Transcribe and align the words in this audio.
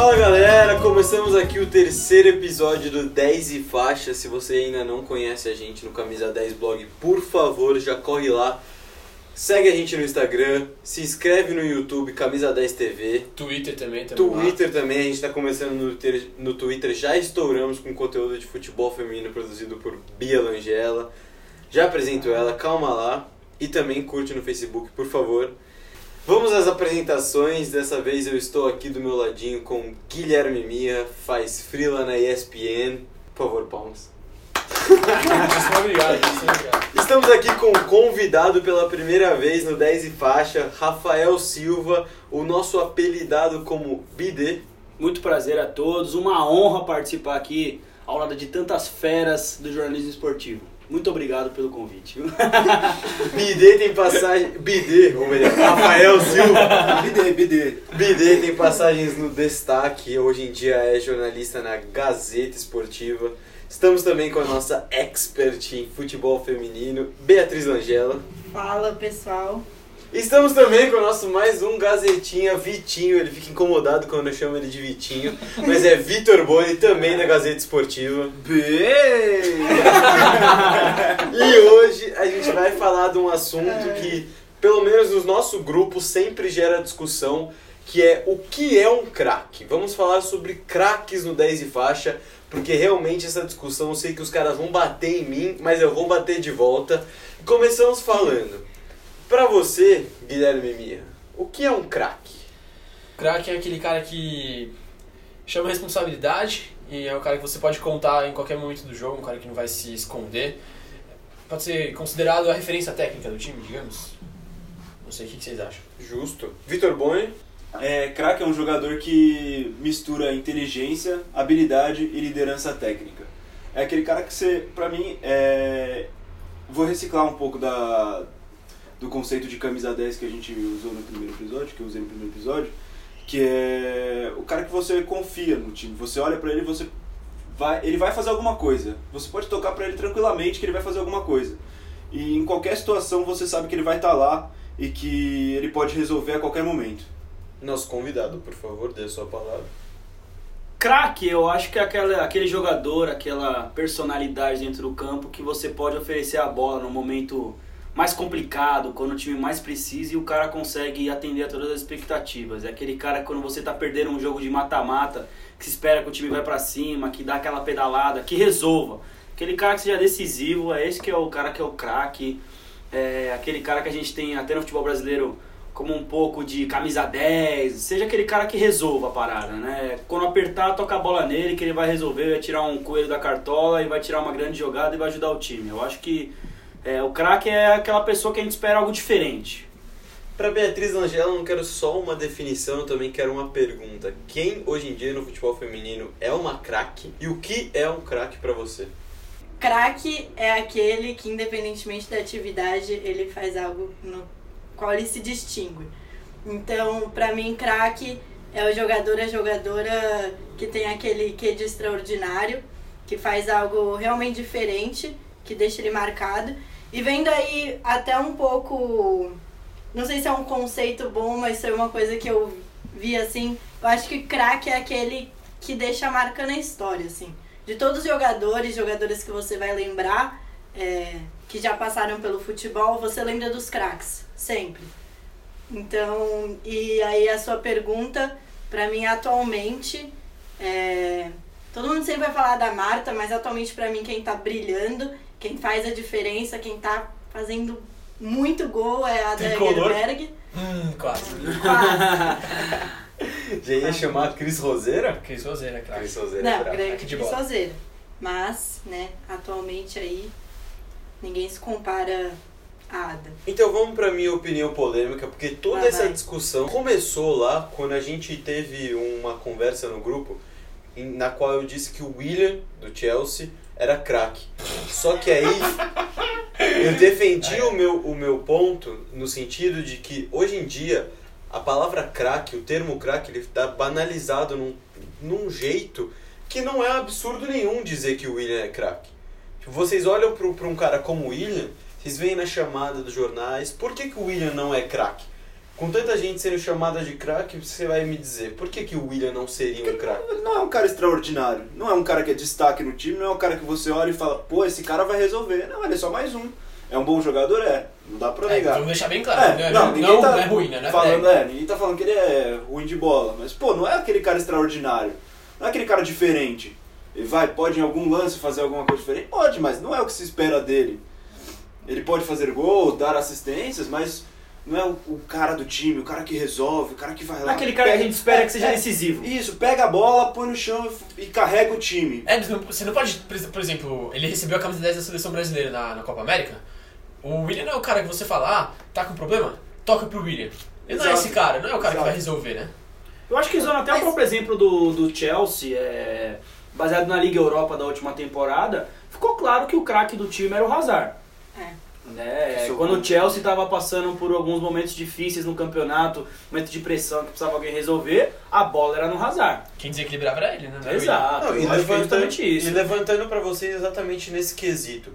Fala 0.00 0.16
galera, 0.16 0.80
começamos 0.80 1.36
aqui 1.36 1.58
o 1.58 1.66
terceiro 1.66 2.30
episódio 2.30 2.90
do 2.90 3.10
10 3.10 3.52
e 3.52 3.62
faixa. 3.62 4.14
Se 4.14 4.28
você 4.28 4.54
ainda 4.54 4.82
não 4.82 5.04
conhece 5.04 5.46
a 5.46 5.54
gente 5.54 5.84
no 5.84 5.90
Camisa 5.90 6.32
10 6.32 6.54
Blog, 6.54 6.86
por 6.98 7.20
favor, 7.20 7.78
já 7.78 7.94
corre 7.96 8.30
lá. 8.30 8.62
Segue 9.34 9.68
a 9.68 9.76
gente 9.76 9.94
no 9.98 10.02
Instagram, 10.02 10.68
se 10.82 11.02
inscreve 11.02 11.52
no 11.52 11.62
YouTube, 11.62 12.14
Camisa 12.14 12.50
10 12.50 12.72
TV. 12.72 13.26
Twitter 13.36 13.76
também, 13.76 14.06
também. 14.06 14.30
Twitter 14.30 14.72
também, 14.72 15.00
a 15.00 15.02
gente 15.02 15.14
está 15.16 15.28
começando 15.28 15.72
no, 15.72 15.94
ter- 15.94 16.30
no 16.38 16.54
Twitter, 16.54 16.94
já 16.94 17.14
estouramos 17.18 17.78
com 17.78 17.92
conteúdo 17.92 18.38
de 18.38 18.46
futebol 18.46 18.90
feminino 18.90 19.28
produzido 19.34 19.76
por 19.76 19.98
Bia 20.18 20.40
Langella. 20.40 21.12
Já 21.70 21.84
apresento 21.84 22.30
ela, 22.30 22.54
calma 22.54 22.88
lá. 22.88 23.28
E 23.60 23.68
também 23.68 24.02
curte 24.02 24.32
no 24.32 24.40
Facebook, 24.40 24.88
por 24.96 25.04
favor. 25.04 25.50
Vamos 26.26 26.52
às 26.52 26.68
apresentações. 26.68 27.70
Dessa 27.70 28.00
vez 28.00 28.26
eu 28.26 28.36
estou 28.36 28.68
aqui 28.68 28.90
do 28.90 29.00
meu 29.00 29.16
ladinho 29.16 29.62
com 29.62 29.94
Guilherme 30.08 30.62
Mia, 30.64 31.06
faz 31.24 31.62
freela 31.62 32.04
na 32.04 32.16
ESPN. 32.16 33.00
Por 33.34 33.46
favor, 33.46 33.64
palmas. 33.66 34.10
Muito 34.86 35.02
obrigado, 35.78 36.20
obrigado. 36.48 36.90
Estamos 36.94 37.30
aqui 37.30 37.52
com 37.54 37.68
um 37.68 37.84
convidado 37.84 38.60
pela 38.60 38.88
primeira 38.88 39.34
vez 39.34 39.64
no 39.64 39.76
10 39.76 40.04
e 40.04 40.10
faixa, 40.10 40.70
Rafael 40.78 41.38
Silva, 41.38 42.06
o 42.30 42.44
nosso 42.44 42.78
apelidado 42.78 43.64
como 43.64 44.04
BD. 44.16 44.60
Muito 44.98 45.22
prazer 45.22 45.58
a 45.58 45.66
todos, 45.66 46.14
uma 46.14 46.48
honra 46.48 46.84
participar 46.84 47.36
aqui 47.36 47.80
ao 48.06 48.18
lado 48.18 48.36
de 48.36 48.46
tantas 48.46 48.86
feras 48.86 49.58
do 49.58 49.72
jornalismo 49.72 50.10
esportivo. 50.10 50.69
Muito 50.90 51.08
obrigado 51.08 51.50
pelo 51.50 51.70
convite. 51.70 52.20
BD 53.32 53.78
tem 53.78 53.94
passagem. 53.94 54.50
BD, 54.58 55.14
ou 55.14 55.28
melhor, 55.28 55.52
Rafael 55.52 56.20
Silva. 56.20 57.02
BD, 57.02 57.32
BD. 57.32 57.70
BD 57.92 58.36
tem 58.38 58.56
passagens 58.56 59.16
no 59.16 59.30
destaque, 59.30 60.18
hoje 60.18 60.48
em 60.48 60.50
dia 60.50 60.74
é 60.74 60.98
jornalista 60.98 61.62
na 61.62 61.76
Gazeta 61.76 62.56
Esportiva. 62.56 63.32
Estamos 63.68 64.02
também 64.02 64.32
com 64.32 64.40
a 64.40 64.44
nossa 64.44 64.88
expert 64.90 65.72
em 65.74 65.86
futebol 65.86 66.44
feminino, 66.44 67.14
Beatriz 67.20 67.66
Langella. 67.66 68.20
Fala 68.52 68.92
pessoal. 68.92 69.62
Estamos 70.12 70.52
também 70.54 70.90
com 70.90 70.96
o 70.96 71.00
nosso 71.00 71.28
mais 71.28 71.62
um 71.62 71.78
Gazetinha, 71.78 72.56
Vitinho. 72.56 73.16
Ele 73.16 73.30
fica 73.30 73.52
incomodado 73.52 74.08
quando 74.08 74.26
eu 74.26 74.32
chamo 74.32 74.56
ele 74.56 74.66
de 74.66 74.80
Vitinho, 74.80 75.38
mas 75.64 75.84
é 75.84 75.94
Vitor 75.94 76.44
Boni, 76.44 76.74
também 76.74 77.16
da 77.16 77.24
Gazeta 77.26 77.58
Esportiva. 77.58 78.28
E 81.32 81.58
hoje 81.60 82.12
a 82.16 82.26
gente 82.26 82.50
vai 82.50 82.72
falar 82.72 83.08
de 83.08 83.18
um 83.18 83.28
assunto 83.28 83.94
que, 84.00 84.28
pelo 84.60 84.82
menos 84.82 85.10
no 85.10 85.22
nosso 85.22 85.60
grupo, 85.60 86.00
sempre 86.00 86.50
gera 86.50 86.82
discussão, 86.82 87.52
que 87.86 88.02
é 88.02 88.24
o 88.26 88.36
que 88.36 88.80
é 88.80 88.90
um 88.90 89.06
craque. 89.06 89.64
Vamos 89.64 89.94
falar 89.94 90.22
sobre 90.22 90.54
craques 90.66 91.24
no 91.24 91.36
10 91.36 91.62
e 91.62 91.64
faixa, 91.66 92.20
porque 92.50 92.74
realmente 92.74 93.26
essa 93.26 93.44
discussão 93.44 93.90
eu 93.90 93.94
sei 93.94 94.12
que 94.12 94.22
os 94.22 94.30
caras 94.30 94.56
vão 94.56 94.72
bater 94.72 95.22
em 95.22 95.24
mim, 95.24 95.56
mas 95.60 95.80
eu 95.80 95.94
vou 95.94 96.08
bater 96.08 96.40
de 96.40 96.50
volta. 96.50 97.06
Começamos 97.46 98.00
falando. 98.00 98.69
Pra 99.30 99.46
você, 99.46 100.06
Guilherme 100.26 100.74
Mia, 100.74 101.04
o 101.38 101.46
que 101.46 101.64
é 101.64 101.70
um 101.70 101.84
craque? 101.84 102.34
Craque 103.16 103.48
é 103.48 103.56
aquele 103.56 103.78
cara 103.78 104.00
que 104.00 104.74
chama 105.46 105.68
responsabilidade 105.68 106.72
e 106.90 107.06
é 107.06 107.16
o 107.16 107.20
cara 107.20 107.36
que 107.36 107.42
você 107.42 107.60
pode 107.60 107.78
contar 107.78 108.28
em 108.28 108.32
qualquer 108.32 108.58
momento 108.58 108.82
do 108.82 108.92
jogo, 108.92 109.18
um 109.18 109.24
cara 109.24 109.38
que 109.38 109.46
não 109.46 109.54
vai 109.54 109.68
se 109.68 109.94
esconder. 109.94 110.60
Pode 111.48 111.62
ser 111.62 111.94
considerado 111.94 112.50
a 112.50 112.52
referência 112.52 112.92
técnica 112.92 113.30
do 113.30 113.38
time, 113.38 113.62
digamos. 113.62 114.14
Não 115.04 115.12
sei 115.12 115.26
o 115.26 115.30
que 115.30 115.44
vocês 115.44 115.60
acham. 115.60 115.80
Justo. 116.00 116.52
Vitor 116.66 116.96
Boni? 116.96 117.32
É, 117.80 118.08
craque 118.08 118.42
é 118.42 118.46
um 118.46 118.52
jogador 118.52 118.98
que 118.98 119.76
mistura 119.78 120.34
inteligência, 120.34 121.20
habilidade 121.32 122.02
e 122.02 122.20
liderança 122.20 122.72
técnica. 122.72 123.22
É 123.76 123.84
aquele 123.84 124.02
cara 124.02 124.24
que 124.24 124.34
você, 124.34 124.68
pra 124.74 124.88
mim, 124.88 125.16
é... 125.22 126.08
vou 126.68 126.84
reciclar 126.84 127.24
um 127.24 127.34
pouco 127.34 127.60
da 127.60 128.26
do 129.00 129.08
conceito 129.08 129.48
de 129.48 129.56
camisa 129.56 129.94
10 129.94 130.18
que 130.18 130.26
a 130.26 130.28
gente 130.28 130.52
usou 130.52 130.92
no 130.92 131.02
primeiro 131.02 131.34
episódio, 131.34 131.74
que 131.74 131.80
eu 131.80 131.86
usei 131.86 132.02
no 132.02 132.06
primeiro 132.06 132.32
episódio, 132.32 132.70
que 133.26 133.40
é 133.40 134.32
o 134.36 134.42
cara 134.42 134.64
que 134.64 134.70
você 134.70 135.02
confia 135.02 135.56
no 135.56 135.72
time. 135.72 135.94
Você 135.94 136.20
olha 136.20 136.36
pra 136.36 136.50
ele 136.50 136.60
e 136.60 136.64
você 136.64 136.86
vai, 137.56 137.80
ele 137.82 137.96
vai 137.96 138.12
fazer 138.12 138.28
alguma 138.28 138.56
coisa. 138.56 138.98
Você 139.10 139.28
pode 139.30 139.46
tocar 139.46 139.72
pra 139.72 139.86
ele 139.86 139.96
tranquilamente 139.96 140.60
que 140.60 140.66
ele 140.66 140.72
vai 140.72 140.82
fazer 140.82 140.98
alguma 140.98 141.22
coisa. 141.22 141.56
E 142.12 142.36
em 142.36 142.44
qualquer 142.44 142.76
situação 142.76 143.24
você 143.24 143.46
sabe 143.46 143.68
que 143.68 143.74
ele 143.74 143.82
vai 143.82 143.96
estar 143.96 144.12
lá 144.12 144.50
e 144.78 144.88
que 144.90 145.54
ele 145.54 145.68
pode 145.68 145.96
resolver 145.96 146.34
a 146.34 146.38
qualquer 146.38 146.62
momento. 146.62 147.04
Nosso 147.62 147.88
convidado, 147.88 148.38
por 148.38 148.54
favor, 148.54 148.92
dê 148.92 149.04
a 149.04 149.08
sua 149.08 149.26
palavra. 149.26 149.64
Craque, 150.78 151.28
eu 151.28 151.48
acho 151.48 151.70
que 151.70 151.78
é 151.78 151.82
aquela, 151.82 152.24
aquele 152.24 152.46
jogador, 152.46 153.08
aquela 153.08 153.64
personalidade 153.64 154.60
dentro 154.60 154.82
do 154.82 154.94
campo 154.94 155.28
que 155.28 155.42
você 155.42 155.68
pode 155.68 155.96
oferecer 155.96 156.38
a 156.38 156.46
bola 156.46 156.82
no 156.82 156.90
momento 156.90 157.54
mais 157.94 158.12
complicado, 158.12 158.92
quando 158.92 159.12
o 159.12 159.16
time 159.16 159.38
mais 159.38 159.60
precisa 159.60 160.14
e 160.14 160.16
o 160.16 160.22
cara 160.22 160.48
consegue 160.48 161.10
atender 161.10 161.42
a 161.42 161.48
todas 161.48 161.70
as 161.70 161.80
expectativas. 161.80 162.64
É 162.64 162.68
aquele 162.68 162.96
cara 162.96 163.20
que 163.20 163.26
quando 163.26 163.42
você 163.42 163.62
tá 163.62 163.74
perdendo 163.74 164.10
um 164.10 164.20
jogo 164.20 164.40
de 164.40 164.48
mata-mata, 164.48 165.28
que 165.58 165.64
se 165.64 165.70
espera 165.70 166.02
que 166.02 166.08
o 166.08 166.12
time 166.12 166.28
vai 166.28 166.42
pra 166.42 166.58
cima, 166.58 167.10
que 167.10 167.24
dá 167.24 167.34
aquela 167.34 167.60
pedalada, 167.60 168.20
que 168.20 168.36
resolva. 168.36 169.00
Aquele 169.34 169.54
cara 169.54 169.74
que 169.74 169.80
seja 169.80 169.98
decisivo, 169.98 170.72
é 170.72 170.86
esse 170.86 171.00
que 171.00 171.10
é 171.10 171.16
o 171.16 171.26
cara 171.28 171.50
que 171.50 171.60
é 171.60 171.64
o 171.64 171.72
craque. 171.72 172.40
É 172.92 173.32
aquele 173.34 173.60
cara 173.60 173.82
que 173.82 173.88
a 173.88 173.92
gente 173.92 174.14
tem 174.14 174.36
até 174.36 174.54
no 174.54 174.60
futebol 174.60 174.82
brasileiro 174.82 175.38
como 175.72 175.94
um 175.94 176.04
pouco 176.04 176.44
de 176.44 176.66
camisa 176.66 177.06
10, 177.06 177.72
seja 177.72 178.04
aquele 178.04 178.24
cara 178.24 178.46
que 178.46 178.58
resolva 178.58 179.06
a 179.06 179.10
parada, 179.10 179.52
né? 179.52 179.98
Quando 180.06 180.26
apertar, 180.26 180.74
toca 180.74 180.96
a 180.96 180.98
bola 180.98 181.24
nele, 181.24 181.56
que 181.56 181.64
ele 181.64 181.72
vai 181.72 181.86
resolver, 181.88 182.30
vai 182.30 182.40
tirar 182.40 182.62
um 182.62 182.78
coelho 182.78 183.08
da 183.08 183.18
cartola 183.18 183.80
e 183.80 183.86
vai 183.86 184.00
tirar 184.00 184.20
uma 184.20 184.32
grande 184.32 184.58
jogada 184.58 184.94
e 184.94 184.98
vai 184.98 185.08
ajudar 185.08 185.30
o 185.30 185.38
time. 185.38 185.68
Eu 185.68 185.82
acho 185.82 186.00
que 186.00 186.32
é, 186.84 187.02
o 187.02 187.10
craque 187.10 187.48
é 187.48 187.74
aquela 187.74 188.00
pessoa 188.02 188.32
que 188.32 188.40
a 188.40 188.42
gente 188.42 188.52
espera 188.52 188.78
algo 188.78 188.92
diferente. 188.92 189.68
Pra 190.36 190.50
Beatriz 190.50 190.94
Langella, 190.94 191.32
eu 191.32 191.36
não 191.36 191.44
quero 191.44 191.62
só 191.62 192.00
uma 192.00 192.16
definição, 192.16 192.78
eu 192.78 192.86
também 192.86 193.12
quero 193.12 193.30
uma 193.30 193.50
pergunta. 193.50 194.14
Quem 194.26 194.62
hoje 194.64 194.88
em 194.88 194.94
dia 194.94 195.12
no 195.12 195.22
futebol 195.22 195.54
feminino 195.54 196.10
é 196.18 196.32
uma 196.32 196.56
craque 196.56 197.12
e 197.20 197.28
o 197.28 197.36
que 197.36 197.70
é 197.74 197.88
um 197.90 198.00
craque 198.00 198.38
pra 198.38 198.54
você? 198.54 198.88
Craque 199.58 200.30
é 200.38 200.52
aquele 200.52 201.14
que, 201.14 201.28
independentemente 201.28 202.08
da 202.08 202.16
atividade, 202.16 202.90
ele 202.92 203.30
faz 203.30 203.54
algo 203.54 203.92
no 204.02 204.26
qual 204.74 204.94
ele 204.94 205.06
se 205.06 205.20
distingue. 205.20 205.86
Então, 206.46 207.10
pra 207.10 207.34
mim, 207.34 207.54
craque 207.54 208.18
é 208.54 208.64
o 208.64 208.74
jogador, 208.74 209.20
a 209.20 209.28
jogadora 209.28 210.32
que 210.56 210.66
tem 210.66 210.86
aquele 210.86 211.32
quê 211.32 211.54
de 211.54 211.64
extraordinário, 211.64 212.64
que 213.06 213.18
faz 213.18 213.50
algo 213.50 213.94
realmente 213.96 214.36
diferente, 214.36 215.14
que 215.44 215.54
deixa 215.54 215.82
ele 215.82 215.90
marcado. 215.90 216.56
E 216.92 217.02
vendo 217.02 217.28
aí 217.28 217.80
até 217.84 218.18
um 218.18 218.34
pouco. 218.34 219.32
Não 219.94 220.04
sei 220.04 220.20
se 220.20 220.28
é 220.28 220.32
um 220.32 220.44
conceito 220.44 221.10
bom, 221.10 221.36
mas 221.36 221.60
foi 221.60 221.72
uma 221.72 221.88
coisa 221.88 222.16
que 222.16 222.28
eu 222.28 222.56
vi 222.94 223.16
assim. 223.16 223.58
Eu 223.80 223.88
acho 223.88 224.08
que 224.08 224.22
craque 224.22 224.68
é 224.68 224.76
aquele 224.76 225.32
que 225.60 225.74
deixa 225.74 226.08
a 226.08 226.10
marca 226.10 226.46
na 226.46 226.56
história, 226.58 227.06
assim. 227.06 227.34
De 227.66 227.76
todos 227.76 227.98
os 227.98 228.04
jogadores, 228.04 228.74
jogadoras 228.74 229.22
que 229.22 229.30
você 229.30 229.56
vai 229.56 229.74
lembrar, 229.74 230.42
é, 230.74 231.16
que 231.48 231.60
já 231.60 231.76
passaram 231.76 232.20
pelo 232.20 232.40
futebol, 232.40 232.98
você 232.98 233.22
lembra 233.22 233.50
dos 233.50 233.68
craques, 233.68 234.24
sempre. 234.34 234.82
Então, 235.70 236.58
e 236.64 237.00
aí 237.02 237.28
a 237.28 237.38
sua 237.38 237.58
pergunta, 237.58 238.36
pra 238.68 238.88
mim 238.88 239.06
atualmente, 239.06 240.12
é, 240.58 241.30
todo 241.72 241.88
mundo 241.88 242.04
sempre 242.04 242.22
vai 242.22 242.32
falar 242.32 242.56
da 242.56 242.72
Marta, 242.72 243.12
mas 243.12 243.30
atualmente 243.30 243.72
pra 243.72 243.90
mim 243.90 244.02
quem 244.02 244.22
tá 244.22 244.34
brilhando, 244.34 245.12
quem 245.40 245.56
faz 245.56 245.86
a 245.86 245.90
diferença, 245.94 246.58
quem 246.58 246.78
tá 246.78 247.10
fazendo 247.32 247.82
muito 248.20 248.68
gol 248.68 249.06
é 249.06 249.24
a 249.24 249.34
Tricolor? 249.36 249.88
Dagerberg. 249.88 250.30
Hum, 250.54 250.92
quase. 250.98 251.24
Já 253.62 253.74
ia 253.74 253.92
chamar 253.92 254.34
Cris 254.34 254.58
Roseira? 254.58 255.14
Cris 255.24 255.44
Roseira, 255.44 255.80
craque. 255.80 256.00
Cris 256.00 256.16
Roseira 256.16 256.42
Não, 256.58 256.64
grande 256.64 257.06
Cris 257.06 257.18
bola. 257.18 257.36
Roseira. 257.38 257.72
Mas, 258.20 258.80
né, 258.86 259.08
atualmente 259.28 259.98
aí, 259.98 260.30
ninguém 261.22 261.48
se 261.48 261.58
compara 261.58 262.32
a 262.90 263.12
Ada. 263.12 263.32
Então 263.46 263.72
vamos 263.72 263.94
pra 263.94 264.10
minha 264.10 264.32
opinião 264.34 264.74
polêmica, 264.74 265.26
porque 265.26 265.50
toda 265.50 265.80
Vai, 265.80 265.88
essa 265.88 266.04
vai. 266.04 266.12
discussão 266.12 266.68
começou 266.68 267.36
lá 267.36 267.70
quando 267.74 267.92
a 267.92 268.00
gente 268.00 268.36
teve 268.36 268.94
uma 268.94 269.34
conversa 269.38 269.88
no 269.88 270.00
grupo 270.00 270.38
na 270.96 271.30
qual 271.30 271.54
eu 271.54 271.64
disse 271.64 271.90
que 271.90 272.02
o 272.02 272.14
William, 272.16 272.58
do 272.80 272.96
Chelsea, 272.96 273.50
era 273.76 273.96
craque. 273.96 274.46
Só 274.88 275.16
que 275.16 275.30
aí 275.30 275.44
eu 276.84 276.92
defendi 276.94 277.60
o 277.62 277.72
meu, 277.72 278.00
o 278.00 278.14
meu 278.14 278.38
ponto 278.38 279.06
no 279.12 279.26
sentido 279.26 279.82
de 279.82 279.96
que 279.96 280.28
hoje 280.30 280.56
em 280.56 280.66
dia 280.66 281.10
a 281.50 281.58
palavra 281.58 282.04
craque, 282.04 282.56
o 282.56 282.62
termo 282.62 282.98
craque, 282.98 283.30
ele 283.30 283.40
está 283.40 283.66
banalizado 283.66 284.56
num, 284.56 284.74
num 285.20 285.50
jeito 285.50 286.12
que 286.48 286.60
não 286.60 286.84
é 286.84 286.90
absurdo 286.90 287.46
nenhum 287.46 287.82
dizer 287.82 288.16
que 288.16 288.26
o 288.26 288.34
William 288.34 288.60
é 288.60 288.68
craque. 288.68 289.10
Tipo, 289.60 289.72
vocês 289.72 290.06
olham 290.06 290.34
para 290.34 290.66
um 290.66 290.76
cara 290.76 290.98
como 290.98 291.26
o 291.26 291.28
William, 291.28 291.68
vocês 291.98 292.18
veem 292.18 292.36
na 292.36 292.46
chamada 292.46 293.02
dos 293.02 293.12
jornais, 293.12 293.70
por 293.70 293.94
que, 293.94 294.10
que 294.10 294.18
o 294.18 294.24
William 294.24 294.52
não 294.52 294.74
é 294.74 294.82
craque? 294.82 295.24
Com 295.80 295.90
tanta 295.90 296.14
gente 296.18 296.38
sendo 296.42 296.58
chamada 296.58 297.02
de 297.02 297.12
craque, 297.14 297.56
você 297.56 297.86
vai 297.86 298.04
me 298.04 298.18
dizer, 298.18 298.52
por 298.52 298.68
que, 298.68 298.84
que 298.84 298.94
o 298.94 299.08
William 299.08 299.32
não 299.32 299.48
seria 299.48 299.90
um 299.90 299.96
craque? 299.96 300.22
Ele 300.30 300.42
não 300.42 300.54
é 300.56 300.60
um 300.60 300.68
cara 300.68 300.84
extraordinário. 300.84 301.62
Não 301.74 301.88
é 301.88 301.94
um 301.94 302.04
cara 302.04 302.22
que 302.22 302.30
é 302.30 302.34
destaque 302.34 302.82
no 302.82 302.92
time, 302.92 303.16
não 303.16 303.24
é 303.24 303.30
um 303.30 303.38
cara 303.38 303.56
que 303.56 303.64
você 303.64 303.90
olha 303.90 304.10
e 304.10 304.12
fala, 304.12 304.34
pô, 304.40 304.62
esse 304.66 304.82
cara 304.82 305.04
vai 305.04 305.16
resolver. 305.18 305.68
Não, 305.70 305.82
ele 305.82 305.94
é 305.94 305.96
só 305.96 306.10
mais 306.10 306.34
um. 306.34 306.50
É 306.90 306.98
um 306.98 307.04
bom 307.04 307.22
jogador? 307.22 307.62
É. 307.62 307.86
Não 308.10 308.18
dá 308.18 308.30
pra 308.30 308.50
É, 308.50 308.56
negar. 308.56 308.72
vamos 308.74 308.88
deixar 308.88 309.08
bem 309.08 309.22
claro. 309.22 309.40
É, 309.40 309.72
não, 309.72 309.80
não, 309.80 309.86
não, 309.86 309.94
ninguém 309.94 310.12
não, 310.16 310.20
tá 310.20 310.32
não 310.32 310.38
é 310.38 310.44
ruim, 310.44 310.68
né? 310.68 310.80
Não 310.82 310.88
é 310.90 310.92
falando, 310.92 311.26
é, 311.26 311.44
ninguém 311.46 311.64
tá 311.64 311.76
falando 311.78 311.96
que 311.96 312.02
ele 312.02 312.10
é 312.12 312.60
ruim 312.68 312.84
de 312.84 312.96
bola, 312.96 313.34
mas 313.38 313.54
pô, 313.54 313.72
não 313.74 313.88
é 313.88 313.94
aquele 313.94 314.20
cara 314.20 314.36
extraordinário. 314.36 315.14
Não 315.58 315.66
é 315.66 315.70
aquele 315.70 315.86
cara 315.86 316.02
diferente. 316.02 316.76
Ele 317.16 317.26
vai, 317.26 317.48
pode 317.48 317.80
em 317.80 317.82
algum 317.82 318.10
lance 318.10 318.38
fazer 318.38 318.60
alguma 318.60 318.84
coisa 318.84 319.00
diferente? 319.00 319.28
Pode, 319.28 319.58
mas 319.58 319.80
não 319.80 319.96
é 319.96 320.00
o 320.02 320.04
que 320.04 320.12
se 320.12 320.24
espera 320.24 320.60
dele. 320.60 321.00
Ele 321.88 322.02
pode 322.02 322.24
fazer 322.26 322.50
gol, 322.50 322.92
dar 322.96 323.16
assistências, 323.16 323.88
mas 323.88 324.24
não 324.66 324.78
é 324.78 324.84
o, 324.84 324.90
o 325.08 325.20
cara 325.26 325.54
do 325.54 325.64
time, 325.64 325.98
o 326.00 326.04
cara 326.04 326.22
que 326.22 326.36
resolve, 326.36 326.94
o 326.94 326.96
cara 326.96 327.14
que 327.14 327.24
vai 327.24 327.42
lá. 327.42 327.52
é 327.52 327.54
aquele 327.54 327.72
cara 327.72 327.90
que 327.90 327.96
a 327.96 328.02
gente 328.02 328.12
espera 328.12 328.44
que 328.44 328.52
seja 328.52 328.66
é, 328.66 328.72
decisivo. 328.72 329.24
Isso, 329.24 329.56
pega 329.56 329.84
a 329.84 329.88
bola, 329.88 330.32
põe 330.32 330.48
no 330.48 330.54
chão 330.56 330.90
e, 331.16 331.22
e 331.22 331.26
carrega 331.26 331.72
o 331.72 331.78
time. 331.78 332.22
É, 332.26 332.38
você 332.40 332.84
não 332.84 332.92
pode, 332.92 333.14
por 333.14 333.34
ex- 333.36 333.46
por 333.46 333.60
exemplo, 333.60 334.10
ele 334.14 334.26
recebeu 334.28 334.58
a 334.58 334.60
camisa 334.60 334.80
10 334.80 334.96
da 334.96 335.02
seleção 335.02 335.32
brasileira 335.32 335.70
na, 335.70 335.94
na 335.96 336.02
Copa 336.02 336.20
América. 336.20 336.54
O 337.22 337.42
William 337.44 337.64
não 337.64 337.72
é 337.72 337.76
o 337.76 337.80
cara 337.80 338.02
que 338.02 338.08
você 338.08 338.24
fala, 338.24 338.48
ah, 338.60 338.70
tá 338.94 339.04
com 339.04 339.14
problema? 339.14 339.54
Toca 339.84 340.06
pro 340.06 340.22
William. 340.22 340.50
Ele 340.88 340.98
não 340.98 341.04
é 341.06 341.08
Exato. 341.12 341.24
esse 341.26 341.34
cara, 341.34 341.58
não 341.60 341.68
é 341.70 341.74
o 341.74 341.78
cara 341.78 341.90
que 341.92 341.96
Exato. 341.96 342.04
vai 342.04 342.14
resolver, 342.14 342.54
né? 342.54 342.68
Eu 343.28 343.36
acho 343.38 343.48
que 343.50 343.58
usando 343.58 343.76
até 343.76 343.92
Mas- 343.92 344.00
o 344.00 344.04
próprio 344.04 344.24
exemplo 344.24 344.56
do, 344.56 344.92
do 344.92 345.16
Chelsea, 345.16 345.76
é, 345.78 346.38
baseado 346.74 347.06
na 347.06 347.16
Liga 347.16 347.38
Europa 347.38 347.76
da 347.76 347.84
última 347.84 348.12
temporada, 348.12 348.88
ficou 349.10 349.34
claro 349.36 349.66
que 349.66 349.76
o 349.76 349.82
craque 349.82 350.16
do 350.16 350.26
time 350.26 350.52
era 350.54 350.66
o 350.66 350.72
Hazard. 350.72 351.12
É. 351.58 351.72
Né? 352.14 352.68
Quando 352.76 353.00
o 353.00 353.04
Chelsea 353.04 353.38
estava 353.38 353.66
passando 353.66 354.16
por 354.18 354.32
alguns 354.32 354.60
momentos 354.60 354.94
difíceis 354.94 355.44
no 355.44 355.54
campeonato, 355.54 356.26
momento 356.50 356.70
de 356.70 356.78
pressão 356.80 357.20
que 357.20 357.26
precisava 357.30 357.54
alguém 357.54 357.72
resolver, 357.72 358.32
a 358.50 358.64
bola 358.64 358.96
era 358.96 359.08
no 359.08 359.22
Hazard. 359.22 359.62
Quem 359.78 359.90
desequilibrava 359.90 360.38
era 360.38 360.54
ele, 360.54 360.68
né? 360.68 360.94
Exato. 360.94 361.46
Não, 361.46 361.56
e, 361.58 361.64
é 361.66 361.68
levantando, 361.70 361.98
justamente 361.98 362.56
isso. 362.56 362.68
e 362.68 362.70
levantando 362.70 363.28
pra 363.28 363.40
vocês 363.40 363.74
exatamente 363.76 364.30
nesse 364.30 364.54
quesito. 364.54 365.12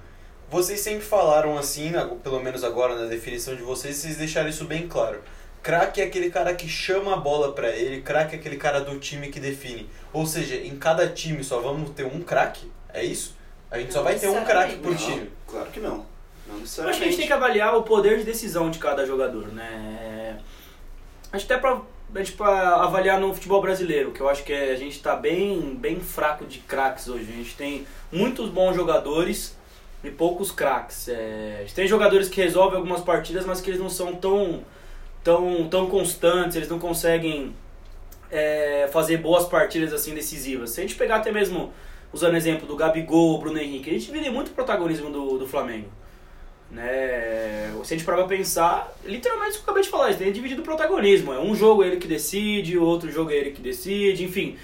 Vocês 0.50 0.80
sempre 0.80 1.04
falaram 1.04 1.58
assim, 1.58 1.90
na- 1.92 2.06
pelo 2.06 2.40
menos 2.42 2.64
agora 2.64 2.96
na 2.96 3.06
definição 3.08 3.56
de 3.56 3.64
vocês, 3.64 3.96
vocês 3.98 4.18
deixaram 4.18 4.48
isso 4.50 4.66
bem 4.66 4.88
claro. 4.88 5.22
Craque 5.64 6.00
é 6.00 6.04
aquele 6.06 6.30
cara 6.30 6.54
que 6.54 6.70
chama 6.70 7.14
a 7.14 7.18
bola 7.18 7.52
pra 7.54 7.70
ele, 7.72 8.02
craque 8.02 8.36
é 8.36 8.40
aquele 8.40 8.56
cara 8.56 8.82
do 8.82 9.00
time 9.00 9.30
que 9.30 9.40
define. 9.40 9.90
Ou 10.14 10.26
seja, 10.28 10.56
em 10.56 10.78
cada 10.78 11.08
time 11.08 11.44
só 11.44 11.60
vamos 11.60 11.90
ter 11.90 12.06
um 12.06 12.22
craque? 12.22 12.72
É 12.94 13.04
isso? 13.04 13.36
A 13.72 13.80
gente 13.80 13.92
só 13.92 14.00
Não 14.00 14.04
vai 14.06 14.20
ter 14.20 14.28
um 14.30 14.46
craque 14.46 14.76
por 14.76 14.96
time. 14.96 15.32
Claro 15.48 15.72
que 15.72 15.80
não. 15.80 16.06
Não 16.48 16.56
Eu 16.56 16.60
necessariamente. 16.62 16.92
acho 16.92 17.00
que 17.00 17.04
a 17.06 17.08
gente 17.12 17.18
tem 17.18 17.28
que 17.28 17.34
avaliar 17.34 17.76
o 17.76 17.84
poder 17.84 18.18
de 18.20 18.24
decisão 18.24 18.70
de 18.70 18.78
cada 18.80 19.06
jogador, 19.06 19.48
né? 19.48 20.40
Acho 21.32 21.46
que 21.46 21.52
até 21.54 21.60
pra, 21.62 21.82
pra 22.38 22.76
avaliar 22.84 23.20
no 23.20 23.34
futebol 23.34 23.62
brasileiro, 23.62 24.12
que 24.12 24.22
eu 24.22 24.30
acho 24.30 24.44
que 24.44 24.54
é- 24.54 24.72
a 24.72 24.76
gente 24.76 25.02
tá 25.02 25.16
bem, 25.16 25.76
bem 25.76 26.00
fraco 26.00 26.46
de 26.46 26.60
craques 26.60 27.08
hoje. 27.08 27.26
A 27.30 27.36
gente 27.36 27.56
tem 27.56 27.86
muitos 28.12 28.50
bons 28.50 28.76
jogadores 28.76 29.58
e 30.04 30.10
poucos 30.12 30.52
craques. 30.52 31.08
É, 31.10 31.58
a 31.58 31.62
gente 31.62 31.74
tem 31.74 31.88
jogadores 31.88 32.30
que 32.30 32.40
resolvem 32.42 32.78
algumas 32.78 33.02
partidas, 33.02 33.46
mas 33.46 33.60
que 33.60 33.70
eles 33.72 33.80
não 33.80 33.90
são 33.90 34.14
tão, 34.16 34.62
tão, 35.24 35.68
tão 35.68 35.88
constantes, 35.88 36.56
eles 36.56 36.70
não 36.70 36.78
conseguem 36.80 37.56
é, 38.32 38.88
fazer 38.94 39.18
boas 39.18 39.46
partidas 39.46 39.92
assim 39.94 40.14
decisivas. 40.14 40.70
Se 40.72 40.80
a 40.80 40.84
gente 40.84 40.96
pegar 40.96 41.18
até 41.18 41.32
mesmo, 41.32 41.74
usando 42.14 42.34
o 42.34 42.38
exemplo 42.38 42.68
do 42.68 42.76
Gabigol, 42.76 43.40
Bruno 43.40 43.58
Henrique, 43.60 43.90
a 43.90 43.94
gente 43.94 44.12
vê 44.12 44.30
muito 44.30 44.52
protagonismo 44.52 45.10
do, 45.10 45.38
do 45.40 45.48
Flamengo. 45.48 45.90
Né? 46.72 47.72
Se 47.84 47.94
a 47.94 47.98
gente 47.98 48.06
parar 48.06 48.18
pra 48.18 48.28
pensar, 48.28 48.94
literalmente 49.06 49.52
isso 49.52 49.60
que 49.60 49.64
eu 49.64 49.72
acabei 49.72 49.84
de 49.84 49.90
falar, 49.90 50.08
eles 50.08 50.18
têm 50.18 50.32
dividido 50.32 50.62
o 50.62 50.66
protagonismo. 50.66 51.34
É 51.34 51.40
um 51.40 51.56
jogo 51.56 51.84
ele 51.84 51.98
que 51.98 52.08
decide, 52.08 52.78
outro 52.78 53.12
jogo 53.12 53.32
é 53.32 53.36
ele 53.36 53.52
que 53.52 53.62
decide, 53.62 54.24
enfim. 54.24 54.58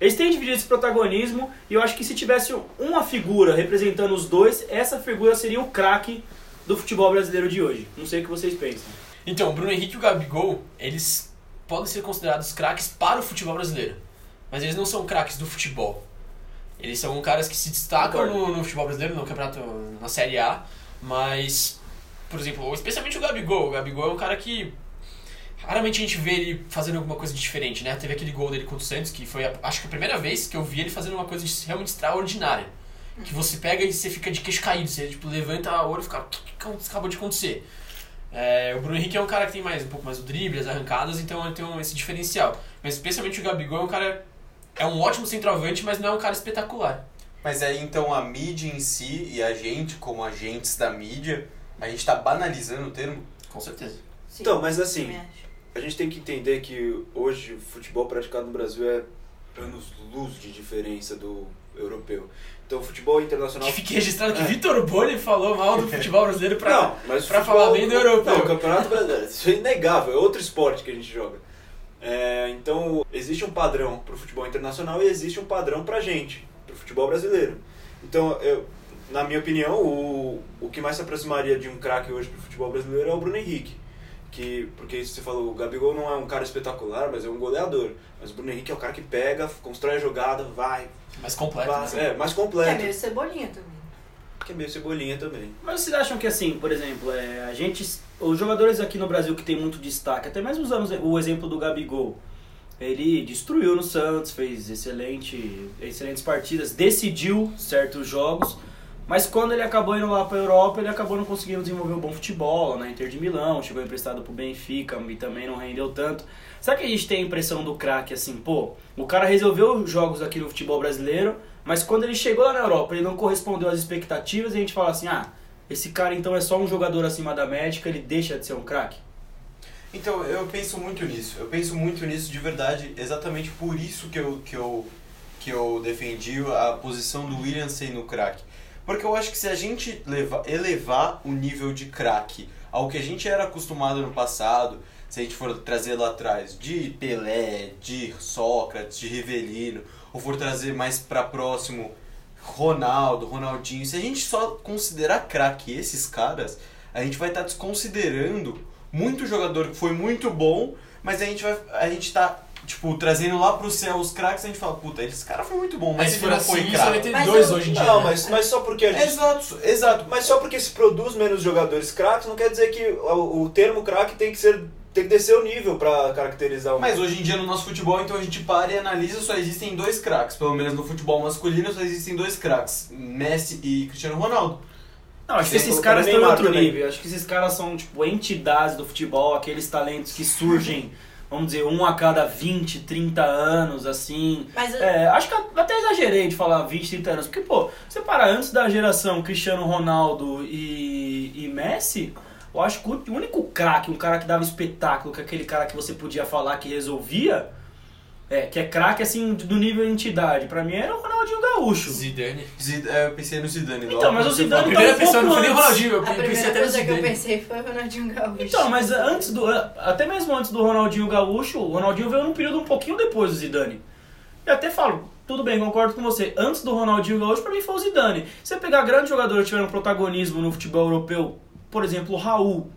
Eles 0.00 0.14
têm 0.14 0.30
dividido 0.30 0.56
esse 0.56 0.66
protagonismo 0.66 1.50
e 1.68 1.74
eu 1.74 1.82
acho 1.82 1.96
que 1.96 2.04
se 2.04 2.14
tivesse 2.14 2.54
uma 2.78 3.02
figura 3.02 3.54
representando 3.54 4.14
os 4.14 4.28
dois, 4.28 4.64
essa 4.68 5.00
figura 5.00 5.34
seria 5.34 5.60
o 5.60 5.70
craque 5.70 6.22
do 6.66 6.76
futebol 6.76 7.10
brasileiro 7.10 7.48
de 7.48 7.60
hoje. 7.60 7.88
Não 7.96 8.06
sei 8.06 8.20
o 8.20 8.22
que 8.22 8.30
vocês 8.30 8.54
pensam. 8.54 8.86
Então, 9.26 9.52
Bruno 9.52 9.72
Henrique 9.72 9.94
e 9.94 9.96
o 9.96 10.00
Gabigol, 10.00 10.62
eles 10.78 11.34
podem 11.66 11.86
ser 11.86 12.02
considerados 12.02 12.52
craques 12.52 12.88
para 12.88 13.20
o 13.20 13.22
futebol 13.22 13.54
brasileiro. 13.54 13.96
Mas 14.50 14.62
eles 14.62 14.76
não 14.76 14.86
são 14.86 15.04
craques 15.04 15.36
do 15.36 15.44
futebol. 15.44 16.06
Eles 16.80 16.98
são 16.98 17.20
caras 17.20 17.48
que 17.48 17.56
se 17.56 17.70
destacam 17.70 18.26
no, 18.26 18.56
no 18.56 18.62
futebol 18.62 18.86
brasileiro, 18.86 19.16
no 19.16 19.26
campeonato, 19.26 19.58
na 20.00 20.08
Série 20.08 20.38
A. 20.38 20.64
Mas, 21.02 21.80
por 22.28 22.38
exemplo, 22.40 22.72
especialmente 22.74 23.16
o 23.18 23.20
Gabigol. 23.20 23.68
O 23.68 23.70
Gabigol 23.70 24.10
é 24.10 24.12
um 24.14 24.16
cara 24.16 24.36
que 24.36 24.72
raramente 25.58 25.98
a 25.98 26.06
gente 26.06 26.18
vê 26.18 26.32
ele 26.32 26.64
fazendo 26.68 26.96
alguma 26.96 27.16
coisa 27.16 27.32
diferente, 27.34 27.84
né? 27.84 27.94
Teve 27.96 28.12
aquele 28.14 28.32
gol 28.32 28.50
dele 28.50 28.64
contra 28.64 28.78
o 28.78 28.80
Santos, 28.86 29.10
que 29.10 29.26
foi, 29.26 29.44
a- 29.44 29.54
acho 29.62 29.80
que 29.80 29.86
a 29.86 29.90
primeira 29.90 30.18
vez 30.18 30.46
que 30.46 30.56
eu 30.56 30.64
vi 30.64 30.80
ele 30.80 30.90
fazendo 30.90 31.14
uma 31.14 31.24
coisa 31.24 31.44
realmente 31.66 31.88
extraordinária. 31.88 32.66
Que 33.24 33.34
você 33.34 33.56
pega 33.56 33.82
e 33.82 33.92
você 33.92 34.08
fica 34.08 34.30
de 34.30 34.40
queixo 34.40 34.62
caído, 34.62 34.88
você 34.88 35.08
tipo, 35.08 35.28
levanta 35.28 35.70
a 35.70 35.84
olho 35.86 36.00
e 36.00 36.04
fica, 36.04 36.20
o 36.20 36.24
que, 36.26 36.38
que 36.40 36.66
acabou 36.88 37.08
de 37.08 37.16
acontecer? 37.16 37.68
É, 38.32 38.74
o 38.76 38.80
Bruno 38.80 38.96
Henrique 38.96 39.16
é 39.16 39.20
um 39.20 39.26
cara 39.26 39.46
que 39.46 39.52
tem 39.52 39.62
mais 39.62 39.82
um 39.82 39.88
pouco 39.88 40.04
mais 40.04 40.20
o 40.20 40.22
drible, 40.22 40.58
as 40.60 40.68
arrancadas, 40.68 41.18
então 41.18 41.44
ele 41.44 41.54
tem 41.54 41.64
um- 41.64 41.80
esse 41.80 41.94
diferencial. 41.96 42.62
Mas 42.82 42.94
especialmente 42.94 43.40
o 43.40 43.42
Gabigol 43.42 43.80
é 43.80 43.82
um 43.84 43.88
cara. 43.88 44.24
É 44.76 44.86
um 44.86 45.00
ótimo 45.00 45.26
centroavante, 45.26 45.82
mas 45.84 45.98
não 45.98 46.10
é 46.10 46.12
um 46.12 46.18
cara 46.18 46.32
espetacular. 46.34 47.07
Mas 47.44 47.62
aí 47.62 47.82
então 47.82 48.12
a 48.12 48.22
mídia 48.24 48.68
em 48.68 48.80
si 48.80 49.30
e 49.32 49.42
a 49.42 49.54
gente, 49.54 49.96
como 49.96 50.22
agentes 50.24 50.76
da 50.76 50.90
mídia, 50.90 51.48
a 51.80 51.88
gente 51.88 52.04
tá 52.04 52.14
banalizando 52.16 52.88
o 52.88 52.90
termo? 52.90 53.22
Com 53.50 53.60
certeza. 53.60 53.96
Sim, 54.28 54.42
Então, 54.42 54.60
mas 54.60 54.78
assim. 54.80 55.16
A 55.74 55.80
gente 55.80 55.96
tem 55.96 56.10
que 56.10 56.18
entender 56.18 56.60
que 56.60 57.04
hoje 57.14 57.54
o 57.54 57.60
futebol 57.60 58.06
praticado 58.06 58.46
no 58.46 58.52
Brasil 58.52 58.90
é 58.90 59.02
anos 59.60 59.92
luz 60.12 60.34
de 60.40 60.50
diferença 60.52 61.14
do 61.16 61.46
europeu. 61.76 62.28
Então 62.66 62.80
o 62.80 62.82
futebol 62.82 63.20
internacional. 63.20 63.68
Que 63.68 63.74
fique 63.74 63.94
registrado 63.94 64.32
que 64.34 64.40
É. 64.40 64.44
Vitor 64.44 64.84
Boni 64.84 65.16
falou 65.18 65.56
mal 65.56 65.80
do 65.80 65.86
futebol 65.88 66.24
brasileiro 66.24 66.56
pra. 66.56 66.70
não, 66.82 66.96
mas 67.06 67.26
pra 67.26 67.38
futebol- 67.44 67.60
falar 67.62 67.72
bem 67.72 67.88
do 67.88 67.94
europeu. 67.94 68.32
Não, 68.38 68.44
o 68.44 68.46
Campeonato 68.46 68.88
Brasileiro, 68.88 69.24
isso 69.26 69.48
é 69.48 69.52
inegável, 69.52 70.12
é 70.14 70.16
outro 70.16 70.40
esporte 70.40 70.82
que 70.82 70.90
a 70.90 70.94
gente 70.94 71.10
joga. 71.12 71.38
É, 72.00 72.50
então, 72.50 73.04
existe 73.12 73.44
um 73.44 73.50
padrão 73.50 73.98
pro 74.00 74.16
futebol 74.16 74.46
internacional 74.46 75.00
e 75.02 75.06
existe 75.06 75.38
um 75.40 75.44
padrão 75.44 75.84
pra 75.84 76.00
gente, 76.00 76.46
futebol 76.78 77.08
brasileiro. 77.08 77.56
Então, 78.02 78.32
eu, 78.42 78.66
na 79.10 79.24
minha 79.24 79.38
opinião, 79.38 79.82
o, 79.82 80.42
o 80.60 80.68
que 80.68 80.80
mais 80.80 80.96
se 80.96 81.02
aproximaria 81.02 81.58
de 81.58 81.68
um 81.68 81.76
craque 81.78 82.12
hoje 82.12 82.28
pro 82.28 82.40
futebol 82.40 82.70
brasileiro 82.70 83.10
é 83.10 83.12
o 83.14 83.18
Bruno 83.18 83.36
Henrique. 83.36 83.76
Que, 84.30 84.68
porque 84.76 85.04
você 85.04 85.20
falou, 85.22 85.50
o 85.50 85.54
Gabigol 85.54 85.94
não 85.94 86.08
é 86.08 86.16
um 86.16 86.26
cara 86.26 86.44
espetacular, 86.44 87.08
mas 87.10 87.24
é 87.24 87.28
um 87.28 87.38
goleador. 87.38 87.90
Mas 88.20 88.30
o 88.30 88.34
Bruno 88.34 88.50
Henrique 88.52 88.70
é 88.70 88.74
o 88.74 88.78
cara 88.78 88.92
que 88.92 89.00
pega, 89.00 89.48
constrói 89.62 89.96
a 89.96 89.98
jogada, 89.98 90.44
vai, 90.44 90.86
Mais 91.20 91.34
completo. 91.34 91.70
vai 91.70 91.90
né? 91.94 92.10
é, 92.10 92.14
mais 92.14 92.32
Que 92.34 92.40
é 92.40 92.44
completo. 92.44 92.82
meio 92.82 92.94
cebolinha 92.94 93.48
também. 93.48 93.78
Que 94.44 94.52
é 94.52 94.54
meio 94.54 94.70
cebolinha 94.70 95.16
também. 95.16 95.50
Mas 95.62 95.80
vocês 95.80 95.94
acham 95.94 96.18
que 96.18 96.26
assim, 96.26 96.58
por 96.58 96.70
exemplo, 96.70 97.10
é, 97.10 97.44
a 97.44 97.54
gente, 97.54 97.84
os 98.20 98.38
jogadores 98.38 98.80
aqui 98.80 98.98
no 98.98 99.06
Brasil 99.06 99.34
que 99.34 99.42
tem 99.42 99.56
muito 99.58 99.78
destaque, 99.78 100.28
até 100.28 100.40
mesmo 100.42 100.62
usamos 100.62 100.90
o 100.90 101.18
exemplo 101.18 101.48
do 101.48 101.58
Gabigol, 101.58 102.18
ele 102.80 103.22
destruiu 103.22 103.74
no 103.74 103.82
Santos, 103.82 104.30
fez 104.30 104.70
excelente, 104.70 105.68
excelentes 105.80 106.22
partidas, 106.22 106.72
decidiu 106.72 107.52
certos 107.56 108.06
jogos, 108.06 108.56
mas 109.08 109.26
quando 109.26 109.52
ele 109.52 109.62
acabou 109.62 109.96
indo 109.96 110.06
lá 110.06 110.26
para 110.26 110.38
Europa, 110.38 110.80
ele 110.80 110.88
acabou 110.88 111.16
não 111.16 111.24
conseguindo 111.24 111.62
desenvolver 111.62 111.94
um 111.94 111.98
bom 111.98 112.12
futebol 112.12 112.78
na 112.78 112.90
Inter 112.90 113.08
de 113.08 113.18
Milão, 113.18 113.62
chegou 113.62 113.82
emprestado 113.82 114.20
pro 114.22 114.32
Benfica 114.32 114.96
e 115.08 115.16
também 115.16 115.46
não 115.46 115.56
rendeu 115.56 115.90
tanto. 115.90 116.24
Será 116.60 116.76
que 116.76 116.84
a 116.84 116.88
gente 116.88 117.08
tem 117.08 117.22
a 117.22 117.26
impressão 117.26 117.64
do 117.64 117.74
craque 117.74 118.12
assim, 118.12 118.36
pô, 118.36 118.74
o 118.96 119.06
cara 119.06 119.24
resolveu 119.24 119.74
os 119.76 119.90
jogos 119.90 120.20
aqui 120.20 120.38
no 120.38 120.48
futebol 120.48 120.78
brasileiro, 120.78 121.36
mas 121.64 121.82
quando 121.82 122.04
ele 122.04 122.14
chegou 122.14 122.44
lá 122.44 122.52
na 122.52 122.60
Europa, 122.60 122.94
ele 122.94 123.02
não 123.02 123.16
correspondeu 123.16 123.68
às 123.70 123.78
expectativas 123.78 124.52
e 124.52 124.58
a 124.58 124.60
gente 124.60 124.74
fala 124.74 124.90
assim, 124.90 125.08
ah, 125.08 125.32
esse 125.70 125.88
cara 125.88 126.14
então 126.14 126.36
é 126.36 126.40
só 126.40 126.58
um 126.58 126.66
jogador 126.66 127.04
acima 127.04 127.34
da 127.34 127.46
médica, 127.46 127.88
ele 127.88 128.00
deixa 128.00 128.38
de 128.38 128.46
ser 128.46 128.54
um 128.54 128.62
craque? 128.62 129.07
Então, 129.92 130.22
eu 130.24 130.46
penso 130.46 130.78
muito 130.78 131.04
nisso. 131.04 131.36
Eu 131.38 131.46
penso 131.46 131.74
muito 131.74 132.04
nisso 132.04 132.30
de 132.30 132.38
verdade, 132.38 132.92
exatamente 132.96 133.50
por 133.50 133.78
isso 133.78 134.08
que 134.08 134.18
eu, 134.18 134.42
que 134.44 134.54
eu, 134.54 134.86
que 135.40 135.50
eu 135.50 135.80
defendi 135.82 136.40
a 136.40 136.72
posição 136.80 137.26
do 137.26 137.40
William 137.40 137.68
sendo 137.68 138.02
craque. 138.02 138.42
Porque 138.84 139.04
eu 139.04 139.16
acho 139.16 139.30
que 139.30 139.38
se 139.38 139.48
a 139.48 139.54
gente 139.54 140.02
leva, 140.06 140.42
elevar 140.46 141.20
o 141.24 141.32
nível 141.32 141.72
de 141.72 141.86
craque 141.86 142.48
ao 142.70 142.88
que 142.88 142.98
a 142.98 143.02
gente 143.02 143.28
era 143.28 143.44
acostumado 143.44 144.02
no 144.02 144.12
passado, 144.12 144.78
se 145.08 145.20
a 145.20 145.22
gente 145.22 145.34
for 145.34 145.56
trazer 145.58 145.94
lá 145.94 146.10
atrás 146.10 146.58
de 146.58 146.90
Pelé, 147.00 147.72
de 147.80 148.14
Sócrates, 148.18 148.98
de 148.98 149.08
Rivelino, 149.08 149.82
ou 150.12 150.20
for 150.20 150.36
trazer 150.36 150.74
mais 150.74 150.98
para 150.98 151.22
próximo 151.22 151.92
Ronaldo, 152.42 153.26
Ronaldinho, 153.26 153.84
se 153.86 153.96
a 153.96 154.00
gente 154.00 154.20
só 154.20 154.52
considerar 154.52 155.28
craque 155.28 155.72
esses 155.72 156.06
caras, 156.06 156.58
a 156.92 157.02
gente 157.02 157.16
vai 157.16 157.28
estar 157.28 157.42
desconsiderando 157.42 158.58
muito 158.92 159.26
jogador 159.26 159.68
que 159.68 159.74
foi 159.76 159.92
muito 159.92 160.30
bom, 160.30 160.74
mas 161.02 161.20
a 161.22 161.24
gente 161.26 161.42
vai 161.42 161.56
a 161.72 161.88
gente 161.88 162.12
tá 162.12 162.40
tipo 162.66 162.98
trazendo 162.98 163.38
lá 163.38 163.54
pro 163.56 163.70
céu 163.70 163.96
os 163.96 164.12
craques, 164.12 164.44
a 164.44 164.48
gente 164.48 164.58
fala, 164.58 164.74
puta, 164.74 165.02
esse 165.02 165.24
cara 165.24 165.42
foi 165.42 165.56
muito 165.56 165.78
bom, 165.78 165.94
mas 165.94 166.12
Mas 166.12 166.22
ele 166.22 166.30
não 166.30 166.36
assim, 166.36 166.50
foi 166.52 166.60
isso 166.60 166.70
vai 166.76 166.86
craque. 166.90 167.00
ter 167.00 167.10
Mas 167.12 167.26
dois 167.26 167.50
eu- 167.50 167.56
hoje 167.56 167.70
em 167.70 167.72
dia. 167.72 167.82
Não, 167.84 167.98
né? 167.98 168.04
mas, 168.04 168.28
mas 168.28 168.46
só 168.46 168.60
porque 168.60 168.84
a 168.86 168.92
gente 168.92 169.04
Exato, 169.08 169.58
exato. 169.64 170.04
Mas 170.10 170.24
só 170.26 170.36
porque 170.38 170.60
se 170.60 170.70
produz 170.70 171.14
menos 171.14 171.40
jogadores 171.42 171.92
craques, 171.92 172.26
não 172.28 172.36
quer 172.36 172.50
dizer 172.50 172.68
que 172.68 172.84
o, 172.90 173.42
o 173.44 173.48
termo 173.50 173.82
craque 173.82 174.16
tem 174.16 174.32
que 174.32 174.38
ser 174.38 174.64
tem 174.92 175.04
que 175.04 175.10
descer 175.10 175.36
o 175.36 175.44
nível 175.44 175.76
pra 175.76 176.12
caracterizar 176.12 176.74
um. 176.74 176.78
Mas 176.80 176.98
hoje 176.98 177.20
em 177.20 177.22
dia 177.22 177.36
no 177.36 177.46
nosso 177.46 177.64
futebol, 177.66 178.00
então 178.00 178.16
a 178.16 178.20
gente 178.22 178.40
para 178.40 178.72
e 178.72 178.78
analisa, 178.78 179.20
só 179.20 179.34
existem 179.34 179.76
dois 179.76 180.00
craques. 180.00 180.36
Pelo 180.36 180.54
menos 180.54 180.72
no 180.74 180.82
futebol 180.82 181.22
masculino 181.22 181.72
só 181.72 181.80
existem 181.82 182.16
dois 182.16 182.36
craques, 182.36 182.88
Messi 182.90 183.60
e 183.62 183.86
Cristiano 183.86 184.16
Ronaldo. 184.20 184.60
Não, 185.28 185.36
acho 185.36 185.50
que 185.50 185.56
esses 185.56 185.78
caras 185.78 186.06
estão 186.06 186.22
em 186.22 186.24
outro 186.24 186.46
também. 186.46 186.62
nível. 186.64 186.88
Acho 186.88 187.00
que 187.00 187.06
esses 187.06 187.24
caras 187.24 187.52
são, 187.52 187.76
tipo, 187.76 188.02
entidades 188.04 188.76
do 188.76 188.84
futebol, 188.86 189.34
aqueles 189.34 189.68
talentos 189.68 190.12
que 190.14 190.24
surgem, 190.24 190.90
vamos 191.30 191.46
dizer, 191.52 191.64
um 191.66 191.84
a 191.84 191.92
cada 191.92 192.24
20, 192.24 192.80
30 192.80 193.22
anos, 193.22 193.86
assim. 193.86 194.46
Mas 194.54 194.74
É, 194.74 195.06
acho 195.08 195.28
que 195.28 195.34
eu 195.34 195.50
até 195.54 195.76
exagerei 195.76 196.28
de 196.28 196.34
falar 196.34 196.62
20, 196.62 196.88
30 196.88 197.10
anos. 197.10 197.26
Porque, 197.26 197.40
pô, 197.42 197.70
você 197.86 198.00
parar 198.00 198.30
antes 198.30 198.50
da 198.50 198.68
geração 198.70 199.22
Cristiano 199.22 199.64
Ronaldo 199.64 200.42
e, 200.44 201.44
e 201.44 201.48
Messi, 201.48 202.14
eu 202.54 202.62
acho 202.62 202.82
que 202.82 202.88
o 203.10 203.14
único 203.14 203.42
craque, 203.44 203.90
um 203.90 203.96
cara 203.96 204.18
que 204.18 204.26
dava 204.26 204.42
espetáculo, 204.42 205.12
que 205.12 205.20
é 205.20 205.24
aquele 205.24 205.44
cara 205.44 205.66
que 205.66 205.76
você 205.76 205.92
podia 205.92 206.24
falar 206.24 206.56
que 206.56 206.70
resolvia, 206.70 207.50
é, 208.30 208.42
que 208.42 208.58
é 208.58 208.64
craque, 208.66 209.02
assim, 209.02 209.34
do 209.34 209.56
nível 209.56 209.88
entidade, 209.88 210.46
pra 210.46 210.62
mim 210.62 210.74
era 210.74 210.94
o 210.94 211.00
Ronaldinho 211.00 211.40
Gaúcho. 211.40 211.90
Zidane. 211.90 212.44
Zid- 212.60 212.86
é, 212.88 213.06
eu 213.06 213.12
pensei 213.12 213.40
no 213.40 213.48
Zidane. 213.48 213.86
Então, 213.86 213.98
logo 213.98 214.12
mas 214.12 214.26
o 214.26 214.30
Zidane 214.32 214.52
A 214.52 214.56
falou. 214.64 214.68
primeira 214.76 214.94
um 214.94 214.98
pessoa 214.98 215.22
não 215.22 215.28
pouco 215.30 215.40
foi 215.40 215.48
nem 215.48 215.50
o. 215.50 215.60
Ronaldinho, 215.60 215.92
eu 215.92 215.98
a 215.98 216.04
pensei 216.04 216.22
primeira 216.24 216.48
até 216.50 216.58
no 216.58 216.64
coisa 216.64 216.84
que 216.84 216.90
eu 216.90 216.94
Zidane. 216.96 217.08
pensei 217.14 217.40
foi 217.40 217.58
o 217.58 217.62
Ronaldinho 217.62 218.14
Gaúcho. 218.14 218.36
Então, 218.42 218.68
mas 218.70 218.90
antes 218.90 219.32
do. 219.32 219.46
Até 219.48 220.06
mesmo 220.06 220.36
antes 220.36 220.50
do 220.50 220.62
Ronaldinho 220.62 221.08
Gaúcho, 221.08 221.58
o 221.58 221.72
Ronaldinho 221.72 222.10
veio 222.10 222.24
num 222.24 222.32
período 222.34 222.58
um 222.60 222.64
pouquinho 222.64 222.96
depois 222.96 223.30
do 223.30 223.36
Zidane. 223.36 223.80
E 224.46 224.50
até 224.50 224.70
falo, 224.70 225.10
tudo 225.26 225.42
bem, 225.42 225.58
concordo 225.58 225.94
com 225.94 226.02
você. 226.02 226.32
Antes 226.36 226.62
do 226.62 226.74
Ronaldinho 226.74 227.18
Gaúcho, 227.18 227.42
pra 227.42 227.50
mim 227.52 227.60
foi 227.62 227.74
o 227.74 227.78
Zidane. 227.78 228.26
Se 228.44 228.54
você 228.54 228.56
pegar 228.60 228.82
grandes 228.82 229.08
jogadores 229.08 229.44
que 229.44 229.48
tiveram 229.50 229.68
protagonismo 229.70 230.40
no 230.42 230.52
futebol 230.52 230.84
europeu, 230.86 231.38
por 231.70 231.84
exemplo, 231.84 232.14
o 232.14 232.18
Raul 232.18 232.70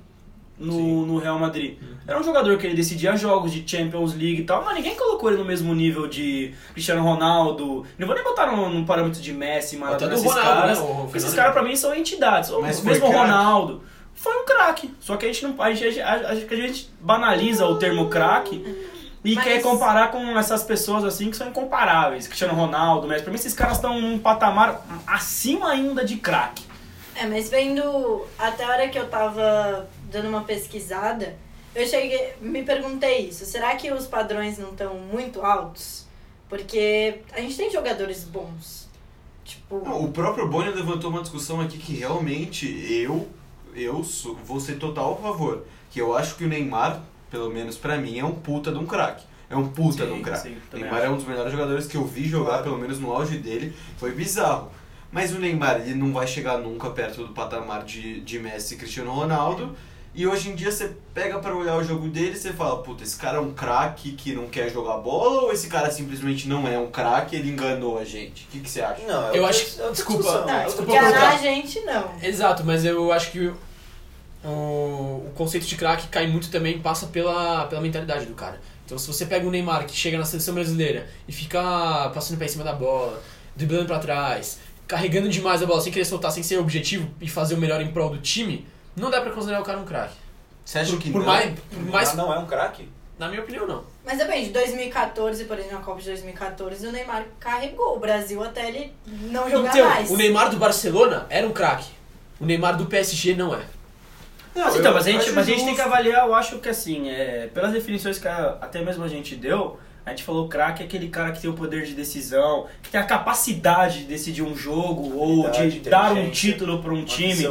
no, 0.62 1.06
no 1.06 1.18
Real 1.18 1.38
Madrid. 1.40 1.78
Era 2.08 2.20
um 2.20 2.24
jogador 2.24 2.58
que 2.58 2.66
ele 2.66 2.76
decidia 2.76 3.16
jogos 3.16 3.52
de 3.52 3.64
Champions 3.70 4.14
League 4.14 4.42
e 4.42 4.44
tal, 4.44 4.64
mas 4.66 4.76
ninguém 4.76 4.96
colocou 4.96 5.30
ele 5.30 5.38
no 5.38 5.46
mesmo 5.46 5.74
nível 5.74 6.08
de 6.08 6.54
Cristiano 6.74 7.04
Ronaldo. 7.04 7.86
Não 7.98 8.08
vou 8.08 8.16
nem 8.16 8.24
botar 8.24 8.48
no, 8.48 8.70
no 8.70 8.86
parâmetro 8.86 9.22
de 9.22 9.32
Messi, 9.34 9.78
Maradona, 9.78 10.10
do 10.12 10.16
esses 10.16 10.26
Ronaldo, 10.30 10.50
caras. 10.52 10.80
né, 10.80 10.86
porque 11.04 11.18
esses 11.18 11.34
caras 11.34 11.54
pra 11.54 11.64
mim 11.64 11.76
são 11.76 11.94
entidades. 11.94 12.50
O 12.50 12.62
Mas 12.62 12.82
mesmo. 12.82 13.08
Ronaldo. 13.08 13.84
Foi 14.14 14.36
um 14.36 14.46
craque. 14.46 14.94
Só 15.00 15.16
que 15.18 15.26
a 15.26 15.32
gente 15.32 15.44
não. 15.48 15.62
A 15.64 15.74
gente, 15.74 16.00
a, 16.02 16.36
que 16.36 16.54
a 16.54 16.58
gente 16.58 16.90
banaliza 17.00 17.66
o 17.66 17.78
termo 17.78 18.08
craque 18.10 18.64
e 19.24 19.36
Mas- 19.36 19.44
quer 19.44 19.62
comparar 19.62 20.12
com 20.12 20.38
essas 20.38 20.64
pessoas 20.64 21.04
assim 21.04 21.30
que 21.32 21.38
são 21.38 21.48
incomparáveis. 21.48 22.28
Cristiano 22.28 22.54
Ronaldo, 22.54 23.08
Messi. 23.08 23.24
Pra 23.24 23.32
mim 23.32 23.38
esses 23.40 23.54
caras 23.54 23.78
estão 23.78 24.00
num 24.02 24.20
patamar 24.20 24.86
acima 25.08 25.70
ainda 25.72 26.04
de 26.04 26.18
craque. 26.18 26.64
É, 27.16 27.26
mas 27.28 27.50
vendo 27.50 28.26
até 28.40 28.64
a 28.64 28.70
hora 28.70 28.88
que 28.90 28.98
eu 28.98 29.08
tava 29.08 29.88
dando 30.12 30.30
uma 30.30 30.44
pesquisada, 30.44 31.36
eu 31.74 31.86
cheguei, 31.88 32.34
me 32.42 32.64
perguntei 32.64 33.28
isso. 33.30 33.46
Será 33.46 33.76
que 33.76 33.92
os 33.92 34.06
padrões 34.08 34.58
não 34.58 34.72
estão 34.72 34.96
muito 34.96 35.42
altos? 35.42 36.06
Porque 36.50 37.20
a 37.32 37.40
gente 37.40 37.56
tem 37.56 37.72
jogadores 37.72 38.26
bons. 38.26 38.90
Tipo, 39.44 39.82
Não, 39.84 40.04
o 40.04 40.12
próprio 40.12 40.48
Boni 40.50 40.70
levantou 40.70 41.10
uma 41.10 41.22
discussão 41.22 41.62
aqui 41.62 41.78
que 41.78 41.94
realmente 41.96 42.68
eu, 42.92 43.28
eu 43.74 44.04
sou, 44.04 44.36
vou 44.36 44.60
ser 44.60 44.76
total 44.78 45.14
a 45.14 45.22
favor. 45.22 45.66
Que 45.90 46.00
eu 46.02 46.16
acho 46.16 46.36
que 46.36 46.44
o 46.44 46.48
Neymar, 46.48 47.02
pelo 47.30 47.50
menos 47.50 47.78
pra 47.78 47.98
mim, 47.98 48.20
é 48.20 48.26
um 48.26 48.36
puta 48.36 48.72
de 48.72 48.78
um 48.78 48.86
craque. 48.86 49.24
É 49.50 49.56
um 49.56 49.68
puta 49.70 50.06
de 50.06 50.12
um 50.12 50.18
Sim, 50.18 50.22
craque. 50.24 50.42
sim, 50.50 50.56
O 50.56 50.62
também 50.70 50.84
Neymar 50.86 51.04
é 51.04 51.10
um 51.10 51.16
dos 51.16 51.26
melhores 51.26 51.52
jogadores 51.52 51.88
que 51.88 51.96
eu 51.98 52.06
vi 52.06 52.28
jogar, 52.28 52.64
pelo 52.64 52.78
menos 52.78 53.00
no 53.00 53.12
auge 53.12 53.38
dele. 53.38 53.74
Foi 53.98 54.12
bizarro. 54.12 54.72
Mas 55.12 55.34
o 55.34 55.40
Neymar, 55.40 55.82
ele 55.82 55.96
não 55.96 56.14
vai 56.14 56.26
chegar 56.28 56.58
nunca 56.58 56.90
perto 56.90 57.26
do 57.26 57.34
patamar 57.34 57.84
de, 57.84 58.22
de 58.22 58.40
Messi 58.40 58.76
e 58.76 58.78
Cristiano 58.78 59.12
Ronaldo. 59.12 59.76
E 60.14 60.28
hoje 60.28 60.50
em 60.50 60.56
dia 60.56 60.70
você 60.72 60.92
pega 61.14 61.40
pra 61.40 61.56
olhar 61.56 61.78
o 61.78 61.84
jogo 61.84 62.10
dele 62.10 62.32
e 62.32 62.38
você 62.38 62.52
fala, 62.52 62.84
puta, 62.84 63.02
esse 63.04 63.16
cara 63.16 63.38
é 63.38 63.40
um 63.40 63.54
craque 63.54 64.12
que 64.12 64.34
não 64.34 64.48
quer 64.48 64.70
jogar 64.70 64.98
bola 64.98 65.44
ou 65.44 65.54
esse 65.54 65.68
cara 65.68 65.90
simplesmente 65.90 66.50
não 66.50 66.68
é 66.68 66.78
um 66.78 66.92
craque 66.92 67.34
ele 67.36 67.50
enganou 67.50 67.98
a 67.98 68.04
gente? 68.04 68.44
O 68.44 68.48
que, 68.52 68.60
que 68.60 68.70
você 68.70 68.82
acha? 68.82 69.02
Não, 69.08 69.28
é 69.30 69.38
Eu 69.38 69.44
outra- 69.44 69.48
acho 69.50 69.66
que- 69.68 69.82
é 69.82 69.90
desculpa, 69.92 70.46
não, 70.46 70.66
desculpa 70.66 70.92
enganar 70.92 71.30
a 71.30 71.38
gente 71.38 71.80
não. 71.82 72.12
Exato, 72.22 72.64
mas 72.66 72.84
eu 72.84 73.10
acho 73.14 73.32
que 73.32 73.52
o, 74.44 74.48
o 74.50 75.32
conceito 75.36 75.66
de 75.66 75.76
craque 75.76 76.08
cai 76.08 76.28
muito 76.28 76.50
também, 76.50 76.80
passa 76.80 77.08
pela, 77.08 77.66
pela 77.68 77.80
mentalidade 77.82 78.26
do 78.26 78.34
cara. 78.34 78.60
Então 78.86 78.98
se 78.98 79.08
você 79.08 79.26
pega 79.26 79.48
o 79.48 79.52
Neymar 79.52 79.86
que 79.86 79.96
chega 79.96 80.18
na 80.18 80.26
seleção 80.26 80.54
brasileira 80.54 81.08
e 81.28 81.32
fica 81.32 82.12
passando 82.14 82.38
pé 82.38 82.46
em 82.46 82.50
cima 82.50 82.64
da 82.64 82.74
bola, 82.74 83.22
driblando 83.56 83.86
pra 83.86 84.00
trás, 84.00 84.60
carregando 84.88 85.30
demais 85.30 85.64
a 85.64 85.66
bola 85.66 85.80
sem 85.80 85.92
querer 85.92 86.04
soltar, 86.04 86.32
sem 86.34 86.44
ser 86.44 86.58
objetivo 86.58 87.10
e 87.22 87.30
fazer 87.30 87.56
o 87.56 87.58
melhor 87.58 87.80
em 87.82 87.88
prol 87.92 88.10
do 88.10 88.18
time, 88.18 88.68
não 88.96 89.10
dá 89.10 89.22
pra 89.22 89.32
considerar 89.32 89.62
o 89.62 89.64
cara 89.66 89.78
um 89.80 89.86
craque. 89.86 90.16
Você 90.66 90.80
acha 90.80 90.92
Por, 90.92 91.00
que 91.00 91.12
por 91.12 91.20
não? 91.20 91.26
mais, 91.28 91.60
por 91.60 91.84
mais, 91.86 92.14
não 92.16 92.34
é 92.34 92.40
um 92.40 92.46
craque? 92.46 92.88
na 93.20 93.28
minha 93.30 93.42
opinião 93.44 93.68
não. 93.68 93.84
Mas 94.04 94.18
depende, 94.18 94.50
2014, 94.50 95.46
por 95.46 95.56
exemplo, 95.60 95.78
na 95.78 95.84
Copa 95.84 96.00
de 96.00 96.08
2014, 96.08 96.88
o 96.88 96.92
Neymar 96.92 97.24
carregou 97.40 97.96
o 97.96 98.00
Brasil 98.00 98.44
até 98.44 98.68
ele 98.68 98.92
não 99.06 99.48
jogar 99.48 99.70
Então, 99.76 99.88
mais. 99.88 100.10
o 100.10 100.18
Neymar 100.18 100.50
do 100.50 100.58
Barcelona 100.58 101.28
era 101.30 101.46
um 101.46 101.52
craque. 101.52 101.92
O 102.40 102.46
Neymar 102.48 102.76
do 102.78 102.88
PSG 102.88 103.36
não 103.36 103.54
é. 103.54 103.64
Não, 104.56 104.64
Mas, 104.66 104.76
então, 104.76 104.92
mas, 104.94 105.06
a 105.06 105.12
gente, 105.12 105.32
mas 105.34 105.48
a 105.48 105.52
gente 105.52 105.64
tem 105.66 105.76
que 105.76 105.82
avaliar, 105.82 106.26
eu 106.28 106.34
acho 106.34 106.58
que 106.58 106.68
assim, 106.70 107.10
é, 107.12 107.48
pelas 107.54 107.72
definições 107.72 108.18
que 108.18 108.28
a- 108.28 108.58
até 108.60 108.82
mesmo 108.82 109.04
a 109.04 109.08
gente 109.08 109.36
deu, 109.36 109.80
a 110.06 110.10
gente 110.10 110.24
falou 110.24 110.48
craque 110.48 110.82
é 110.82 110.86
aquele 110.86 111.10
cara 111.10 111.32
que 111.32 111.40
tem 111.40 111.50
o 111.50 111.54
poder 111.54 111.86
de 111.86 111.94
decisão, 111.94 112.68
que 112.82 112.90
tem 112.90 113.00
a 113.00 113.04
capacidade 113.04 114.00
de 114.00 114.06
decidir 114.06 114.42
um 114.42 114.56
jogo 114.56 115.16
ou 115.16 115.50
de 115.52 115.80
dar 115.82 116.12
um 116.14 116.30
título 116.32 116.82
para 116.82 116.92
um 116.94 117.06
time. 117.06 117.44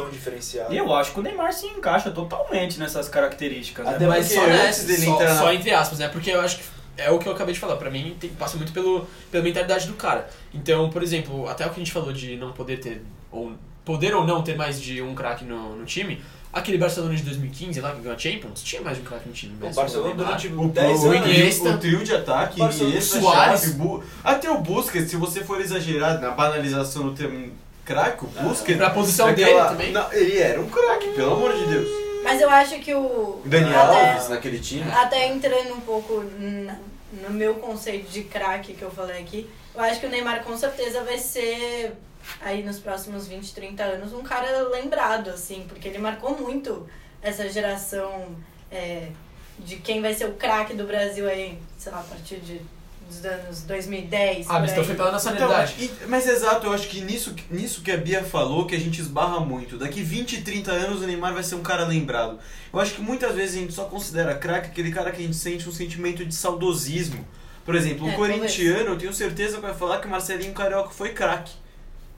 E 0.69 0.77
eu 0.77 0.93
acho 0.93 1.13
que 1.13 1.19
o 1.19 1.23
Neymar 1.23 1.53
se 1.53 1.65
encaixa 1.67 2.11
totalmente 2.11 2.77
nessas 2.77 3.07
características. 3.07 3.85
né? 3.85 3.95
Até 3.95 4.07
mas 4.07 4.27
porque 4.27 4.39
só 4.39 4.45
antes 4.45 4.57
nessa, 4.57 4.87
dele 4.87 5.05
só, 5.05 5.13
entrar 5.13 5.35
só 5.35 5.53
entre 5.53 5.71
aspas, 5.71 5.99
né? 5.99 6.07
Porque 6.09 6.29
eu 6.29 6.41
acho 6.41 6.57
que 6.57 6.63
é 6.97 7.09
o 7.09 7.17
que 7.17 7.27
eu 7.27 7.31
acabei 7.31 7.53
de 7.53 7.59
falar. 7.59 7.77
Pra 7.77 7.89
mim, 7.89 8.15
tem, 8.19 8.29
passa 8.31 8.57
muito 8.57 8.73
pelo, 8.73 9.07
pela 9.31 9.43
mentalidade 9.43 9.87
do 9.87 9.93
cara. 9.93 10.29
Então, 10.53 10.89
por 10.89 11.01
exemplo, 11.01 11.47
até 11.47 11.65
o 11.65 11.69
que 11.69 11.75
a 11.75 11.79
gente 11.79 11.91
falou 11.91 12.11
de 12.11 12.35
não 12.35 12.51
poder 12.51 12.79
ter, 12.79 13.01
ou 13.31 13.53
poder 13.85 14.13
ou 14.13 14.25
não 14.25 14.41
ter 14.41 14.55
mais 14.55 14.79
de 14.81 15.01
um 15.01 15.15
craque 15.15 15.45
no, 15.45 15.77
no 15.77 15.85
time, 15.85 16.21
aquele 16.53 16.77
Barcelona 16.77 17.15
de 17.15 17.23
2015 17.23 17.79
lá 17.81 17.91
que 17.93 18.01
ganhou 18.01 18.15
a 18.15 18.19
Champions, 18.19 18.61
tinha 18.63 18.81
mais 18.81 18.97
de 18.97 19.03
um 19.03 19.05
craque 19.05 19.27
no 19.27 19.33
time. 19.33 19.55
O 19.61 19.73
Barcelona 19.73 20.15
durante 20.15 20.47
O, 20.47 20.67
10 20.69 21.03
o, 21.03 21.09
anos. 21.11 21.27
Iniesta. 21.27 21.69
o 21.69 21.77
trio 21.77 22.03
de 22.03 22.13
ataque, 22.15 22.59
Barcelona, 22.59 22.89
Iniesta, 22.95 23.19
Suárez. 23.19 23.71
Bu... 23.73 24.03
Até 24.23 24.49
o 24.49 24.57
Busquets, 24.59 25.09
se 25.09 25.15
você 25.15 25.43
for 25.43 25.59
exagerar 25.61 26.19
na 26.19 26.31
banalização 26.31 27.03
do 27.03 27.13
termo 27.13 27.51
craque, 27.85 28.23
o 28.25 28.27
Busquets... 28.27 28.77
Pra 28.77 28.89
posição 28.89 29.27
naquela- 29.27 29.63
dele 29.63 29.69
também. 29.69 29.91
Não, 29.91 30.13
ele 30.13 30.37
era 30.37 30.59
um 30.61 30.69
craque, 30.69 31.09
pelo 31.15 31.33
amor 31.33 31.53
de 31.55 31.65
Deus. 31.67 31.87
Mas 32.23 32.39
eu 32.39 32.49
acho 32.51 32.77
que 32.79 32.93
o. 32.93 32.99
O 32.99 33.41
Dani 33.45 33.73
até- 33.73 34.11
Alves 34.11 34.29
naquele 34.29 34.59
time. 34.59 34.83
Até 34.91 35.27
entrando 35.27 35.73
um 35.73 35.81
pouco 35.81 36.23
na- 36.39 36.75
no 37.27 37.31
meu 37.31 37.55
conceito 37.55 38.11
de 38.11 38.21
craque 38.23 38.73
que 38.73 38.81
eu 38.83 38.91
falei 38.91 39.19
aqui, 39.19 39.49
eu 39.73 39.81
acho 39.81 39.99
que 39.99 40.05
o 40.05 40.09
Neymar 40.09 40.43
com 40.43 40.57
certeza 40.57 41.03
vai 41.03 41.17
ser, 41.17 41.93
aí 42.41 42.63
nos 42.63 42.79
próximos 42.79 43.27
20, 43.27 43.53
30 43.53 43.83
anos, 43.83 44.13
um 44.13 44.23
cara 44.23 44.67
lembrado, 44.69 45.29
assim, 45.29 45.65
porque 45.67 45.87
ele 45.87 45.97
marcou 45.97 46.37
muito 46.37 46.87
essa 47.21 47.47
geração 47.49 48.35
é, 48.71 49.07
de 49.59 49.77
quem 49.77 50.01
vai 50.01 50.13
ser 50.13 50.25
o 50.25 50.33
craque 50.33 50.73
do 50.73 50.85
Brasil 50.85 51.27
aí, 51.29 51.57
sei 51.77 51.91
lá, 51.91 51.99
a 51.99 52.03
partir 52.03 52.37
de, 52.37 52.59
dos 53.07 53.23
anos 53.25 53.61
2010. 53.63 54.47
Ah, 54.49 54.59
mas 54.59 54.71
então 54.71 54.81
aí. 54.81 54.87
foi 54.87 54.95
pela 54.95 55.09
Então, 55.09 55.11
nacionalidade. 55.13 55.75
e- 55.83 55.91
mas 56.07 56.27
exato, 56.27 56.65
eu 56.67 56.73
acho 56.73 56.87
que 56.87 57.01
nisso, 57.01 57.35
nisso 57.49 57.81
que 57.81 57.91
a 57.91 57.97
Bia 57.97 58.23
falou, 58.23 58.65
que 58.65 58.75
a 58.75 58.79
gente 58.79 58.99
esbarra 59.01 59.39
muito. 59.39 59.77
Daqui 59.77 60.01
20, 60.01 60.41
30 60.41 60.71
anos 60.71 61.01
o 61.01 61.05
Neymar 61.05 61.33
vai 61.33 61.43
ser 61.43 61.55
um 61.55 61.61
cara 61.63 61.85
lembrado. 61.85 62.39
Eu 62.73 62.79
acho 62.79 62.93
que 62.95 63.01
muitas 63.01 63.35
vezes 63.35 63.55
a 63.55 63.59
gente 63.59 63.73
só 63.73 63.85
considera 63.85 64.33
craque 64.35 64.67
aquele 64.69 64.91
cara 64.91 65.11
que 65.11 65.21
a 65.21 65.25
gente 65.25 65.35
sente 65.37 65.67
um 65.69 65.71
sentimento 65.73 66.25
de 66.25 66.33
saudosismo. 66.33 67.25
Por 67.65 67.75
exemplo, 67.75 68.07
É, 68.07 68.13
o 68.13 68.15
corintiano, 68.15 68.89
eu 68.91 68.97
tenho 68.97 69.13
certeza 69.13 69.55
que 69.55 69.61
vai 69.61 69.73
falar 69.73 69.99
que 69.99 70.07
o 70.07 70.09
Marcelinho 70.09 70.53
Carioca 70.53 70.89
foi 70.89 71.09
craque. 71.09 71.53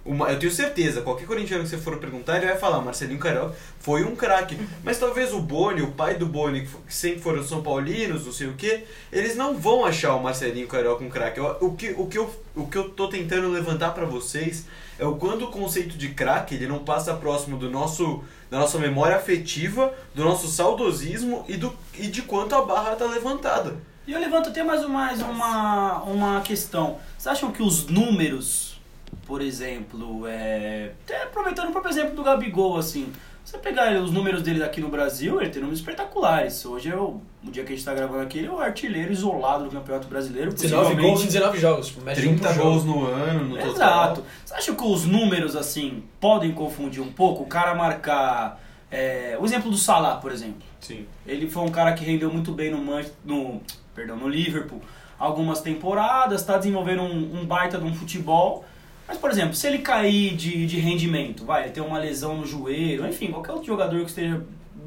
Eu 0.06 0.38
tenho 0.38 0.52
certeza, 0.52 1.02
qualquer 1.02 1.26
corintiano 1.26 1.64
que 1.64 1.70
você 1.70 1.78
for 1.78 1.98
perguntar, 1.98 2.36
ele 2.36 2.48
vai 2.48 2.58
falar, 2.58 2.82
Marcelinho 2.82 3.20
Carioca 3.20 3.56
foi 3.80 4.04
um 4.04 4.18
craque. 4.18 4.58
Mas 4.84 5.00
talvez 5.00 5.32
o 5.32 5.40
Boni, 5.40 5.82
o 5.82 5.92
pai 5.92 6.16
do 6.16 6.26
Boni, 6.26 6.68
que 6.86 6.94
sempre 6.94 7.22
foram 7.22 7.42
São 7.42 7.64
Paulinos, 7.64 8.26
não 8.26 8.34
sei 8.34 8.48
o 8.48 8.54
que, 8.54 8.84
eles 9.12 9.38
não 9.38 9.58
vão 9.58 9.86
achar 9.86 10.14
o 10.16 10.22
Marcelinho 10.22 10.68
Carioca 10.68 11.04
um 11.04 11.10
craque. 11.10 11.40
O 11.40 11.72
que, 11.74 11.92
o, 11.98 12.08
que 12.08 12.18
eu, 12.18 12.30
o 12.54 12.68
que 12.68 12.78
eu 12.78 12.90
tô 12.90 13.08
tentando 13.08 13.50
levantar 13.50 13.92
pra 13.94 14.06
vocês 14.06 14.66
é 15.00 15.06
o 15.06 15.16
quanto 15.16 15.46
o 15.46 15.52
conceito 15.52 15.98
de 15.98 16.10
craque 16.10 16.56
ele 16.56 16.68
não 16.68 16.80
passa 16.80 17.14
próximo 17.14 17.58
do 17.58 17.70
nosso, 17.70 18.22
da 18.52 18.60
nossa 18.60 18.78
memória 18.78 19.16
afetiva, 19.16 19.94
do 20.14 20.26
nosso 20.26 20.50
saudosismo 20.50 21.46
e, 21.48 21.56
do, 21.56 21.74
e 21.98 22.08
de 22.08 22.24
quanto 22.24 22.54
a 22.56 22.62
barra 22.66 22.98
tá 22.98 23.06
levantada. 23.06 23.78
E 24.08 24.12
eu 24.12 24.20
levanto 24.20 24.50
até 24.50 24.64
mais, 24.64 24.86
mais 24.88 25.22
uma, 25.22 26.04
uma 26.04 26.42
questão. 26.42 26.98
Vocês 27.18 27.28
acham 27.36 27.52
que 27.52 27.64
os 27.64 27.88
números, 27.88 28.80
por 29.26 29.42
exemplo, 29.42 30.28
é, 30.28 30.92
até 31.06 31.24
aproveitando 31.24 31.70
o 31.70 31.72
próprio 31.72 31.92
exemplo 31.92 32.14
do 32.16 32.24
Gabigol, 32.24 32.78
assim, 32.78 33.12
você 33.46 33.58
pegar 33.58 33.94
os 34.02 34.12
números 34.12 34.42
dele 34.42 34.62
aqui 34.64 34.82
no 34.82 34.90
Brasil, 34.90 35.40
ele 35.42 35.50
tem 35.50 35.62
números 35.62 35.80
espetaculares. 35.80 36.66
Hoje 36.66 36.90
é 36.90 36.96
o, 36.98 37.22
o 37.46 37.52
dia 37.52 37.64
que 37.64 37.72
a 37.72 37.76
gente 37.76 37.86
tá 37.86 37.94
gravando 37.94 38.24
aqui, 38.24 38.40
ele 38.40 38.48
é 38.48 38.52
o 38.52 38.60
artilheiro 38.60 39.12
isolado 39.12 39.66
do 39.66 39.70
Campeonato 39.72 40.08
Brasileiro. 40.08 40.52
19 40.54 40.96
gols 40.96 41.22
em 41.22 41.26
possivelmente. 41.26 41.28
19 41.28 41.60
jogos. 41.60 41.88
Tipo, 41.88 42.02
mexe 42.02 42.22
um 42.22 42.38
30 42.38 42.48
por 42.48 42.56
jogo. 42.56 42.70
gols 42.70 42.84
no 42.86 43.06
ano, 43.06 43.44
no 43.46 43.56
total. 43.58 43.72
Exato. 43.74 44.24
Você 44.46 44.54
acha 44.54 44.74
que 44.76 44.84
os 44.84 45.06
números, 45.06 45.56
assim, 45.56 46.04
podem 46.20 46.52
confundir 46.52 47.02
um 47.02 47.12
pouco? 47.12 47.44
O 47.44 47.48
cara 47.48 47.74
marcar 47.74 48.60
É, 48.92 49.38
o 49.42 49.46
exemplo 49.46 49.72
do 49.72 49.78
Salah, 49.78 50.18
por 50.18 50.32
exemplo. 50.32 50.62
Sim. 50.80 51.06
Ele 51.26 51.50
foi 51.50 51.64
um 51.64 51.70
cara 51.72 51.94
que 51.94 52.04
rendeu 52.04 52.32
muito 52.32 52.52
bem 52.52 52.70
no, 52.70 52.78
Man- 52.78 53.02
no, 53.26 53.60
perdão, 53.94 54.18
no 54.18 54.28
Liverpool 54.28 54.82
algumas 55.24 55.62
temporadas, 55.62 56.42
está 56.42 56.58
desenvolvendo 56.58 57.02
um, 57.02 57.42
um 57.42 57.46
baita 57.46 57.78
de 57.78 57.86
um 57.86 57.94
futebol. 57.94 58.66
Mas, 59.08 59.18
por 59.18 59.30
exemplo, 59.30 59.54
se 59.54 59.68
ele 59.68 59.80
cair 59.80 60.36
de, 60.36 60.66
de 60.66 60.80
rendimento, 60.80 61.46
vai, 61.46 61.70
ter 61.70 61.82
uma 61.82 61.98
lesão 61.98 62.38
no 62.38 62.46
joelho, 62.46 63.08
enfim, 63.08 63.32
qualquer 63.32 63.52
outro 63.52 63.68
jogador 63.68 64.00
que 64.02 64.10
esteja 64.10 64.42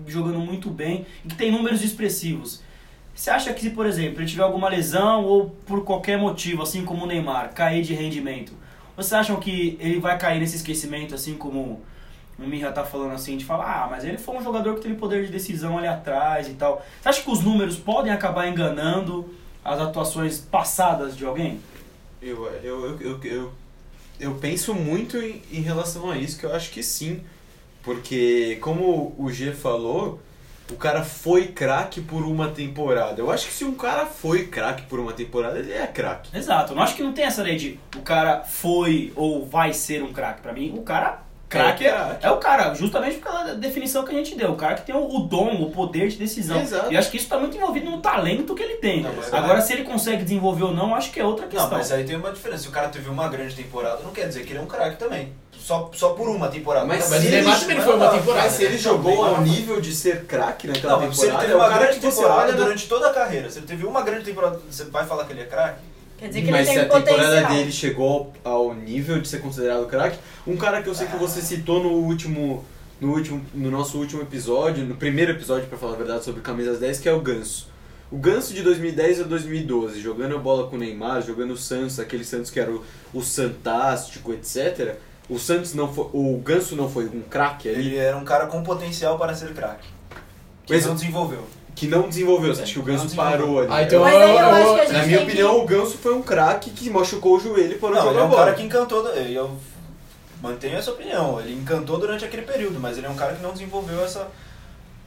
jogando 0.06 0.38
muito 0.38 0.70
bem 0.70 1.06
e 1.24 1.28
que 1.28 1.34
tem 1.34 1.50
números 1.50 1.82
expressivos. 1.82 2.62
Você 3.14 3.30
acha 3.30 3.52
que 3.52 3.62
se, 3.62 3.70
por 3.70 3.86
exemplo, 3.86 4.20
ele 4.20 4.28
tiver 4.28 4.42
alguma 4.42 4.68
lesão 4.68 5.24
ou 5.24 5.50
por 5.66 5.84
qualquer 5.84 6.18
motivo, 6.18 6.62
assim 6.62 6.84
como 6.84 7.04
o 7.04 7.06
Neymar, 7.06 7.54
cair 7.54 7.82
de 7.82 7.94
rendimento, 7.94 8.52
vocês 8.94 9.12
acham 9.12 9.36
que 9.36 9.78
ele 9.80 9.98
vai 9.98 10.18
cair 10.18 10.38
nesse 10.38 10.56
esquecimento, 10.56 11.14
assim 11.14 11.34
como 11.34 11.80
o 12.38 12.46
Mirra 12.46 12.70
tá 12.70 12.84
falando 12.84 13.12
assim, 13.12 13.36
de 13.36 13.44
falar, 13.44 13.84
ah, 13.84 13.88
mas 13.90 14.04
ele 14.04 14.18
foi 14.18 14.36
um 14.36 14.42
jogador 14.42 14.74
que 14.74 14.82
teve 14.82 14.94
poder 14.94 15.24
de 15.24 15.32
decisão 15.32 15.78
ali 15.78 15.86
atrás 15.86 16.48
e 16.48 16.54
tal. 16.54 16.84
Você 17.00 17.08
acha 17.08 17.22
que 17.22 17.30
os 17.30 17.40
números 17.40 17.76
podem 17.76 18.12
acabar 18.12 18.46
enganando 18.46 19.34
as 19.64 19.80
atuações 19.80 20.38
passadas 20.38 21.16
de 21.16 21.24
alguém? 21.24 21.60
Eu, 22.20 22.46
eu, 22.62 23.00
eu, 23.00 23.20
eu, 23.24 23.52
eu, 24.20 24.34
penso 24.34 24.74
muito 24.74 25.16
em, 25.16 25.42
em 25.50 25.60
relação 25.60 26.10
a 26.10 26.16
isso, 26.16 26.38
que 26.38 26.44
eu 26.44 26.54
acho 26.54 26.70
que 26.70 26.82
sim. 26.82 27.22
Porque, 27.82 28.58
como 28.60 29.14
o 29.16 29.30
G 29.30 29.52
falou, 29.52 30.20
o 30.70 30.76
cara 30.76 31.04
foi 31.04 31.48
craque 31.48 32.00
por 32.00 32.24
uma 32.24 32.48
temporada. 32.48 33.20
Eu 33.20 33.30
acho 33.30 33.46
que 33.46 33.52
se 33.52 33.64
um 33.64 33.74
cara 33.74 34.04
foi 34.06 34.48
craque 34.48 34.82
por 34.82 34.98
uma 34.98 35.12
temporada, 35.12 35.58
ele 35.58 35.72
é 35.72 35.86
craque. 35.86 36.36
Exato, 36.36 36.72
eu 36.72 36.76
não 36.76 36.82
acho 36.82 36.96
que 36.96 37.02
não 37.02 37.12
tem 37.12 37.24
essa 37.24 37.42
lei 37.42 37.56
de 37.56 37.78
o 37.96 38.02
cara 38.02 38.42
foi 38.42 39.12
ou 39.14 39.46
vai 39.46 39.72
ser 39.72 40.02
um 40.02 40.12
craque. 40.12 40.42
Pra 40.42 40.52
mim, 40.52 40.74
o 40.76 40.82
cara 40.82 41.25
craque 41.56 41.86
É 41.86 41.88
é, 41.90 42.18
é 42.22 42.30
o 42.30 42.36
cara, 42.38 42.74
justamente 42.74 43.16
por 43.18 43.24
causa 43.30 43.44
da 43.48 43.54
definição 43.54 44.04
que 44.04 44.10
a 44.12 44.14
gente 44.18 44.34
deu. 44.34 44.52
O 44.52 44.56
cara 44.56 44.74
que 44.74 44.82
tem 44.86 44.94
o, 44.94 45.16
o 45.16 45.20
dom, 45.20 45.62
o 45.62 45.70
poder 45.70 46.08
de 46.08 46.16
decisão. 46.16 46.60
Exato. 46.60 46.92
E 46.92 46.96
acho 46.96 47.10
que 47.10 47.16
isso 47.16 47.28
tá 47.28 47.38
muito 47.38 47.56
envolvido 47.56 47.90
no 47.90 48.00
talento 48.00 48.54
que 48.54 48.62
ele 48.62 48.74
tem. 48.76 49.02
Não, 49.02 49.12
mas- 49.14 49.32
Agora, 49.32 49.60
se 49.60 49.72
ele 49.72 49.84
consegue 49.84 50.22
desenvolver 50.22 50.64
ou 50.64 50.72
não, 50.74 50.94
acho 50.94 51.10
que 51.10 51.20
é 51.20 51.24
outra 51.24 51.46
questão. 51.46 51.70
Não, 51.70 51.78
mas 51.78 51.90
aí 51.92 52.04
tem 52.04 52.16
uma 52.16 52.32
diferença. 52.32 52.62
Se 52.64 52.68
o 52.68 52.72
cara 52.72 52.88
teve 52.88 53.08
uma 53.08 53.28
grande 53.28 53.54
temporada, 53.54 54.00
não 54.02 54.10
quer 54.12 54.28
dizer 54.28 54.44
que 54.44 54.52
ele 54.52 54.58
é 54.58 54.62
um 54.62 54.66
craque 54.66 54.96
também. 54.96 55.32
Só, 55.58 55.90
só 55.94 56.10
por 56.10 56.28
uma 56.28 56.46
temporada. 56.48 56.86
Mas 56.86 57.10
Mas 57.10 57.22
se 57.22 57.28
Neymar 57.28 57.54
ele- 57.56 57.60
também 57.66 57.80
foi 57.80 57.96
uma 57.96 58.08
temporada. 58.10 58.44
Mas 58.44 58.52
se 58.52 58.62
ele 58.64 58.72
né? 58.74 58.78
jogou 58.78 59.24
ao 59.24 59.40
nível 59.40 59.80
de 59.80 59.92
ser 59.94 60.24
craque 60.24 60.68
naquela 60.68 60.92
Não, 60.92 61.06
mas 61.06 61.16
se 61.16 61.22
ele 61.26 61.32
temporada, 61.32 61.48
teve 61.48 61.52
é 61.52 61.56
uma 61.56 61.78
grande 61.78 62.00
temporada 62.00 62.40
olha 62.42 62.52
na- 62.52 62.58
durante 62.64 62.86
toda 62.88 63.10
a 63.10 63.12
carreira, 63.12 63.50
se 63.50 63.58
ele 63.58 63.66
teve 63.66 63.84
uma 63.84 64.02
grande 64.02 64.24
temporada, 64.24 64.60
você 64.70 64.84
vai 64.84 65.04
falar 65.04 65.24
que 65.24 65.32
ele 65.32 65.40
é 65.40 65.46
craque? 65.46 65.80
Quer 66.18 66.28
dizer 66.28 66.42
que 66.42 66.50
Mas 66.50 66.66
ele 66.68 66.80
se 66.80 66.86
tem 66.86 66.96
a 66.96 67.00
temporada 67.00 67.28
potencial. 67.28 67.52
dele 67.52 67.72
chegou 67.72 68.32
ao 68.42 68.74
nível 68.74 69.20
de 69.20 69.28
ser 69.28 69.40
considerado 69.40 69.86
craque, 69.86 70.18
um 70.46 70.56
cara 70.56 70.82
que 70.82 70.88
eu 70.88 70.94
sei 70.94 71.06
que 71.06 71.16
você 71.16 71.40
citou 71.42 71.82
no 71.82 71.90
último, 71.90 72.64
no 73.00 73.12
último, 73.12 73.44
no 73.52 73.70
nosso 73.70 73.98
último 73.98 74.22
episódio, 74.22 74.84
no 74.84 74.94
primeiro 74.96 75.32
episódio 75.32 75.68
pra 75.68 75.76
falar 75.76 75.92
a 75.92 75.96
verdade 75.96 76.24
sobre 76.24 76.40
camisas 76.40 76.78
10, 76.80 77.00
que 77.00 77.08
é 77.08 77.12
o 77.12 77.20
Ganso. 77.20 77.68
O 78.10 78.16
Ganso 78.16 78.54
de 78.54 78.62
2010 78.62 79.20
a 79.20 79.24
2012, 79.24 80.00
jogando 80.00 80.36
a 80.36 80.38
bola 80.38 80.68
com 80.68 80.76
o 80.76 80.78
Neymar, 80.78 81.20
jogando 81.22 81.50
o 81.52 81.56
Santos, 81.56 81.98
aquele 82.00 82.24
Santos 82.24 82.50
que 82.50 82.58
era 82.60 82.70
o, 82.70 82.82
o 83.12 83.20
Santástico, 83.20 84.32
etc. 84.32 84.94
O 85.28 85.38
Santos 85.38 85.74
não 85.74 85.92
foi, 85.92 86.08
o 86.12 86.38
Ganso 86.42 86.76
não 86.76 86.88
foi 86.88 87.06
um 87.06 87.20
craque 87.20 87.68
ali, 87.68 87.88
Ele 87.88 87.96
era 87.96 88.16
um 88.16 88.24
cara 88.24 88.46
com 88.46 88.62
potencial 88.62 89.18
para 89.18 89.34
ser 89.34 89.52
craque. 89.52 89.88
Que 90.64 90.72
Mas- 90.74 90.86
não 90.86 90.94
desenvolveu. 90.94 91.44
Que 91.76 91.86
não 91.86 92.08
desenvolveu. 92.08 92.52
Você 92.54 92.62
acha 92.62 92.72
que 92.72 92.78
o 92.78 92.82
Ganso 92.82 93.06
Não 93.08 93.14
parou 93.14 93.58
ali? 93.60 93.68
Ah, 93.70 93.82
então 93.82 94.00
Mas 94.02 94.14
eu, 94.14 94.20
aí 94.20 94.30
eu 94.30 94.36
eu- 94.36 94.48
acho 94.50 94.74
que 94.74 94.80
a 94.80 94.84
gente 94.86 94.92
Na 94.94 95.02
minha 95.06 95.18
tem 95.18 95.26
opinião, 95.26 95.54
que- 95.54 95.60
o 95.60 95.66
Ganso 95.66 95.98
foi 95.98 96.14
um 96.14 96.22
craque 96.22 96.70
que 96.70 96.90
machucou 96.90 97.36
o 97.36 97.40
joelho 97.40 97.72
e 97.74 97.78
parou 97.78 97.94
de 97.96 98.02
Não, 98.02 98.08
ele 98.10 98.14
jogar 98.14 98.20
é 98.24 98.26
um 98.26 98.30
bola. 98.30 98.44
cara 98.46 98.56
que 98.56 98.62
encantou. 98.62 99.06
Eu 99.08 99.56
mantenho 100.42 100.76
essa 100.78 100.90
opinião. 100.90 101.38
Ele 101.40 101.52
encantou 101.54 101.98
durante 101.98 102.24
aquele 102.24 102.42
período, 102.42 102.80
mas 102.80 102.96
ele 102.98 103.06
é 103.06 103.10
um 103.10 103.14
cara 103.14 103.34
que 103.34 103.42
não 103.42 103.52
desenvolveu 103.52 104.02
essa. 104.04 104.26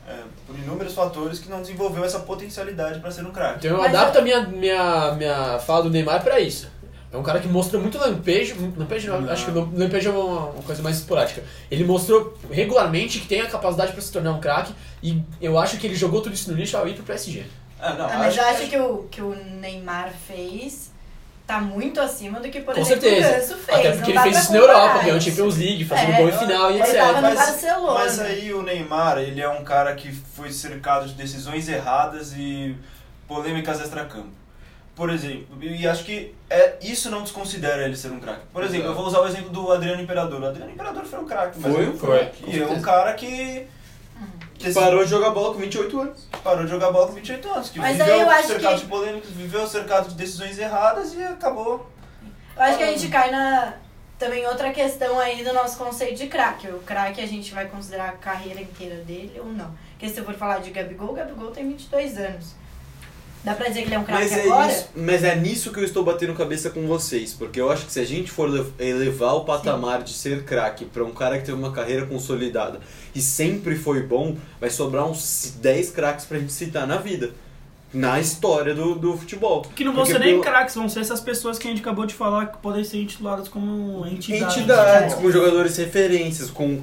é, 0.08 0.16
por 0.48 0.58
inúmeros 0.58 0.96
fatores 0.96 1.38
que 1.38 1.48
não 1.52 1.62
desenvolveu 1.62 2.04
essa 2.04 2.18
potencialidade 2.22 3.00
para 3.00 3.12
ser 3.12 3.24
um 3.28 3.32
craque. 3.32 3.60
Então 3.68 3.78
eu 3.78 3.84
Mas 3.84 3.94
adapto 3.94 4.18
a 4.18 4.22
minha, 4.24 4.42
minha, 4.42 5.12
minha 5.14 5.60
fala 5.60 5.84
do 5.84 5.92
Neymar 5.92 6.24
pra 6.24 6.40
isso. 6.40 6.68
É 7.12 7.18
um 7.18 7.24
cara 7.24 7.40
que 7.40 7.48
mostrou 7.48 7.82
muito 7.82 7.98
lampejo. 7.98 8.56
Lampejo 8.78 9.12
não, 9.12 9.22
Não. 9.22 9.34
acho 9.34 9.46
que 9.46 9.52
lam- 9.52 9.72
lampejo 9.74 10.10
é 10.10 10.12
uma, 10.14 10.46
uma 10.52 10.64
coisa 10.64 10.84
mais 10.84 10.98
esporádica. 10.98 11.44
Ele 11.72 11.84
mostrou 11.84 12.38
regularmente 12.52 13.20
que 13.20 13.28
tem 13.28 13.42
a 13.42 13.48
capacidade 13.48 13.94
pra 13.94 14.02
se 14.02 14.12
tornar 14.12 14.32
um 14.34 14.40
craque 14.40 14.74
e 15.02 15.22
eu 15.42 15.58
acho 15.58 15.78
que 15.78 15.88
ele 15.88 15.96
jogou 15.96 16.22
tudo 16.22 16.34
isso 16.36 16.52
no 16.52 16.58
lixo 16.58 16.78
ao 16.78 16.88
ir 16.88 16.94
pro 16.94 17.04
PSG. 17.04 17.46
Ah, 17.82 17.94
não, 17.94 18.06
Ah, 18.06 18.18
mas 18.20 18.38
eu 18.38 18.44
acho 18.46 18.68
que 18.68 18.78
o 18.78 19.08
que 19.10 19.22
o 19.22 19.34
Neymar 19.60 20.12
fez 20.28 20.92
tá 21.48 21.60
muito 21.60 22.00
acima 22.00 22.40
do 22.40 22.48
que, 22.50 22.60
por 22.60 22.76
Com 22.76 22.82
exemplo, 22.82 23.02
certeza. 23.02 23.28
o 23.28 23.32
Ganso 23.40 23.56
fez. 23.56 23.80
Até 23.80 23.90
Não 23.90 23.98
porque 23.98 24.12
ele 24.12 24.20
fez 24.20 24.38
isso 24.38 24.52
na 24.52 24.58
Europa, 24.60 25.00
ganhou. 25.04 25.20
Champions 25.22 25.58
League, 25.58 25.86
fazendo 25.86 26.12
É, 26.12 26.18
gol 26.18 26.30
em 26.30 26.32
final 26.38 26.72
e 26.72 26.80
etc. 26.80 26.96
Mas-. 27.24 27.66
Mas 27.96 28.20
aí 28.20 28.54
o 28.54 28.62
Neymar, 28.62 29.18
ele 29.18 29.42
é 29.42 29.50
um 29.50 29.64
cara 29.64 29.96
que 29.96 30.12
foi 30.12 30.52
cercado 30.52 31.08
de 31.08 31.14
decisões 31.16 31.68
erradas 31.68 32.34
e 32.38 32.76
polêmicas 33.28 33.82
extracampo. 33.82 34.30
Por 35.00 35.10
exemplo, 35.10 35.64
e 35.64 35.88
acho 35.88 36.04
que 36.04 36.36
é, 36.50 36.76
isso 36.82 37.10
não 37.10 37.24
desconsidera 37.24 37.86
ele 37.86 37.96
ser 37.96 38.12
um 38.12 38.20
craque. 38.20 38.42
Por 38.52 38.62
exemplo, 38.66 38.88
eu 38.88 38.94
vou 38.94 39.06
usar 39.06 39.22
o 39.22 39.28
exemplo 39.30 39.50
do 39.50 39.72
Adriano 39.72 40.02
Imperador. 40.02 40.42
O 40.42 40.46
Adriano 40.46 40.74
Imperador 40.74 41.06
foi 41.06 41.20
um 41.20 41.26
craque, 41.26 41.58
mas 41.58 41.74
Foi, 41.74 41.86
foi, 41.96 42.26
com 42.26 42.52
E 42.52 42.62
é 42.62 42.68
um 42.68 42.82
cara 42.82 43.14
que, 43.14 43.66
que 44.56 44.74
Parou 44.74 45.02
de 45.06 45.10
jogar 45.10 45.30
bola 45.30 45.54
com 45.54 45.60
28 45.62 46.02
anos. 46.02 46.28
parou 46.44 46.66
de 46.66 46.70
jogar 46.70 46.92
bola 46.92 47.08
com 47.08 47.14
28 47.14 47.50
anos, 47.50 47.70
que 47.70 47.80
Mas 47.80 47.96
viveu 47.96 48.14
aí 48.14 48.20
eu 48.20 48.30
acho 48.30 48.48
cercado 48.50 48.76
que- 48.76 48.82
de 48.82 48.86
polêmicas, 48.88 49.30
viveu 49.32 49.66
cercado 49.66 50.10
de 50.10 50.16
decisões 50.16 50.60
erradas 50.60 51.14
e 51.14 51.24
acabou. 51.24 51.90
Eu 52.58 52.62
acho 52.64 52.78
que 52.78 52.84
a 52.84 52.88
gente 52.92 53.08
cai 53.08 53.32
na 53.32 53.76
também 54.18 54.46
outra 54.48 54.70
questão 54.72 55.18
aí 55.18 55.46
do 55.46 55.54
nosso 55.54 55.78
conceito 55.78 56.18
de 56.18 56.28
craque. 56.28 56.68
O 56.68 56.80
craque 56.80 57.22
a 57.22 57.26
gente 57.26 57.54
vai 57.54 57.68
considerar 57.68 58.10
a 58.10 58.12
carreira 58.18 58.60
inteira 58.60 58.98
dele 58.98 59.40
ou 59.40 59.46
não. 59.46 59.72
Porque 59.92 60.10
se 60.10 60.20
eu 60.20 60.26
for 60.26 60.34
falar 60.34 60.60
de 60.60 60.72
Gabigol, 60.72 61.12
o 61.12 61.14
Gabigol 61.14 61.52
tem 61.52 61.66
22 61.70 62.18
anos. 62.18 62.60
Dá 63.44 63.54
pra 63.56 63.70
dizer 63.70 63.82
que 63.84 63.88
ele 63.88 63.96
é 63.96 64.00
um 64.00 64.04
craque 64.04 64.22
Mas 64.24 64.32
é, 64.34 64.42
agora? 64.44 64.72
isso, 64.72 64.90
mas 64.96 65.24
é 65.24 65.36
nisso 65.36 65.72
que 65.72 65.80
eu 65.80 65.84
estou 65.86 66.04
batendo 66.04 66.34
cabeça 66.34 66.70
com 66.70 66.86
vocês, 66.88 67.34
porque 67.34 67.60
eu 67.62 67.72
acho 67.72 67.86
que 67.86 67.92
se 67.94 68.00
a 68.00 68.06
gente 68.06 68.30
for 68.30 68.50
le- 68.50 68.66
elevar 68.78 69.36
o 69.36 69.46
patamar 69.46 70.04
de 70.04 70.14
ser 70.14 70.44
craque 70.44 70.84
para 70.86 71.04
um 71.06 71.12
cara 71.12 71.38
que 71.40 71.46
tem 71.46 71.56
uma 71.56 71.72
carreira 71.72 72.06
consolidada 72.06 72.80
e 73.16 73.22
sempre 73.22 73.76
foi 73.78 74.04
bom, 74.04 74.36
vai 74.60 74.70
sobrar 74.70 75.06
uns 75.06 75.54
10 75.62 75.92
craques 75.92 76.26
pra 76.26 76.38
gente 76.38 76.52
citar 76.52 76.86
na 76.86 76.98
vida, 76.98 77.32
na 77.94 78.20
história 78.20 78.76
do, 78.76 78.94
do 78.96 79.18
futebol. 79.18 79.62
Que 79.74 79.86
não 79.86 79.94
vão 79.94 80.04
Porque 80.04 80.14
ser 80.14 80.20
nem 80.24 80.32
pelo- 80.34 80.44
craques, 80.44 80.76
vão 80.76 80.90
ser 80.90 81.00
essas 81.00 81.22
pessoas 81.22 81.58
que 81.58 81.66
a 81.68 81.72
gente 81.72 81.80
acabou 81.82 82.06
de 82.06 82.14
falar 82.14 82.48
que 82.48 82.58
podem 82.58 82.84
ser 82.84 83.02
intituladas 83.02 83.48
como 83.48 84.06
entidades. 84.06 84.58
entidades, 84.58 85.16
com 85.16 85.32
jogadores 85.32 85.78
referências, 85.78 86.50
com 86.52 86.82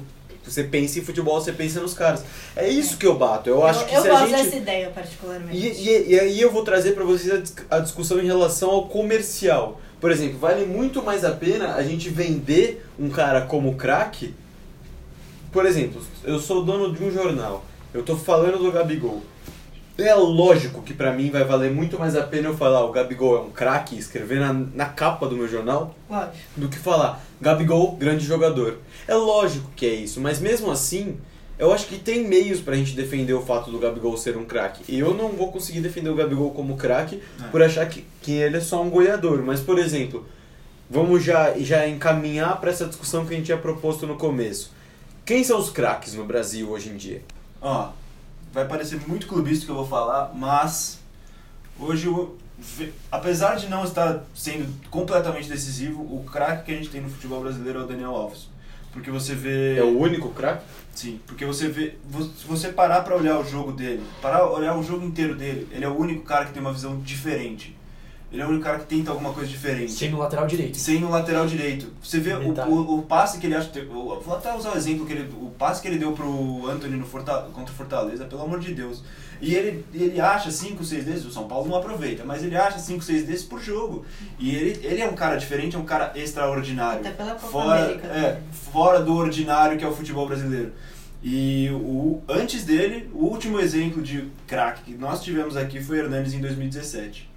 você 0.51 0.63
pensa 0.63 0.99
em 0.99 1.01
futebol, 1.01 1.39
você 1.39 1.51
pensa 1.51 1.79
nos 1.79 1.93
caras. 1.93 2.23
É 2.55 2.67
isso 2.67 2.97
que 2.97 3.05
eu 3.05 3.17
bato. 3.17 3.49
Eu 3.49 3.65
acho 3.65 3.81
eu 3.81 3.85
que 3.87 3.95
eu 3.95 4.01
se 4.01 4.07
a 4.07 4.11
gosto 4.11 4.27
gente 4.29 4.43
dessa 4.43 4.55
ideia, 4.55 4.89
particularmente. 4.89 5.57
E, 5.57 5.89
e, 5.89 6.13
e 6.13 6.19
aí 6.19 6.41
eu 6.41 6.51
vou 6.51 6.63
trazer 6.63 6.93
pra 6.93 7.03
vocês 7.03 7.53
a 7.69 7.77
a 7.77 7.79
discussão 7.79 8.19
em 8.19 8.25
relação 8.25 8.69
ao 8.69 8.87
comercial. 8.87 9.79
Por 9.99 10.11
exemplo, 10.11 10.37
vale 10.37 10.65
muito 10.65 11.01
mais 11.01 11.23
a 11.25 11.31
pena 11.31 11.75
a 11.75 11.83
gente 11.83 12.09
vender 12.09 12.85
um 12.99 13.09
cara 13.09 13.41
como 13.41 13.75
craque. 13.75 14.33
Por 15.51 15.65
exemplo, 15.65 16.01
eu 16.23 16.39
sou 16.39 16.63
dono 16.63 16.93
de 16.93 17.03
um 17.03 17.11
jornal, 17.11 17.65
eu 17.93 18.03
tô 18.03 18.15
falando 18.15 18.59
do 18.59 18.71
Gabigol. 18.71 19.23
É 19.97 20.13
lógico 20.13 20.83
que 20.83 20.93
pra 20.93 21.11
mim 21.11 21.31
vai 21.31 21.43
valer 21.43 21.71
muito 21.71 21.97
mais 21.97 22.15
a 22.15 22.21
pena 22.21 22.49
eu 22.49 22.55
falar 22.55 22.85
o 22.85 22.91
Gabigol 22.91 23.37
é 23.37 23.39
um 23.41 23.49
craque, 23.49 23.97
escrever 23.97 24.39
na, 24.39 24.53
na 24.53 24.85
capa 24.85 25.27
do 25.27 25.35
meu 25.35 25.47
jornal, 25.47 25.95
Lógico. 26.07 26.35
do 26.55 26.69
que 26.69 26.77
falar 26.77 27.19
Gabigol, 27.41 27.93
grande 27.93 28.23
jogador. 28.23 28.77
É 29.07 29.15
lógico 29.15 29.69
que 29.75 29.85
é 29.85 29.93
isso, 29.93 30.19
mas 30.19 30.39
mesmo 30.39 30.69
assim, 30.69 31.17
eu 31.57 31.71
acho 31.73 31.87
que 31.87 31.97
tem 31.97 32.27
meios 32.27 32.59
pra 32.59 32.75
gente 32.75 32.93
defender 32.93 33.33
o 33.33 33.41
fato 33.41 33.71
do 33.71 33.79
Gabigol 33.79 34.17
ser 34.17 34.35
um 34.37 34.45
craque. 34.45 34.83
E 34.87 34.99
eu 34.99 35.13
não 35.13 35.29
vou 35.29 35.51
conseguir 35.51 35.79
defender 35.81 36.09
o 36.09 36.15
Gabigol 36.15 36.51
como 36.51 36.75
craque 36.77 37.21
É. 37.41 37.47
por 37.47 37.61
achar 37.63 37.87
que, 37.87 38.05
que 38.21 38.33
ele 38.33 38.57
é 38.57 38.61
só 38.61 38.81
um 38.83 38.89
goleador. 38.89 39.41
Mas, 39.43 39.59
por 39.61 39.79
exemplo, 39.79 40.25
vamos 40.89 41.23
já, 41.23 41.57
já 41.57 41.87
encaminhar 41.87 42.59
pra 42.59 42.69
essa 42.71 42.85
discussão 42.85 43.25
que 43.25 43.33
a 43.33 43.37
gente 43.37 43.45
tinha 43.45 43.57
proposto 43.57 44.05
no 44.05 44.17
começo. 44.17 44.71
Quem 45.25 45.43
são 45.43 45.59
os 45.59 45.69
craques 45.69 46.13
no 46.13 46.25
Brasil 46.25 46.69
hoje 46.69 46.89
em 46.89 46.97
dia? 46.97 47.21
Ó, 47.61 47.89
vai 48.53 48.65
parecer 48.67 48.99
muito 49.07 49.27
clubista 49.27 49.63
o 49.63 49.65
que 49.65 49.71
eu 49.71 49.75
vou 49.75 49.87
falar, 49.87 50.31
mas 50.35 50.99
hoje, 51.79 52.07
apesar 53.11 53.55
de 53.55 53.67
não 53.67 53.83
estar 53.83 54.23
sendo 54.35 54.67
completamente 54.89 55.49
decisivo, 55.49 56.01
o 56.01 56.23
craque 56.23 56.65
que 56.65 56.71
a 56.71 56.75
gente 56.75 56.89
tem 56.89 57.01
no 57.01 57.09
futebol 57.09 57.41
brasileiro 57.41 57.79
é 57.79 57.83
o 57.83 57.87
Daniel 57.87 58.11
Alves. 58.15 58.47
Porque 58.97 59.11
você 59.11 59.35
vê. 59.35 59.77
É 59.77 59.83
o 59.83 59.95
único 59.95 60.29
craque? 60.31 60.65
Sim, 60.95 61.19
porque 61.27 61.45
você 61.45 61.67
vê. 61.67 61.93
Se 62.35 62.47
você 62.47 62.69
parar 62.69 63.01
pra 63.01 63.15
olhar 63.15 63.39
o 63.39 63.45
jogo 63.45 63.71
dele, 63.71 64.01
parar 64.19 64.39
pra 64.39 64.49
olhar 64.49 64.75
o 64.75 64.81
jogo 64.81 65.05
inteiro 65.05 65.35
dele, 65.35 65.67
ele 65.71 65.85
é 65.85 65.87
o 65.87 65.95
único 65.95 66.23
cara 66.23 66.45
que 66.45 66.53
tem 66.53 66.59
uma 66.59 66.73
visão 66.73 66.99
diferente. 66.99 67.77
Ele 68.31 68.41
é 68.41 68.45
o 68.45 68.49
único 68.49 68.63
cara 68.65 68.79
que 68.79 68.85
tenta 68.85 69.09
alguma 69.09 69.31
coisa 69.31 69.49
diferente. 69.49 69.91
Sem 69.93 70.09
no 70.11 70.17
lateral 70.19 70.45
direito. 70.45 70.75
Sem 70.77 71.01
o 71.03 71.09
lateral 71.09 71.47
direito. 71.47 71.93
Você 72.03 72.19
vê 72.19 72.33
o, 72.33 72.51
o, 72.69 72.99
o 72.99 73.01
passe 73.03 73.37
que 73.39 73.47
ele 73.47 73.55
acha. 73.55 73.69
o- 73.89 74.19
Vou 74.19 74.35
até 74.35 74.53
usar 74.53 74.73
o 74.73 74.77
exemplo 74.77 75.05
que 75.05 75.13
ele. 75.13 75.29
O 75.41 75.49
passe 75.57 75.81
que 75.81 75.87
ele 75.87 75.97
deu 75.97 76.11
pro 76.11 76.67
Anthony 76.69 76.97
no 76.97 77.05
Forta, 77.05 77.47
contra 77.53 77.73
o 77.73 77.77
Fortaleza, 77.77 78.25
pelo 78.25 78.41
amor 78.41 78.59
de 78.59 78.73
Deus. 78.73 79.01
E 79.39 79.55
ele, 79.55 79.85
ele 79.93 80.19
acha 80.19 80.49
5, 80.51 80.83
6 80.83 81.05
desses, 81.05 81.25
o 81.25 81.31
São 81.31 81.47
Paulo 81.47 81.69
não 81.69 81.77
aproveita, 81.77 82.25
mas 82.25 82.43
ele 82.43 82.57
acha 82.57 82.79
5, 82.79 83.03
6 83.03 83.25
desses 83.27 83.45
por 83.45 83.61
jogo. 83.61 84.03
E 84.39 84.53
ele, 84.53 84.79
ele 84.85 84.99
é 85.01 85.07
um 85.07 85.13
cara 85.15 85.37
diferente, 85.37 85.75
é 85.75 85.79
um 85.79 85.85
cara 85.85 86.11
extraordinário. 86.15 86.99
Até 87.01 87.11
pela 87.11 87.31
Copa 87.35 87.47
fora, 87.47 87.83
América. 87.85 88.07
é, 88.07 88.41
fora 88.51 88.99
do 89.01 89.13
ordinário 89.15 89.77
que 89.77 89.83
é 89.85 89.87
o 89.87 89.93
futebol 89.95 90.27
brasileiro. 90.27 90.73
E 91.23 91.69
o, 91.71 92.21
antes 92.27 92.63
dele, 92.65 93.09
o 93.13 93.25
último 93.25 93.59
exemplo 93.59 94.01
de 94.01 94.27
craque 94.47 94.81
que 94.91 94.97
nós 94.97 95.21
tivemos 95.23 95.55
aqui 95.55 95.81
foi 95.81 95.99
Hernandes 95.99 96.33
em 96.33 96.41
2017. 96.41 97.29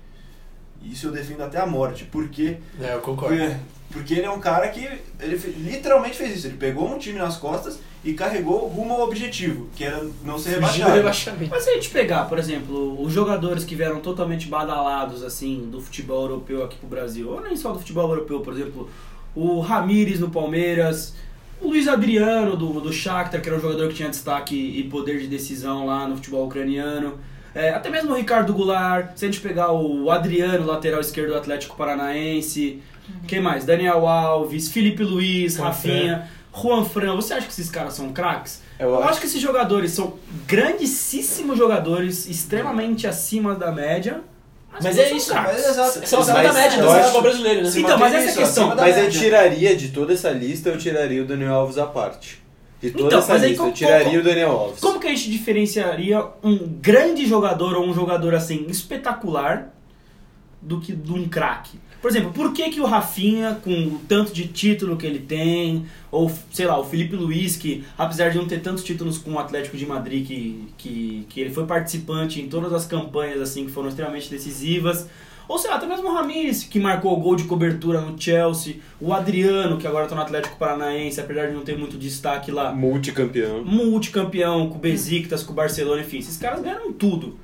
Isso 0.82 1.06
eu 1.08 1.12
defendo 1.12 1.42
até 1.42 1.58
a 1.58 1.66
morte, 1.66 2.04
porque 2.10 2.56
É, 2.80 2.94
eu 2.94 3.00
concordo. 3.00 3.36
porque, 3.36 3.56
porque 3.92 4.14
ele 4.14 4.26
é 4.26 4.30
um 4.30 4.40
cara 4.40 4.68
que 4.68 4.88
ele 5.20 5.36
literalmente 5.58 6.16
fez 6.16 6.36
isso. 6.36 6.46
Ele 6.46 6.56
pegou 6.56 6.88
um 6.88 6.98
time 6.98 7.18
nas 7.18 7.36
costas 7.36 7.78
e 8.02 8.14
carregou 8.14 8.66
rumo 8.66 8.94
ao 8.94 9.02
objetivo, 9.02 9.68
que 9.76 9.84
era 9.84 10.02
não 10.24 10.38
ser 10.38 10.50
rebaixado. 10.52 10.94
rebaixamento. 10.94 11.50
Mas 11.50 11.64
se 11.64 11.70
a 11.70 11.74
gente 11.74 11.90
pegar, 11.90 12.24
por 12.24 12.38
exemplo, 12.38 13.00
os 13.02 13.12
jogadores 13.12 13.62
que 13.62 13.74
vieram 13.74 14.00
totalmente 14.00 14.48
badalados 14.48 15.22
assim 15.22 15.68
do 15.70 15.80
futebol 15.82 16.22
europeu 16.22 16.64
aqui 16.64 16.76
pro 16.78 16.88
Brasil, 16.88 17.28
ou 17.30 17.42
nem 17.42 17.54
só 17.56 17.72
do 17.72 17.78
futebol 17.78 18.08
europeu, 18.08 18.40
por 18.40 18.54
exemplo, 18.54 18.88
o 19.34 19.60
Ramires 19.60 20.18
no 20.18 20.30
Palmeiras, 20.30 21.14
o 21.60 21.68
Luiz 21.68 21.86
Adriano 21.86 22.56
do, 22.56 22.80
do 22.80 22.90
Shakhtar, 22.90 23.42
que 23.42 23.48
era 23.50 23.58
um 23.58 23.60
jogador 23.60 23.88
que 23.88 23.94
tinha 23.96 24.08
destaque 24.08 24.56
e 24.56 24.84
poder 24.84 25.20
de 25.20 25.26
decisão 25.26 25.84
lá 25.84 26.08
no 26.08 26.16
futebol 26.16 26.46
ucraniano. 26.46 27.18
É, 27.54 27.70
até 27.70 27.90
mesmo 27.90 28.12
o 28.12 28.16
Ricardo 28.16 28.52
Goulart, 28.52 29.10
se 29.16 29.24
a 29.24 29.28
gente 29.28 29.40
pegar 29.40 29.72
o 29.72 30.10
Adriano, 30.10 30.64
lateral 30.66 31.00
esquerdo 31.00 31.30
do 31.30 31.36
Atlético 31.36 31.76
Paranaense, 31.76 32.80
quem 33.26 33.40
mais? 33.40 33.64
Daniel 33.64 34.06
Alves, 34.06 34.68
Felipe 34.70 35.02
Luiz, 35.02 35.54
Juan 35.56 35.64
Rafinha, 35.66 36.28
Juan 36.54 36.84
Fran. 36.84 37.16
Você 37.16 37.34
acha 37.34 37.46
que 37.46 37.52
esses 37.52 37.68
caras 37.70 37.94
são 37.94 38.12
craques? 38.12 38.62
Eu 38.78 38.88
Eu 38.90 38.98
acho- 39.00 39.08
acho 39.10 39.20
que 39.20 39.26
esses 39.26 39.40
jogadores 39.40 39.90
são 39.90 40.14
grandíssimos 40.46 41.58
jogadores, 41.58 42.26
extremamente 42.28 43.06
acima 43.06 43.54
da 43.54 43.72
média. 43.72 44.20
Mas 44.72 44.96
não 44.96 45.02
é 45.02 45.08
são 45.08 45.16
isso, 45.16 45.30
craques. 45.32 45.52
Mas, 45.56 45.66
exato. 45.68 46.08
São 46.08 46.20
acima 46.20 46.38
Mas 46.38 46.46
da 46.46 46.52
média 46.52 46.76
eu 46.78 46.86
do 46.86 46.92
futebol 47.00 47.22
brasileiro, 47.22 47.62
né? 47.64 47.70
Então, 47.74 47.98
mas 47.98 48.12
mantém 48.12 48.28
essa 48.28 48.28
é 48.40 48.42
a 48.42 48.46
questão. 48.46 48.76
Mas 48.76 48.96
eu 48.98 49.10
tiraria 49.10 49.76
de 49.76 49.88
toda 49.88 50.12
essa 50.12 50.30
lista, 50.30 50.68
eu 50.68 50.78
tiraria 50.78 51.22
o 51.22 51.26
Daniel 51.26 51.54
Alves 51.54 51.76
à 51.78 51.86
parte. 51.86 52.39
De 52.80 52.90
toda 52.92 53.06
Então, 53.08 53.18
essa 53.18 53.32
mas 53.34 53.42
aí 53.42 53.48
lista, 53.50 53.62
eu 53.62 53.66
como- 53.66 53.76
tiraria 53.76 54.04
como- 54.06 54.18
o 54.20 54.22
Daniel 54.22 54.50
Alves. 54.50 54.80
Como 54.80 54.98
que 55.00 55.06
a 55.06 55.10
gente 55.10 55.30
diferenciaria 55.30 56.24
um 56.42 56.56
grande 56.80 57.26
jogador 57.26 57.76
ou 57.76 57.86
um 57.86 57.92
jogador 57.92 58.34
assim 58.34 58.66
espetacular 58.68 59.74
do 60.62 60.80
que 60.80 60.92
de 60.92 61.12
um 61.12 61.28
craque? 61.28 61.78
Por 62.00 62.10
exemplo, 62.10 62.32
por 62.32 62.54
que, 62.54 62.70
que 62.70 62.80
o 62.80 62.86
Rafinha, 62.86 63.60
com 63.62 63.70
o 63.70 64.00
tanto 64.08 64.32
de 64.32 64.48
título 64.48 64.96
que 64.96 65.06
ele 65.06 65.18
tem, 65.18 65.84
ou 66.10 66.32
sei 66.50 66.64
lá, 66.66 66.78
o 66.80 66.84
Felipe 66.84 67.14
Luiz, 67.14 67.56
que 67.56 67.84
apesar 67.98 68.30
de 68.30 68.38
não 68.38 68.46
ter 68.46 68.62
tantos 68.62 68.82
títulos 68.82 69.18
com 69.18 69.32
o 69.32 69.38
Atlético 69.38 69.76
de 69.76 69.84
Madrid, 69.84 70.26
que, 70.26 70.64
que, 70.78 71.26
que 71.28 71.40
ele 71.42 71.50
foi 71.50 71.66
participante 71.66 72.40
em 72.40 72.48
todas 72.48 72.72
as 72.72 72.86
campanhas 72.86 73.38
assim 73.42 73.66
que 73.66 73.70
foram 73.70 73.90
extremamente 73.90 74.30
decisivas, 74.30 75.06
ou 75.50 75.58
sei 75.58 75.68
lá, 75.68 75.78
até 75.78 75.86
mesmo 75.86 76.08
o 76.08 76.14
Ramires, 76.14 76.62
que 76.62 76.78
marcou 76.78 77.12
o 77.12 77.20
gol 77.20 77.34
de 77.34 77.42
cobertura 77.42 78.00
no 78.00 78.16
Chelsea, 78.16 78.76
o 79.00 79.12
Adriano, 79.12 79.78
que 79.78 79.84
agora 79.84 80.04
está 80.04 80.14
no 80.14 80.22
Atlético 80.22 80.56
Paranaense, 80.56 81.20
apesar 81.20 81.48
de 81.48 81.54
não 81.54 81.62
ter 81.62 81.76
muito 81.76 81.98
destaque 81.98 82.52
lá, 82.52 82.72
Multicampeão. 82.72 83.64
multicampeão 83.64 84.68
com 84.68 84.76
o 84.76 84.78
Besiktas, 84.78 85.42
com 85.42 85.50
o 85.50 85.56
Barcelona, 85.56 86.02
enfim, 86.02 86.18
esses 86.18 86.36
caras 86.36 86.62
ganharam 86.62 86.92
tudo. 86.92 87.36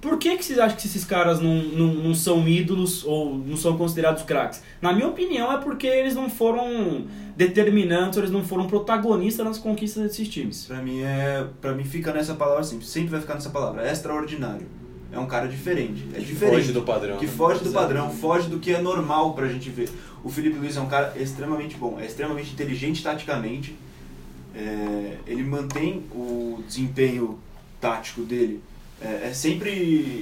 Por 0.00 0.16
que, 0.16 0.36
que 0.36 0.44
vocês 0.44 0.60
acham 0.60 0.76
que 0.76 0.86
esses 0.86 1.04
caras 1.04 1.40
não, 1.40 1.56
não, 1.56 1.94
não 1.94 2.14
são 2.14 2.46
ídolos 2.46 3.04
ou 3.04 3.34
não 3.34 3.56
são 3.56 3.76
considerados 3.76 4.22
craques? 4.22 4.62
Na 4.80 4.92
minha 4.92 5.08
opinião, 5.08 5.50
é 5.50 5.56
porque 5.56 5.88
eles 5.88 6.14
não 6.14 6.30
foram 6.30 7.04
determinantes, 7.36 8.16
eles 8.16 8.30
não 8.30 8.44
foram 8.44 8.68
protagonistas 8.68 9.44
nas 9.44 9.58
conquistas 9.58 10.04
desses 10.04 10.28
times. 10.28 10.66
Pra 10.66 10.80
mim 10.80 11.02
é. 11.02 11.44
Pra 11.60 11.72
mim 11.72 11.84
fica 11.84 12.12
nessa 12.12 12.34
palavra 12.34 12.60
assim, 12.60 12.80
sempre 12.80 13.10
vai 13.10 13.20
ficar 13.20 13.34
nessa 13.34 13.50
palavra. 13.50 13.88
É 13.88 13.90
extraordinário. 13.90 14.83
É 15.14 15.18
um 15.18 15.26
cara 15.26 15.46
diferente. 15.46 16.06
É 16.14 16.18
diferente. 16.18 16.56
Foge 16.56 16.72
do 16.72 16.82
padrão. 16.82 17.18
Que 17.18 17.26
né? 17.26 17.32
foge 17.32 17.62
do 17.62 17.70
padrão, 17.70 18.10
foge 18.10 18.48
do 18.48 18.58
que 18.58 18.72
é 18.72 18.80
normal 18.80 19.32
pra 19.34 19.46
gente 19.46 19.70
ver. 19.70 19.88
O 20.22 20.28
Felipe 20.28 20.58
Luiz 20.58 20.76
é 20.76 20.80
um 20.80 20.88
cara 20.88 21.12
extremamente 21.16 21.76
bom, 21.76 21.98
é 22.00 22.06
extremamente 22.06 22.52
inteligente 22.52 23.02
taticamente. 23.02 23.76
É, 24.54 25.16
ele 25.26 25.42
mantém 25.42 26.04
o 26.12 26.62
desempenho 26.66 27.38
tático 27.80 28.22
dele. 28.22 28.62
É, 29.00 29.28
é 29.28 29.32
sempre 29.32 29.70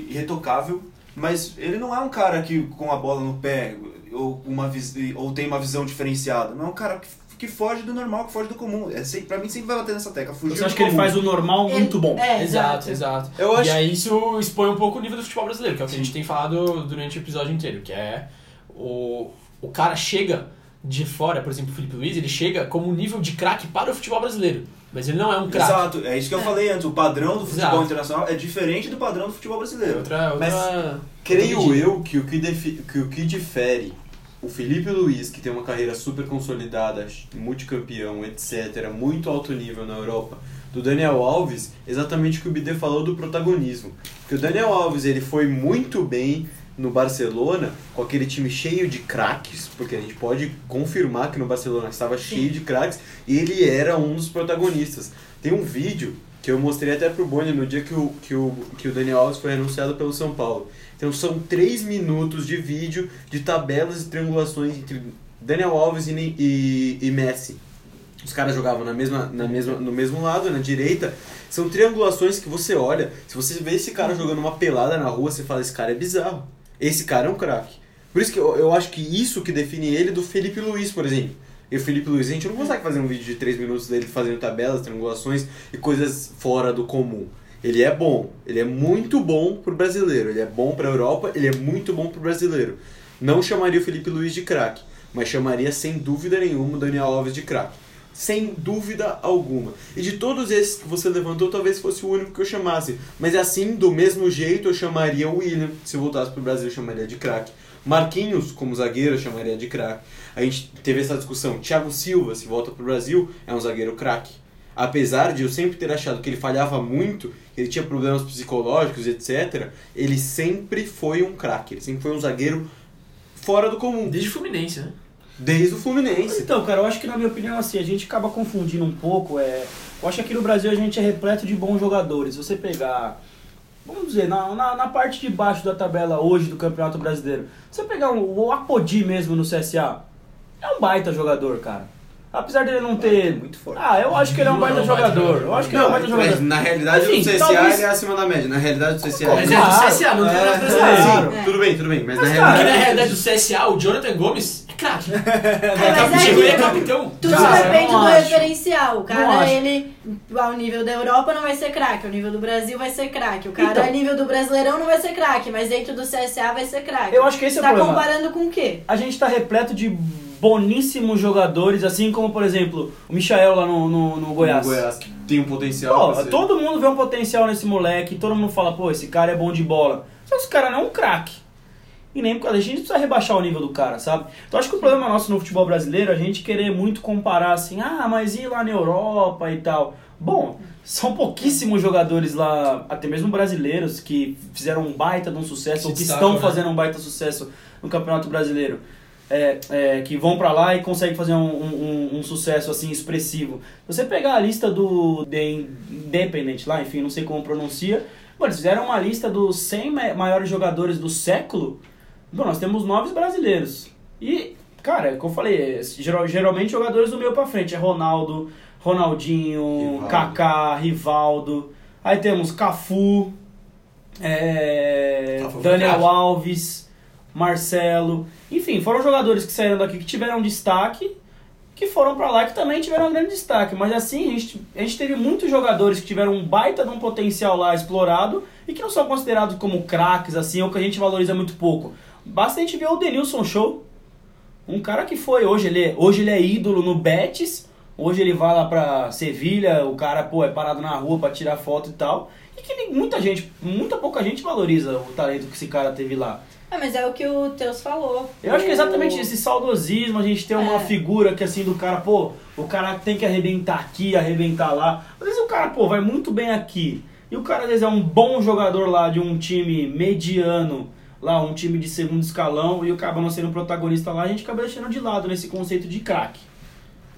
irretocável, 0.08 0.82
mas 1.14 1.54
ele 1.56 1.78
não 1.78 1.94
é 1.94 2.00
um 2.00 2.08
cara 2.08 2.42
que 2.42 2.62
com 2.68 2.90
a 2.90 2.96
bola 2.96 3.20
no 3.20 3.34
pé 3.34 3.76
ou, 4.10 4.42
uma, 4.46 4.70
ou 5.16 5.32
tem 5.32 5.46
uma 5.46 5.58
visão 5.58 5.84
diferenciada. 5.84 6.54
Não 6.54 6.66
é 6.66 6.68
um 6.68 6.74
cara 6.74 6.98
que, 6.98 7.08
que 7.42 7.48
foge 7.48 7.82
do 7.82 7.92
normal, 7.92 8.26
que 8.26 8.32
foge 8.32 8.48
do 8.48 8.54
comum. 8.54 8.88
É, 8.88 9.02
sempre, 9.02 9.26
pra 9.26 9.38
mim 9.38 9.48
sempre 9.48 9.66
vai 9.66 9.78
bater 9.78 9.94
nessa 9.94 10.12
tecla. 10.12 10.32
Fugir 10.32 10.56
Você 10.56 10.64
acha 10.64 10.76
que 10.76 10.82
ele 10.82 10.90
comum. 10.92 11.02
faz 11.02 11.16
o 11.16 11.22
normal 11.22 11.68
Ele- 11.70 11.78
muito 11.80 11.98
bom? 11.98 12.16
É, 12.16 12.40
Exato, 12.40 12.88
exato. 12.88 13.30
Eu 13.36 13.56
acho- 13.56 13.68
E 13.68 13.72
aí 13.72 13.92
isso 13.92 14.38
expõe 14.38 14.70
um 14.70 14.76
pouco 14.76 14.98
o 14.98 15.02
nível 15.02 15.16
do 15.16 15.24
futebol 15.24 15.46
brasileiro, 15.46 15.76
que 15.76 15.82
é 15.82 15.84
o 15.84 15.88
que 15.88 15.94
a 15.94 15.98
gente 15.98 16.12
tem 16.12 16.22
falado 16.22 16.84
durante 16.86 17.18
o 17.18 17.20
episódio 17.20 17.52
inteiro, 17.52 17.80
que 17.80 17.92
é 17.92 18.28
o, 18.70 19.30
o 19.60 19.68
cara 19.68 19.96
chega 19.96 20.46
de 20.84 21.04
fora, 21.04 21.40
por 21.42 21.50
exemplo, 21.50 21.72
o 21.72 21.74
Felipe 21.74 21.96
Luiz, 21.96 22.16
ele 22.16 22.28
chega 22.28 22.64
como 22.66 22.88
um 22.88 22.94
nível 22.94 23.20
de 23.20 23.32
craque 23.32 23.66
para 23.66 23.90
o 23.90 23.94
futebol 23.94 24.20
brasileiro, 24.20 24.64
mas 24.92 25.08
ele 25.08 25.18
não 25.18 25.32
é 25.32 25.38
um 25.38 25.50
craque. 25.50 25.72
Exato, 25.72 26.06
é 26.06 26.16
isso 26.18 26.28
que 26.28 26.34
eu 26.36 26.42
falei 26.42 26.70
antes. 26.70 26.84
O 26.84 26.92
padrão 26.92 27.38
do 27.38 27.46
futebol 27.46 27.68
Exato. 27.70 27.84
internacional 27.84 28.28
é 28.28 28.34
diferente 28.34 28.88
do 28.88 28.96
padrão 28.96 29.26
do 29.26 29.32
futebol 29.32 29.56
É 29.56 29.60
brasileiro. 29.60 29.98
outra, 29.98 30.32
outra, 30.34 30.38
Mas 30.38 31.00
Creio 31.24 31.58
outra 31.58 31.72
medida. 31.72 31.88
eu 31.88 32.00
que 32.02 32.18
o 32.18 32.24
que, 32.24 32.38
defi- 32.38 32.82
que 32.90 32.98
o 33.00 33.08
que 33.08 33.24
difere 33.24 33.92
o 34.42 34.48
Felipe 34.48 34.90
Luiz, 34.90 35.30
que 35.30 35.40
tem 35.40 35.52
uma 35.52 35.62
carreira 35.62 35.94
super 35.94 36.26
consolidada, 36.26 37.06
multicampeão, 37.32 38.24
etc., 38.24 38.90
muito 38.92 39.30
alto 39.30 39.52
nível 39.52 39.86
na 39.86 39.96
Europa, 39.96 40.36
do 40.72 40.82
Daniel 40.82 41.22
Alves, 41.22 41.72
exatamente 41.86 42.40
o 42.40 42.42
que 42.42 42.48
o 42.48 42.52
Bidê 42.52 42.74
falou 42.74 43.04
do 43.04 43.14
protagonismo. 43.14 43.92
Porque 44.20 44.34
o 44.34 44.38
Daniel 44.38 44.72
Alves 44.72 45.04
ele 45.04 45.20
foi 45.20 45.46
muito 45.46 46.02
bem 46.02 46.48
no 46.76 46.90
Barcelona, 46.90 47.72
com 47.94 48.02
aquele 48.02 48.26
time 48.26 48.50
cheio 48.50 48.88
de 48.88 48.98
craques, 48.98 49.70
porque 49.76 49.94
a 49.94 50.00
gente 50.00 50.14
pode 50.14 50.50
confirmar 50.66 51.30
que 51.30 51.38
no 51.38 51.46
Barcelona 51.46 51.90
estava 51.90 52.18
cheio 52.18 52.50
de 52.50 52.60
craques, 52.60 52.98
e 53.28 53.38
ele 53.38 53.62
era 53.62 53.96
um 53.96 54.16
dos 54.16 54.28
protagonistas. 54.28 55.12
Tem 55.40 55.52
um 55.52 55.62
vídeo 55.62 56.16
que 56.42 56.50
eu 56.50 56.58
mostrei 56.58 56.92
até 56.94 57.08
pro 57.08 57.24
Boni 57.24 57.52
no 57.52 57.64
dia 57.64 57.82
que 57.82 57.94
o, 57.94 58.12
que 58.20 58.34
o, 58.34 58.52
que 58.76 58.88
o 58.88 58.92
Daniel 58.92 59.20
Alves 59.20 59.38
foi 59.38 59.52
anunciado 59.52 59.94
pelo 59.94 60.12
São 60.12 60.34
Paulo. 60.34 60.68
Então 60.96 61.12
são 61.12 61.38
três 61.38 61.82
minutos 61.82 62.46
de 62.46 62.56
vídeo 62.56 63.08
de 63.30 63.40
tabelas 63.40 64.02
e 64.02 64.04
triangulações 64.06 64.76
entre 64.76 65.02
Daniel 65.40 65.76
Alves 65.76 66.08
e, 66.08 66.12
e, 66.12 66.98
e 67.00 67.10
Messi. 67.12 67.56
Os 68.24 68.32
caras 68.32 68.54
jogavam 68.54 68.84
na 68.84 68.92
mesma, 68.92 69.26
na 69.32 69.48
mesma, 69.48 69.74
no 69.74 69.92
mesmo 69.92 70.20
lado, 70.20 70.50
na 70.50 70.58
direita. 70.58 71.14
São 71.50 71.68
triangulações 71.68 72.38
que 72.38 72.48
você 72.48 72.74
olha. 72.74 73.12
Se 73.26 73.34
você 73.34 73.54
vê 73.54 73.74
esse 73.74 73.92
cara 73.92 74.14
jogando 74.14 74.38
uma 74.38 74.56
pelada 74.56 74.96
na 74.96 75.08
rua, 75.08 75.30
você 75.30 75.42
fala: 75.42 75.60
esse 75.60 75.72
cara 75.72 75.92
é 75.92 75.94
bizarro. 75.94 76.46
Esse 76.80 77.04
cara 77.04 77.26
é 77.28 77.30
um 77.30 77.34
craque. 77.34 77.76
Por 78.12 78.20
isso 78.20 78.32
que 78.32 78.38
eu, 78.38 78.56
eu 78.56 78.72
acho 78.72 78.90
que 78.90 79.00
isso 79.00 79.42
que 79.42 79.52
define 79.52 79.88
ele 79.88 80.10
do 80.10 80.22
Felipe 80.22 80.60
Luiz, 80.60 80.92
por 80.92 81.06
exemplo. 81.06 81.34
E 81.72 81.76
o 81.76 81.80
Felipe 81.80 82.10
Luiz, 82.10 82.28
a 82.28 82.34
gente 82.34 82.46
não 82.46 82.54
consegue 82.54 82.82
fazer 82.82 83.00
um 83.00 83.06
vídeo 83.06 83.24
de 83.24 83.36
3 83.36 83.58
minutos 83.58 83.88
dele 83.88 84.04
fazendo 84.04 84.38
tabelas, 84.38 84.82
triangulações 84.82 85.46
e 85.72 85.78
coisas 85.78 86.30
fora 86.38 86.70
do 86.70 86.84
comum. 86.84 87.28
Ele 87.64 87.82
é 87.82 87.90
bom, 87.90 88.30
ele 88.46 88.60
é 88.60 88.64
muito 88.64 89.18
bom 89.18 89.56
pro 89.56 89.74
brasileiro, 89.74 90.28
ele 90.28 90.40
é 90.40 90.44
bom 90.44 90.72
pra 90.72 90.90
Europa, 90.90 91.32
ele 91.34 91.46
é 91.46 91.56
muito 91.56 91.94
bom 91.94 92.08
pro 92.08 92.20
brasileiro. 92.20 92.76
Não 93.18 93.40
chamaria 93.42 93.80
o 93.80 93.82
Felipe 93.82 94.10
Luiz 94.10 94.34
de 94.34 94.42
craque, 94.42 94.82
mas 95.14 95.28
chamaria 95.28 95.72
sem 95.72 95.96
dúvida 95.96 96.38
nenhuma 96.38 96.76
o 96.76 96.78
Daniel 96.78 97.04
Alves 97.04 97.32
de 97.32 97.40
craque. 97.40 97.78
Sem 98.12 98.52
dúvida 98.58 99.18
alguma. 99.22 99.72
E 99.96 100.02
de 100.02 100.18
todos 100.18 100.50
esses 100.50 100.82
que 100.82 100.86
você 100.86 101.08
levantou, 101.08 101.48
talvez 101.48 101.78
fosse 101.78 102.04
o 102.04 102.10
único 102.10 102.32
que 102.32 102.42
eu 102.42 102.44
chamasse. 102.44 102.98
Mas 103.18 103.34
assim, 103.34 103.76
do 103.76 103.90
mesmo 103.90 104.30
jeito, 104.30 104.68
eu 104.68 104.74
chamaria 104.74 105.26
o 105.26 105.38
William. 105.38 105.70
Se 105.86 105.96
voltasse 105.96 106.32
pro 106.32 106.42
Brasil, 106.42 106.66
eu 106.66 106.74
chamaria 106.74 107.06
de 107.06 107.16
craque. 107.16 107.50
Marquinhos, 107.84 108.52
como 108.52 108.74
zagueiro, 108.74 109.16
eu 109.16 109.18
chamaria 109.18 109.56
de 109.56 109.66
craque. 109.66 110.04
A 110.34 110.42
gente 110.42 110.72
teve 110.82 111.00
essa 111.00 111.16
discussão. 111.16 111.58
Thiago 111.58 111.90
Silva, 111.90 112.34
se 112.34 112.46
volta 112.46 112.70
pro 112.70 112.84
Brasil, 112.84 113.30
é 113.46 113.54
um 113.54 113.60
zagueiro 113.60 113.94
craque. 113.94 114.32
Apesar 114.74 115.32
de 115.32 115.42
eu 115.42 115.48
sempre 115.48 115.76
ter 115.76 115.92
achado 115.92 116.22
que 116.22 116.30
ele 116.30 116.36
falhava 116.36 116.80
muito, 116.80 117.32
que 117.54 117.60
ele 117.60 117.68
tinha 117.68 117.84
problemas 117.84 118.22
psicológicos, 118.22 119.06
etc., 119.06 119.68
ele 119.94 120.16
sempre 120.16 120.86
foi 120.86 121.22
um 121.22 121.34
craque. 121.34 121.74
Ele 121.74 121.80
sempre 121.80 122.02
foi 122.02 122.12
um 122.12 122.20
zagueiro 122.20 122.70
fora 123.34 123.68
do 123.68 123.76
comum. 123.76 124.08
Desde 124.08 124.30
o 124.30 124.32
Fluminense, 124.32 124.80
né? 124.80 124.92
Desde 125.38 125.74
o 125.74 125.78
Fluminense. 125.78 126.42
Então, 126.42 126.64
cara, 126.64 126.80
eu 126.80 126.86
acho 126.86 127.00
que 127.00 127.06
na 127.06 127.16
minha 127.16 127.28
opinião, 127.28 127.58
assim, 127.58 127.78
a 127.78 127.82
gente 127.82 128.06
acaba 128.06 128.30
confundindo 128.30 128.84
um 128.84 128.92
pouco. 128.92 129.38
É... 129.38 129.66
Eu 130.02 130.08
acho 130.08 130.16
que 130.16 130.22
aqui 130.22 130.34
no 130.34 130.42
Brasil 130.42 130.70
a 130.70 130.74
gente 130.74 130.98
é 130.98 131.02
repleto 131.02 131.46
de 131.46 131.54
bons 131.54 131.78
jogadores. 131.78 132.36
Você 132.36 132.56
pegar, 132.56 133.22
vamos 133.86 134.06
dizer, 134.08 134.28
na, 134.28 134.54
na, 134.54 134.74
na 134.76 134.88
parte 134.88 135.20
de 135.20 135.30
baixo 135.30 135.64
da 135.64 135.74
tabela 135.74 136.20
hoje 136.20 136.46
do 136.50 136.56
Campeonato 136.56 136.98
Brasileiro, 136.98 137.46
você 137.70 137.82
pegar 137.84 138.10
um, 138.12 138.20
o 138.38 138.52
Apodi 138.52 139.04
mesmo 139.04 139.34
no 139.36 139.42
CSA, 139.42 140.00
é 140.60 140.68
um 140.76 140.80
baita 140.80 141.12
jogador, 141.12 141.58
cara. 141.58 141.84
Apesar 142.32 142.64
dele 142.64 142.80
não 142.80 142.96
ter. 142.96 143.36
muito 143.36 143.58
forte. 143.58 143.78
Ah, 143.84 144.00
eu 144.00 144.16
acho 144.16 144.34
que 144.34 144.40
ele 144.40 144.48
é 144.48 144.52
um 144.52 144.58
baita 144.58 144.78
Não, 144.78 144.86
jogador. 144.86 145.42
Eu 145.42 145.54
acho 145.54 145.68
que 145.68 145.76
ele 145.76 145.82
é 145.84 145.86
um 145.86 145.90
baita 145.90 146.08
mas 146.08 146.24
jogador. 146.24 146.40
na 146.44 146.56
realidade 146.60 147.04
Enfim, 147.12 147.20
o 147.20 147.24
CSA 147.34 147.38
talvez- 147.38 147.74
ele 147.74 147.82
é 147.82 147.88
acima 147.90 148.16
da 148.16 148.26
média. 148.26 148.48
Na 148.48 148.56
realidade 148.56 148.94
o 148.96 149.02
CSA 149.02 149.28
Mas 149.34 149.50
é 149.52 149.54
do 149.56 149.62
CSA, 149.62 150.14
não 150.14 150.24
do 150.24 150.30
Campeonato 150.30 150.54
É, 150.54 150.58
Brasileiro. 150.58 151.02
claro. 151.02 151.34
É. 151.34 151.42
Tudo 151.44 151.58
bem, 151.58 151.76
tudo 151.76 151.88
bem. 151.90 152.04
Mas, 152.04 152.16
Mas, 152.18 152.28
na 152.30 152.34
cara, 152.36 152.46
Porque 152.52 152.64
na 152.64 152.70
realidade. 152.70 152.84
realidade 152.84 153.10
do 153.10 153.16
CSA, 153.38 153.68
o 153.68 153.76
Jonathan 153.78 154.16
Gomes 154.16 154.61
é 154.61 154.61
craque. 154.82 155.10
É, 155.16 156.00
mas 156.00 156.12
aí- 156.14 156.20
Chegou 156.20 156.42
ele 156.42 156.50
é 156.52 156.56
capitão. 156.56 157.12
Tudo 157.20 157.34
Cara, 157.36 157.58
eu 157.58 157.64
depende 157.72 157.92
não 157.92 158.00
do 158.00 158.06
acho. 158.06 158.28
referencial. 158.30 158.94
O 158.94 158.98
Não 159.00 159.04
cara, 159.06 159.38
acho. 159.40 159.52
ele, 159.52 159.94
ao 160.36 160.52
nível 160.54 160.84
da 160.84 160.92
Europa, 160.92 161.32
não 161.34 161.42
vai 161.42 161.54
ser 161.54 161.70
craque. 161.70 162.06
Ao 162.06 162.12
nível 162.12 162.30
do 162.30 162.38
Brasil, 162.38 162.78
vai 162.78 162.90
ser 162.90 163.08
craque. 163.08 163.48
O 163.48 163.52
cara, 163.52 163.70
Então. 163.70 163.84
ao 163.84 163.90
nível 163.92 164.16
do 164.16 164.24
Brasileirão, 164.24 164.78
não 164.78 164.86
vai 164.86 165.00
ser 165.00 165.12
craque. 165.12 165.50
Mas 165.50 165.68
dentro 165.68 165.94
do 165.94 166.02
CSA, 166.02 166.52
vai 166.52 166.64
ser 166.64 166.82
craque. 166.82 167.14
Eu 167.14 167.24
acho 167.24 167.38
que 167.38 167.44
esse 167.44 167.58
é 167.58 167.60
o 167.60 167.62
tá 167.62 167.68
problema. 167.72 167.94
comparando 167.94 168.30
com 168.30 168.46
o 168.46 168.50
quê? 168.50 168.80
a 168.86 168.96
gente 168.96 169.18
tá 169.18 169.26
repleto 169.28 169.74
de 169.74 169.88
boníssimos 170.40 171.20
jogadores, 171.20 171.84
assim 171.84 172.10
como, 172.10 172.30
por 172.30 172.42
exemplo, 172.42 172.92
o 173.08 173.12
Michael 173.14 173.54
lá 173.54 173.64
no, 173.66 173.88
no, 173.88 174.16
no 174.16 174.34
Goiás. 174.34 174.66
O 174.66 174.70
Goiás, 174.70 174.96
que 174.98 175.08
tem 175.28 175.38
um 175.40 175.44
potencial. 175.44 175.94
Pô, 176.08 176.12
pra 176.14 176.24
ser- 176.24 176.30
todo 176.30 176.58
mundo 176.60 176.80
vê 176.80 176.86
um 176.88 176.96
potencial 176.96 177.46
nesse 177.46 177.64
moleque, 177.64 178.16
todo 178.16 178.34
mundo 178.34 178.52
fala, 178.52 178.72
pô, 178.76 178.90
esse 178.90 179.06
cara 179.06 179.30
é 179.32 179.36
bom 179.36 179.52
de 179.52 179.62
bola. 179.62 180.04
Só 180.26 180.34
que 180.34 180.40
esse 180.42 180.50
cara 180.50 180.68
não 180.70 180.80
é 180.80 180.82
um 180.82 180.90
craque. 180.90 181.36
E 182.14 182.20
nem 182.20 182.34
por 182.34 182.42
causa 182.42 182.58
a 182.58 182.60
gente 182.60 182.76
precisa 182.78 182.98
rebaixar 182.98 183.36
o 183.36 183.40
nível 183.40 183.60
do 183.60 183.70
cara, 183.70 183.98
sabe? 183.98 184.26
Então 184.46 184.60
acho 184.60 184.68
que 184.68 184.76
o 184.76 184.78
problema 184.78 185.08
nosso 185.08 185.32
no 185.32 185.38
futebol 185.38 185.64
brasileiro 185.64 186.12
é 186.12 186.14
a 186.14 186.18
gente 186.18 186.42
querer 186.42 186.70
muito 186.70 187.00
comparar 187.00 187.52
assim, 187.52 187.80
ah, 187.80 188.06
mas 188.08 188.36
e 188.38 188.46
lá 188.46 188.62
na 188.62 188.70
Europa 188.70 189.50
e 189.50 189.56
tal. 189.58 189.96
Bom, 190.20 190.60
são 190.84 191.14
pouquíssimos 191.14 191.80
jogadores 191.80 192.34
lá, 192.34 192.84
até 192.88 193.08
mesmo 193.08 193.28
brasileiros, 193.28 193.98
que 193.98 194.36
fizeram 194.52 194.82
um 194.82 194.92
baita 194.92 195.30
de 195.30 195.38
um 195.38 195.42
sucesso, 195.42 195.88
ou 195.88 195.94
que 195.94 196.00
destacam, 196.00 196.28
estão 196.34 196.34
né? 196.34 196.40
fazendo 196.48 196.68
um 196.68 196.74
baita 196.74 196.98
sucesso 196.98 197.50
no 197.82 197.88
Campeonato 197.88 198.28
Brasileiro. 198.28 198.80
É, 199.30 199.58
é, 199.70 200.00
que 200.02 200.14
vão 200.18 200.36
pra 200.36 200.52
lá 200.52 200.74
e 200.74 200.82
conseguem 200.82 201.14
fazer 201.14 201.32
um, 201.32 201.38
um- 201.46 202.18
um- 202.18 202.22
sucesso 202.22 202.70
assim 202.70 202.90
expressivo. 202.90 203.62
Você 203.86 204.04
pegar 204.04 204.34
a 204.34 204.38
lista 204.40 204.70
do 204.70 205.24
The 205.24 205.42
Independent 205.42 206.66
lá, 206.66 206.82
enfim, 206.82 207.00
não 207.00 207.08
sei 207.08 207.24
como 207.24 207.42
pronuncia, 207.42 207.98
mano, 208.38 208.48
eles 208.48 208.56
fizeram 208.56 208.84
uma 208.86 208.98
lista 208.98 209.30
dos 209.30 209.56
100 209.60 209.90
ma- 209.90 210.12
maiores 210.14 210.50
jogadores 210.50 210.98
do 210.98 211.08
século. 211.08 211.80
Bom, 212.32 212.44
nós 212.44 212.58
temos 212.58 212.84
nove 212.84 213.12
brasileiros. 213.12 213.90
E, 214.20 214.56
cara, 214.82 215.16
como 215.16 215.30
eu 215.32 215.34
falei, 215.34 215.82
geral- 215.82 216.26
geralmente 216.26 216.70
jogadores 216.72 217.10
do 217.10 217.18
meio 217.18 217.32
pra 217.32 217.46
frente. 217.46 217.74
É 217.74 217.78
Ronaldo, 217.78 218.50
Ronaldinho, 218.80 219.92
Rivaldo. 219.94 220.08
Kaká, 220.08 220.76
Rivaldo. 220.76 221.72
Aí 222.02 222.18
temos 222.18 222.50
Cafu, 222.50 223.32
é, 224.20 225.38
Cafu 225.42 225.60
foi 225.60 225.62
Daniel. 225.62 226.06
Alves, 226.06 226.90
Marcelo. 227.34 228.26
Enfim, 228.50 228.80
foram 228.80 229.02
jogadores 229.02 229.44
que 229.44 229.52
saíram 229.52 229.78
daqui 229.78 229.98
que 229.98 230.04
tiveram 230.04 230.40
destaque, 230.42 231.16
que 231.74 231.86
foram 231.86 232.14
pra 232.14 232.30
lá 232.30 232.44
que 232.44 232.54
também 232.54 232.80
tiveram 232.80 233.08
um 233.08 233.12
grande 233.12 233.30
destaque. 233.30 233.74
Mas 233.74 233.92
assim, 233.92 234.28
a 234.28 234.38
gente, 234.38 234.60
a 234.76 234.80
gente 234.80 234.98
teve 234.98 235.16
muitos 235.16 235.50
jogadores 235.50 236.00
que 236.00 236.06
tiveram 236.06 236.32
um 236.34 236.44
baita 236.44 236.84
de 236.84 236.90
um 236.90 236.98
potencial 236.98 237.56
lá 237.56 237.74
explorado 237.74 238.42
e 238.68 238.72
que 238.72 238.82
não 238.82 238.90
são 238.90 239.06
considerados 239.06 239.56
como 239.56 239.82
craques, 239.82 240.36
assim, 240.36 240.62
ou 240.62 240.70
que 240.70 240.78
a 240.78 240.82
gente 240.82 240.98
valoriza 240.98 241.34
muito 241.34 241.54
pouco. 241.54 241.92
Basta 242.24 242.60
a 242.60 242.62
gente 242.62 242.76
ver 242.76 242.86
o 242.88 242.96
Denilson 242.96 243.42
Show. 243.44 243.84
Um 244.68 244.80
cara 244.80 245.04
que 245.04 245.16
foi, 245.16 245.44
hoje 245.44 245.66
ele, 245.66 245.84
é- 245.84 245.94
hoje 245.96 246.22
ele 246.22 246.30
é 246.30 246.40
ídolo 246.40 246.82
no 246.82 246.94
Betis, 246.94 247.68
hoje 247.98 248.20
ele 248.20 248.32
vai 248.32 248.54
lá 248.54 248.64
pra 248.66 249.10
Sevilha, 249.10 249.84
o 249.84 249.96
cara, 249.96 250.22
pô, 250.22 250.44
é 250.44 250.48
parado 250.48 250.80
na 250.80 250.90
rua 250.96 251.18
pra 251.18 251.30
tirar 251.30 251.56
foto 251.56 251.90
e 251.90 251.92
tal. 251.94 252.30
E 252.56 252.62
que 252.62 252.86
muita 252.90 253.20
gente, 253.20 253.50
muita 253.60 253.96
pouca 253.96 254.22
gente 254.22 254.42
valoriza 254.42 254.96
o 254.98 255.12
talento 255.16 255.46
que 255.48 255.54
esse 255.56 255.66
cara 255.66 255.90
teve 255.90 256.14
lá. 256.14 256.40
Ah, 256.70 256.78
mas 256.78 256.94
é 256.94 257.04
o 257.06 257.12
que 257.12 257.26
o 257.26 257.50
Teus 257.50 257.82
falou. 257.82 258.30
Eu 258.42 258.54
acho 258.54 258.64
que 258.64 258.70
é 258.70 258.74
exatamente 258.74 259.18
esse 259.18 259.36
saudosismo, 259.36 260.18
a 260.18 260.22
gente 260.22 260.46
tem 260.46 260.56
uma 260.56 260.76
É. 260.76 260.80
figura 260.80 261.34
que 261.34 261.42
assim 261.44 261.64
do 261.64 261.74
cara, 261.74 262.00
pô, 262.00 262.32
o 262.56 262.64
cara 262.64 262.94
tem 262.94 263.18
que 263.18 263.26
arrebentar 263.26 263.80
aqui, 263.80 264.14
arrebentar 264.16 264.72
lá. 264.72 265.04
Às 265.20 265.26
vezes 265.26 265.42
o 265.42 265.46
cara, 265.46 265.70
pô, 265.70 265.86
vai 265.88 266.00
muito 266.00 266.30
bem 266.30 266.50
aqui. 266.50 267.02
E 267.30 267.36
o 267.36 267.42
cara 267.42 267.64
às 267.64 267.68
vezes 267.68 267.82
é 267.82 267.88
um 267.88 268.00
bom 268.00 268.40
jogador 268.40 268.88
lá 268.88 269.08
de 269.10 269.18
um 269.20 269.36
time 269.38 269.86
mediano, 269.88 270.88
lá 271.22 271.40
um 271.40 271.54
time 271.54 271.78
de 271.78 271.88
segundo 271.88 272.22
escalão, 272.22 272.84
e 272.84 272.90
o 272.90 272.96
não 272.96 273.30
sendo 273.30 273.48
um 273.48 273.52
protagonista 273.52 274.12
lá, 274.12 274.24
a 274.24 274.28
gente 274.28 274.42
acaba 274.42 274.62
deixando 274.62 274.90
de 274.90 274.98
lado 274.98 275.28
nesse 275.28 275.46
conceito 275.46 275.86
de 275.86 276.00
craque. 276.00 276.40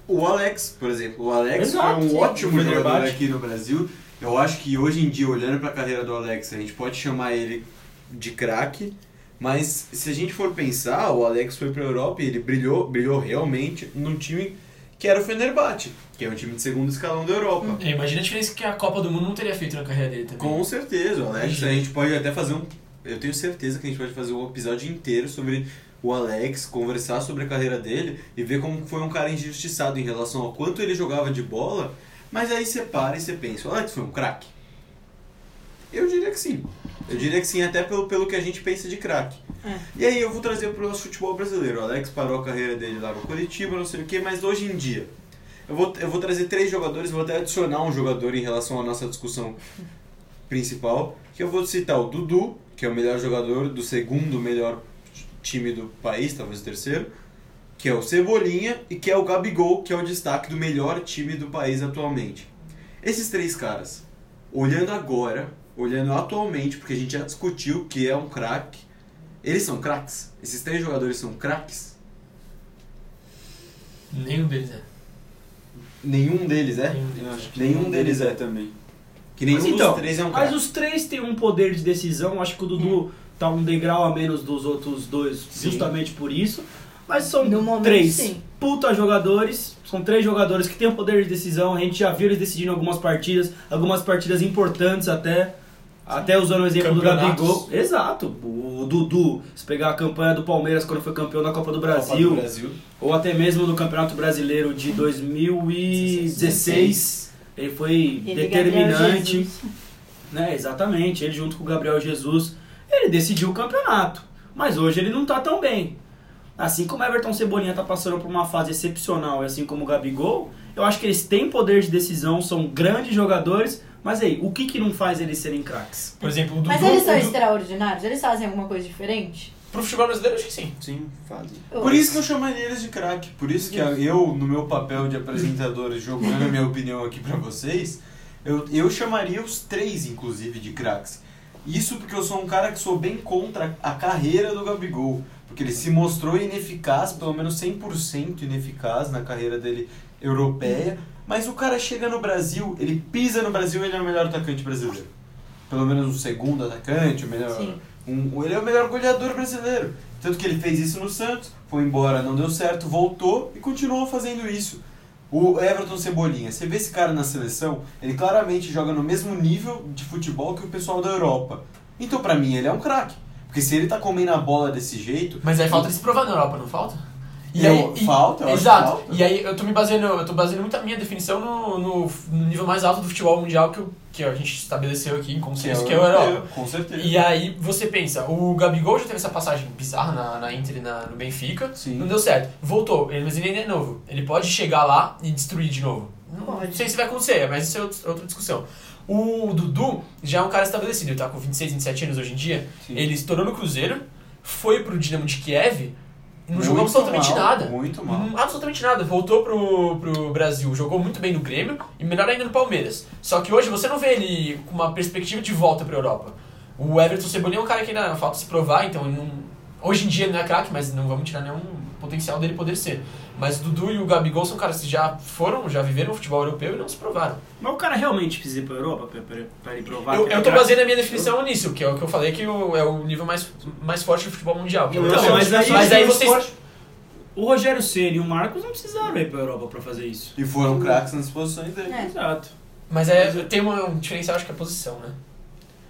O 0.07 0.25
Alex, 0.25 0.77
por 0.79 0.91
exemplo. 0.91 1.25
O 1.25 1.31
Alex 1.31 1.69
Exato, 1.69 1.95
foi 1.95 2.05
um 2.05 2.09
sim. 2.09 2.17
ótimo 2.17 2.61
jogador 2.61 3.07
aqui 3.07 3.27
no 3.27 3.39
Brasil. 3.39 3.89
Eu 4.21 4.37
acho 4.37 4.59
que 4.59 4.77
hoje 4.77 5.03
em 5.03 5.09
dia, 5.09 5.27
olhando 5.27 5.59
pra 5.59 5.71
carreira 5.71 6.03
do 6.03 6.15
Alex, 6.15 6.53
a 6.53 6.57
gente 6.57 6.73
pode 6.73 6.95
chamar 6.95 7.33
ele 7.33 7.65
de 8.11 8.31
craque. 8.31 8.93
Mas 9.39 9.89
se 9.91 10.09
a 10.09 10.13
gente 10.13 10.31
for 10.31 10.53
pensar, 10.53 11.11
o 11.11 11.25
Alex 11.25 11.57
foi 11.57 11.71
pra 11.71 11.83
Europa 11.83 12.21
e 12.21 12.27
ele 12.27 12.39
brilhou, 12.39 12.89
brilhou 12.89 13.19
realmente 13.19 13.89
num 13.93 14.15
time 14.15 14.55
que 14.97 15.07
era 15.07 15.19
o 15.19 15.23
Fenerbahçe, 15.23 15.91
que 16.17 16.23
é 16.23 16.29
um 16.29 16.35
time 16.35 16.53
de 16.53 16.61
segundo 16.61 16.89
escalão 16.89 17.25
da 17.25 17.33
Europa. 17.33 17.77
É, 17.81 17.91
Imagina 17.91 18.21
a 18.21 18.23
diferença 18.23 18.53
que 18.53 18.63
a 18.63 18.73
Copa 18.73 19.01
do 19.01 19.11
Mundo 19.11 19.25
não 19.25 19.33
teria 19.33 19.53
feito 19.53 19.75
na 19.75 19.83
carreira 19.83 20.09
dele 20.09 20.23
também. 20.23 20.37
Com 20.37 20.63
certeza, 20.63 21.21
o 21.23 21.29
Alex, 21.29 21.63
a 21.63 21.69
gente 21.69 21.89
pode 21.89 22.15
até 22.15 22.31
fazer 22.31 22.53
um. 22.53 22.61
Eu 23.05 23.19
tenho 23.19 23.33
certeza 23.33 23.77
que 23.77 23.85
a 23.85 23.89
gente 23.89 23.99
pode 23.99 24.13
fazer 24.13 24.33
um 24.33 24.47
episódio 24.47 24.91
inteiro 24.91 25.29
sobre 25.29 25.67
o 26.01 26.11
Alex, 26.11 26.65
conversar 26.65 27.21
sobre 27.21 27.43
a 27.43 27.47
carreira 27.47 27.79
dele 27.79 28.19
e 28.35 28.43
ver 28.43 28.59
como 28.59 28.85
foi 28.85 29.01
um 29.01 29.09
cara 29.09 29.29
injustiçado 29.29 29.99
em 29.99 30.03
relação 30.03 30.41
ao 30.41 30.53
quanto 30.53 30.81
ele 30.81 30.95
jogava 30.95 31.31
de 31.31 31.41
bola. 31.41 31.93
Mas 32.31 32.51
aí 32.51 32.65
você 32.65 32.81
para 32.81 33.15
e 33.15 33.21
você 33.21 33.33
pensa: 33.33 33.67
o 33.67 33.71
Alex 33.71 33.93
foi 33.93 34.03
um 34.03 34.11
craque? 34.11 34.47
Eu 35.93 36.07
diria 36.07 36.31
que 36.31 36.39
sim. 36.39 36.63
Eu 37.07 37.17
diria 37.17 37.39
que 37.39 37.47
sim, 37.47 37.61
até 37.61 37.83
pelo, 37.83 38.07
pelo 38.07 38.27
que 38.27 38.35
a 38.35 38.41
gente 38.41 38.61
pensa 38.61 38.89
de 38.89 38.97
craque. 38.97 39.37
É. 39.63 39.79
E 39.95 40.05
aí 40.05 40.21
eu 40.21 40.31
vou 40.31 40.41
trazer 40.41 40.69
pro 40.69 40.87
nosso 40.87 41.03
futebol 41.03 41.35
brasileiro. 41.35 41.79
O 41.79 41.83
Alex 41.83 42.09
parou 42.09 42.41
a 42.41 42.43
carreira 42.43 42.75
dele 42.75 42.99
lá 42.99 43.13
no 43.13 43.21
Curitiba, 43.21 43.77
não 43.77 43.85
sei 43.85 44.01
o 44.01 44.05
que, 44.05 44.19
mas 44.19 44.43
hoje 44.43 44.65
em 44.65 44.75
dia. 44.75 45.07
Eu 45.67 45.75
vou, 45.75 45.93
eu 45.99 46.09
vou 46.09 46.19
trazer 46.19 46.45
três 46.45 46.69
jogadores, 46.69 47.09
vou 47.09 47.21
até 47.21 47.37
adicionar 47.37 47.83
um 47.83 47.91
jogador 47.91 48.35
em 48.35 48.41
relação 48.41 48.79
à 48.79 48.83
nossa 48.83 49.07
discussão 49.07 49.55
principal, 50.47 51.17
que 51.33 51.41
eu 51.41 51.49
vou 51.49 51.65
citar 51.65 51.99
o 51.99 52.05
Dudu, 52.05 52.55
que 52.75 52.85
é 52.85 52.89
o 52.89 52.95
melhor 52.95 53.19
jogador 53.19 53.69
do 53.69 53.81
segundo 53.81 54.39
melhor 54.39 54.81
time 55.41 55.71
do 55.71 55.87
país, 56.01 56.33
talvez 56.33 56.61
o 56.61 56.63
terceiro, 56.63 57.11
que 57.77 57.87
é 57.87 57.93
o 57.93 58.01
Cebolinha 58.01 58.81
e 58.89 58.95
que 58.95 59.11
é 59.11 59.17
o 59.17 59.23
Gabigol, 59.23 59.83
que 59.83 59.93
é 59.93 59.95
o 59.95 60.03
destaque 60.03 60.49
do 60.49 60.57
melhor 60.57 61.01
time 61.01 61.35
do 61.35 61.47
país 61.47 61.81
atualmente. 61.83 62.47
Esses 63.03 63.29
três 63.29 63.55
caras, 63.55 64.03
olhando 64.51 64.91
agora, 64.91 65.49
olhando 65.77 66.13
atualmente, 66.13 66.77
porque 66.77 66.93
a 66.93 66.95
gente 66.95 67.13
já 67.13 67.23
discutiu 67.23 67.85
que 67.85 68.09
é 68.09 68.15
um 68.15 68.27
craque, 68.27 68.79
eles 69.43 69.63
são 69.63 69.79
craques? 69.79 70.33
Esses 70.41 70.61
três 70.63 70.83
jogadores 70.83 71.17
são 71.17 71.33
craques? 71.33 71.95
Nenhum 74.11 74.47
deles 74.47 74.71
é. 74.71 74.81
Nenhum 76.03 76.47
deles 76.47 76.79
é? 76.79 76.93
Nenhum 76.93 77.09
deles 77.11 77.27
acho 77.27 77.47
é. 77.47 77.51
que 77.51 77.59
Nenhum 77.59 77.91
deles 77.91 78.21
é. 78.21 78.33
também. 78.33 78.73
Que 79.35 79.45
nenhum 79.45 79.57
Mas 79.61 79.67
então, 79.67 79.91
dos 79.91 79.99
três 80.01 80.19
é 80.19 80.23
um 80.23 80.29
Mas 80.29 80.39
craque. 80.41 80.55
os 80.55 80.67
três 80.69 81.05
têm 81.07 81.19
um 81.21 81.35
poder 81.35 81.75
de 81.75 81.81
decisão, 81.81 82.41
acho 82.41 82.55
que 82.55 82.63
o 82.63 82.67
Dudu 82.67 83.11
tá 83.37 83.49
um 83.49 83.61
degrau 83.63 84.05
a 84.05 84.15
menos 84.15 84.43
dos 84.43 84.65
outros 84.65 85.07
dois, 85.07 85.45
Sim. 85.51 85.71
justamente 85.71 86.11
por 86.11 86.31
isso. 86.31 86.63
Mas 87.07 87.25
são 87.25 87.45
momento, 87.45 87.83
três 87.83 88.13
sim. 88.13 88.37
puta 88.59 88.91
jogadores, 88.93 89.77
são 89.85 90.01
três 90.01 90.23
jogadores 90.23 90.67
que 90.67 90.75
têm 90.75 90.87
o 90.87 90.95
poder 90.95 91.23
de 91.23 91.29
decisão, 91.29 91.75
a 91.75 91.79
gente 91.79 91.99
já 91.99 92.11
viu 92.11 92.27
eles 92.27 92.39
decidindo 92.39 92.71
algumas 92.71 92.97
partidas, 92.97 93.51
algumas 93.69 94.01
partidas 94.01 94.41
importantes 94.41 95.07
até. 95.07 95.55
Até 96.07 96.37
usando 96.37 96.61
o 96.61 96.67
exemplo 96.67 96.93
do. 96.93 97.01
Gabigol. 97.01 97.67
Exato. 97.71 98.27
O 98.43 98.85
Dudu, 98.87 99.41
se 99.55 99.65
pegar 99.65 99.89
a 99.89 99.95
campanha 99.95 100.35
do 100.35 100.43
Palmeiras 100.43 100.85
quando 100.85 101.01
foi 101.01 101.13
campeão 101.13 101.41
da 101.41 101.51
Copa 101.51 101.71
do 101.71 101.79
Brasil, 101.79 102.29
Copa 102.29 102.35
do 102.35 102.41
Brasil. 102.41 102.69
ou 103.01 103.11
até 103.11 103.33
mesmo 103.33 103.65
no 103.65 103.73
Campeonato 103.73 104.13
Brasileiro 104.13 104.71
de 104.71 104.91
2016, 104.91 107.31
ele 107.57 107.69
foi 107.75 108.23
Ele, 108.25 108.35
determinante 108.35 109.47
né? 110.31 110.53
Exatamente, 110.53 111.23
ele 111.23 111.33
junto 111.33 111.55
com 111.55 111.63
o 111.63 111.67
Gabriel 111.67 111.99
Jesus, 111.99 112.55
ele 112.91 113.09
decidiu 113.09 113.49
o 113.49 113.53
campeonato. 113.53 114.21
Mas 114.53 114.77
hoje 114.77 114.99
ele 114.99 115.09
não 115.09 115.25
tá 115.25 115.39
tão 115.39 115.59
bem. 115.61 115.97
Assim 116.57 116.87
como 116.87 117.03
o 117.03 117.05
Everton 117.05 117.33
Cebolinha 117.33 117.73
tá 117.73 117.83
passando 117.83 118.19
por 118.19 118.29
uma 118.29 118.45
fase 118.45 118.71
excepcional, 118.71 119.43
e 119.43 119.45
assim 119.45 119.65
como 119.65 119.83
o 119.83 119.85
Gabigol, 119.85 120.51
eu 120.75 120.83
acho 120.83 120.99
que 120.99 121.05
eles 121.05 121.25
têm 121.25 121.49
poder 121.49 121.81
de 121.81 121.89
decisão, 121.91 122.41
são 122.41 122.67
grandes 122.67 123.13
jogadores, 123.13 123.83
mas 124.03 124.21
aí, 124.21 124.39
o 124.41 124.51
que 124.51 124.65
que 124.65 124.79
não 124.79 124.93
faz 124.93 125.19
eles 125.19 125.37
serem 125.37 125.63
craques? 125.63 126.15
Por 126.19 126.29
exemplo, 126.29 126.53
o 126.53 126.61
Dudu... 126.61 126.67
Mas 126.69 126.83
eles 126.83 127.03
são 127.03 127.15
o 127.15 127.19
Du- 127.19 127.25
extraordinários? 127.25 128.03
Eles 128.03 128.21
fazem 128.21 128.45
alguma 128.45 128.67
coisa 128.67 128.87
diferente? 128.87 129.53
Pro 129.75 129.83
futebol 129.83 130.07
brasileiro, 130.07 130.37
acho 130.37 130.45
que 130.45 130.53
sim. 130.53 130.73
Sim, 130.79 131.07
fazem. 131.27 131.57
Por 131.69 131.93
isso 131.93 132.13
que 132.13 132.17
eu 132.17 132.23
chamaria 132.23 132.63
eles 132.63 132.81
de 132.81 132.87
craque. 132.87 133.29
Por 133.31 133.51
isso 133.51 133.69
que 133.69 133.77
eu, 133.77 134.27
no 134.27 134.47
meu 134.47 134.67
papel 134.67 135.09
de 135.09 135.17
apresentador, 135.17 135.91
jogando 135.99 136.45
a 136.45 136.47
minha 136.47 136.65
opinião 136.65 137.03
aqui 137.03 137.19
pra 137.19 137.35
vocês, 137.35 137.99
eu, 138.45 138.65
eu 138.71 138.89
chamaria 138.89 139.41
os 139.41 139.59
três, 139.59 140.05
inclusive, 140.05 140.59
de 140.59 140.71
craques. 140.71 141.21
Isso 141.67 141.97
porque 141.97 142.15
eu 142.15 142.23
sou 142.23 142.41
um 142.41 142.47
cara 142.47 142.71
que 142.71 142.79
sou 142.79 142.97
bem 142.97 143.17
contra 143.17 143.77
a 143.83 143.91
carreira 143.91 144.55
do 144.55 144.63
Gabigol. 144.63 145.21
Porque 145.45 145.61
ele 145.61 145.73
se 145.73 145.89
mostrou 145.89 146.37
ineficaz, 146.37 147.11
pelo 147.11 147.33
menos 147.33 147.59
100% 147.61 148.43
ineficaz 148.43 149.11
na 149.11 149.21
carreira 149.21 149.59
dele 149.59 149.89
europeia. 150.21 150.97
Mas 151.27 151.47
o 151.47 151.53
cara 151.53 151.77
chega 151.77 152.07
no 152.07 152.21
Brasil, 152.21 152.77
ele 152.79 153.03
pisa 153.11 153.41
no 153.41 153.51
Brasil 153.51 153.83
ele 153.83 153.95
é 153.95 153.99
o 153.99 154.05
melhor 154.05 154.27
atacante 154.27 154.63
brasileiro. 154.63 155.07
Pelo 155.69 155.85
menos 155.85 156.15
o 156.15 156.17
segundo 156.17 156.63
atacante, 156.63 157.25
o 157.25 157.27
melhor. 157.27 157.57
Sim. 157.57 157.75
Um, 158.07 158.43
ele 158.43 158.53
é 158.53 158.59
o 158.59 158.63
melhor 158.63 158.89
goleador 158.89 159.33
brasileiro. 159.33 159.95
Tanto 160.21 160.37
que 160.37 160.45
ele 160.45 160.59
fez 160.59 160.79
isso 160.79 160.99
no 160.99 161.09
Santos, 161.09 161.51
foi 161.67 161.83
embora, 161.83 162.21
não 162.21 162.35
deu 162.35 162.49
certo, 162.49 162.87
voltou 162.87 163.51
e 163.55 163.59
continuou 163.59 164.05
fazendo 164.05 164.47
isso. 164.47 164.81
O 165.31 165.59
Everton 165.59 165.97
Cebolinha, 165.97 166.51
você 166.51 166.65
vê 166.67 166.77
esse 166.77 166.91
cara 166.91 167.11
na 167.11 167.23
seleção, 167.23 167.81
ele 168.01 168.13
claramente 168.13 168.71
joga 168.71 168.93
no 168.93 169.03
mesmo 169.03 169.35
nível 169.35 169.85
de 169.93 170.03
futebol 170.03 170.53
que 170.53 170.65
o 170.65 170.69
pessoal 170.69 171.01
da 171.01 171.09
Europa. 171.09 171.63
Então, 171.99 172.21
pra 172.21 172.35
mim, 172.35 172.55
ele 172.55 172.67
é 172.67 172.71
um 172.71 172.79
craque. 172.79 173.15
Porque 173.47 173.61
se 173.61 173.75
ele 173.75 173.87
tá 173.87 173.97
comendo 173.97 174.31
a 174.31 174.37
bola 174.37 174.71
desse 174.71 174.97
jeito. 174.97 175.39
Mas 175.43 175.59
aí 175.59 175.69
falta 175.69 175.87
ele 175.87 175.93
se 175.93 176.01
provar 176.01 176.25
na 176.25 176.31
Europa, 176.31 176.57
não 176.57 176.67
falta? 176.67 176.97
E 177.57 177.65
Eu- 177.65 177.71
aí, 177.71 177.91
e- 177.95 178.05
falta, 178.05 178.43
eu 178.43 178.49
Exato. 178.49 178.87
falta. 178.89 179.05
E 179.15 179.23
aí 179.23 179.41
eu 179.41 179.55
tô 179.55 179.63
me 179.63 179.71
baseando, 179.71 180.05
eu 180.07 180.25
tô 180.25 180.33
baseando 180.33 180.61
muito 180.61 180.75
a 180.75 180.81
minha 180.81 180.97
definição 180.97 181.39
no, 181.39 181.79
no, 181.79 182.11
no 182.31 182.45
nível 182.47 182.67
mais 182.67 182.83
alto 182.83 182.99
do 183.01 183.07
futebol 183.07 183.39
mundial 183.39 183.71
que, 183.71 183.79
eu- 183.79 183.93
que 184.11 184.23
a 184.25 184.35
gente 184.35 184.53
estabeleceu 184.57 185.15
aqui 185.15 185.33
em 185.33 185.39
consenso, 185.39 185.85
que 185.85 185.93
é 185.93 185.97
o 185.97 186.03
Europa. 186.03 186.47
Com 186.53 186.67
certeza. 186.67 187.01
E 187.01 187.17
aí 187.17 187.55
você 187.59 187.87
pensa, 187.87 188.25
o 188.29 188.53
Gabigol 188.55 188.97
já 188.99 189.05
teve 189.05 189.15
essa 189.15 189.29
passagem 189.29 189.67
bizarra 189.77 190.11
na, 190.11 190.39
na 190.39 190.53
Inter 190.53 190.75
e 190.77 190.79
na, 190.81 191.05
no 191.05 191.15
Benfica, 191.15 191.71
Sim. 191.73 191.95
não 191.95 192.07
deu 192.07 192.19
certo. 192.19 192.51
Voltou, 192.61 193.09
ele- 193.09 193.23
mas 193.23 193.37
ele 193.37 193.47
ainda 193.47 193.61
é 193.61 193.67
novo. 193.67 194.01
Ele 194.07 194.23
pode 194.23 194.47
chegar 194.47 194.83
lá 194.83 195.17
e 195.23 195.31
destruir 195.31 195.69
de 195.69 195.79
novo. 195.81 196.11
Não 196.37 196.45
Pode. 196.45 196.75
sei 196.75 196.89
se 196.89 196.97
vai 196.97 197.05
acontecer, 197.05 197.47
mas 197.49 197.69
isso 197.69 197.77
é 197.77 197.81
outra- 197.81 198.09
outra 198.09 198.25
discussão. 198.25 198.65
O 199.07 199.53
Dudu 199.53 200.03
já 200.21 200.39
é 200.39 200.41
um 200.41 200.49
cara 200.49 200.63
estabelecido, 200.63 201.11
ele 201.11 201.17
tá 201.17 201.29
com 201.29 201.37
26, 201.39 201.71
27 201.71 202.03
anos 202.03 202.17
hoje 202.17 202.33
em 202.33 202.35
dia. 202.35 202.67
Sim. 202.85 202.97
Ele 202.97 203.13
estourou 203.13 203.45
no 203.45 203.53
Cruzeiro, 203.53 204.01
foi 204.43 204.83
pro 204.83 204.97
Dinamo 204.97 205.25
de 205.25 205.37
Kiev 205.37 205.81
e 205.81 205.95
não 206.47 206.55
Muito 206.55 206.65
jogou 206.67 206.83
absolutamente 206.83 207.29
mal, 207.29 207.39
nada. 207.39 207.65
Muito 207.65 208.05
mal. 208.05 208.19
Hum, 208.19 208.33
Absolutamente 208.37 208.83
nada. 208.83 209.03
Voltou 209.03 209.43
pro, 209.43 209.97
pro 209.97 210.31
Brasil, 210.31 210.73
jogou 210.75 210.99
muito 210.99 211.19
bem 211.19 211.33
no 211.33 211.39
Grêmio 211.39 211.77
e 211.99 212.03
melhor 212.03 212.29
ainda 212.29 212.43
no 212.43 212.51
Palmeiras. 212.51 213.07
Só 213.21 213.41
que 213.41 213.53
hoje 213.53 213.69
você 213.69 213.87
não 213.87 213.97
vê 213.97 214.13
ele 214.13 214.59
com 214.67 214.75
uma 214.75 214.91
perspectiva 214.91 215.41
de 215.41 215.51
volta 215.53 215.83
pra 215.83 215.95
Europa. 215.95 216.33
O 216.77 217.01
Everton 217.01 217.27
Cebolinha 217.27 217.59
é 217.59 217.63
um 217.63 217.67
cara 217.67 217.83
que 217.83 217.91
ainda 217.91 218.15
falta 218.15 218.37
se 218.37 218.45
provar, 218.45 218.85
então 218.85 219.05
não, 219.05 219.29
hoje 219.81 220.05
em 220.05 220.07
dia 220.07 220.25
ele 220.25 220.33
não 220.33 220.39
é 220.39 220.43
craque, 220.43 220.69
mas 220.71 220.93
não 220.93 221.07
vamos 221.07 221.27
tirar 221.27 221.41
nenhum 221.41 221.61
potencial 222.05 222.39
dele 222.39 222.53
poder 222.53 222.75
ser. 222.75 223.01
Mas 223.37 223.59
o 223.59 223.63
Dudu 223.65 223.91
e 223.91 223.97
o 223.97 224.05
Gabigol 224.05 224.45
são 224.45 224.55
caras 224.57 224.79
que 224.79 224.87
já 224.87 225.17
foram, 225.17 225.67
já 225.69 225.81
viveram 225.81 226.11
o 226.11 226.15
futebol 226.15 226.43
europeu 226.45 226.73
e 226.73 226.77
não 226.77 226.87
se 226.87 226.95
provaram. 226.95 227.35
Mas 227.59 227.73
o 227.73 227.75
cara 227.75 227.95
realmente 227.95 228.39
precisa 228.39 228.61
ir 228.61 228.63
pra 228.65 228.75
Europa 228.77 229.07
pra, 229.07 229.21
pra, 229.21 229.37
pra 229.63 229.73
ele 229.73 229.83
provar 229.83 230.15
Eu, 230.15 230.27
é 230.29 230.35
eu 230.37 230.41
tô 230.43 230.51
baseando 230.51 230.81
a 230.83 230.85
minha 230.85 230.95
definição 230.97 231.43
nisso, 231.43 231.73
que 231.73 231.83
é 231.83 231.89
o 231.89 231.97
que 231.97 232.01
eu 232.03 232.07
falei 232.07 232.31
que 232.31 232.47
o- 232.47 232.75
é 232.77 232.83
o 232.83 233.03
nível 233.03 233.25
mais, 233.25 233.51
mais 233.83 234.01
forte 234.03 234.25
do 234.25 234.31
futebol 234.31 234.55
mundial. 234.55 234.89
que 234.89 234.97
é 234.97 235.01
o 235.01 235.05
Então, 235.07 235.15
europeu. 235.17 235.35
mas 235.37 235.53
aí- 235.53 235.69
mas 235.71 235.91
aí 235.91 236.03
o 236.03 236.07
vocês... 236.07 236.29
esporte- 236.29 236.53
O 237.35 237.45
Rogério 237.47 237.81
Ceni 237.81 238.15
e 238.15 238.19
o 238.21 238.23
Marcos 238.23 238.63
não 238.63 238.69
precisaram 238.69 239.17
ir 239.17 239.29
pra 239.29 239.41
Europa 239.41 239.67
pra 239.67 239.81
fazer 239.81 240.05
isso. 240.05 240.33
E 240.37 240.45
foram 240.45 240.79
craques 240.79 241.11
nas 241.11 241.29
posições 241.29 241.73
dele. 241.73 241.91
É. 241.91 242.05
Exato. 242.05 242.47
Mas 242.89 243.09
é, 243.09 243.29
tem 243.49 243.59
uma 243.59 243.89
um 243.89 243.99
diferencial, 243.99 244.37
acho 244.37 244.45
que 244.45 244.51
é 244.51 244.55
a 244.55 244.57
posição, 244.57 244.97
né? 244.99 245.09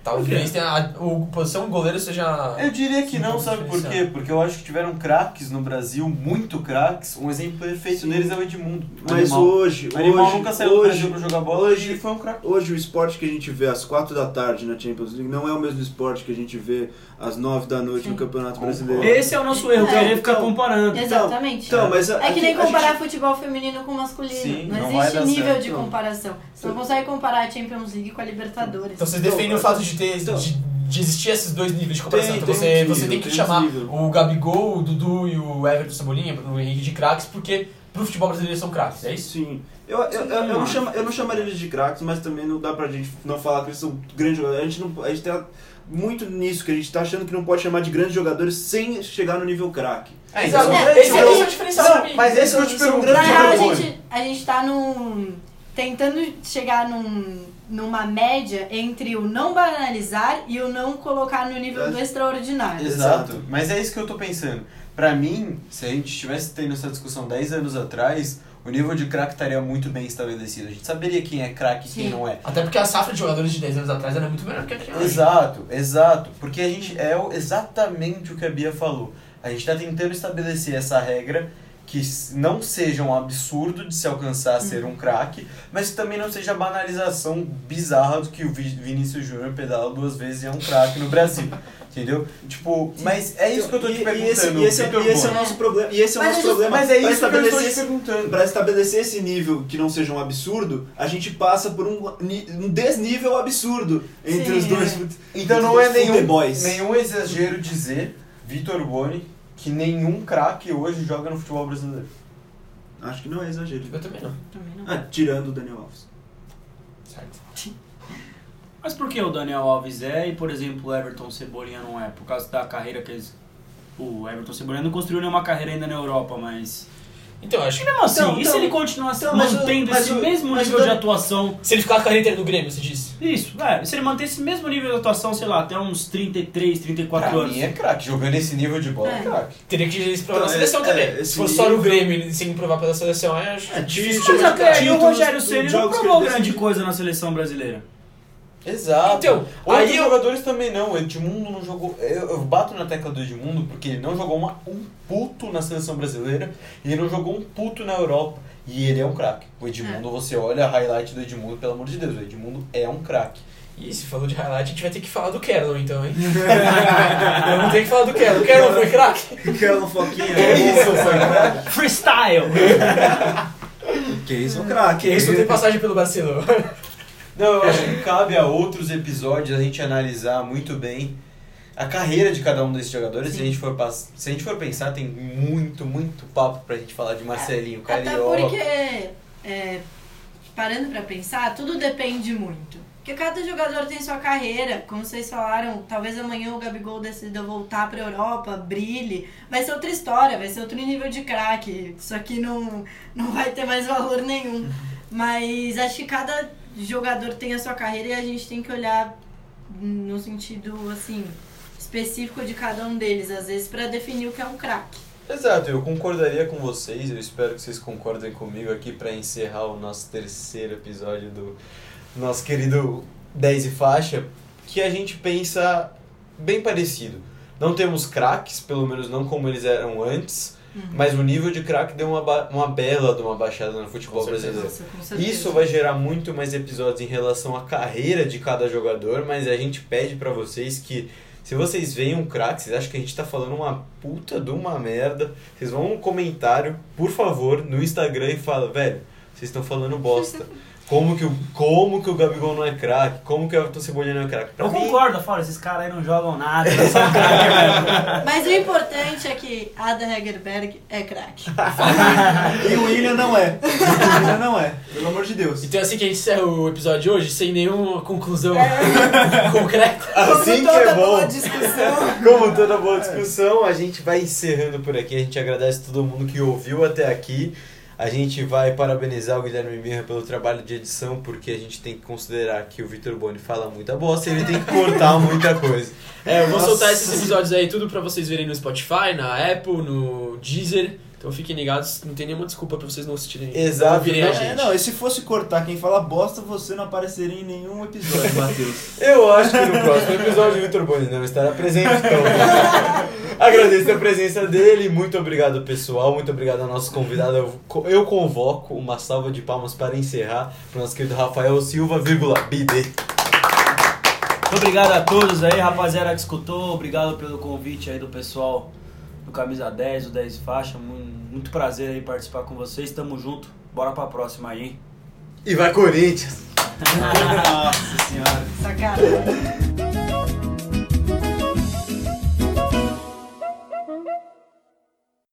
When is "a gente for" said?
183.42-183.76, 184.30-184.56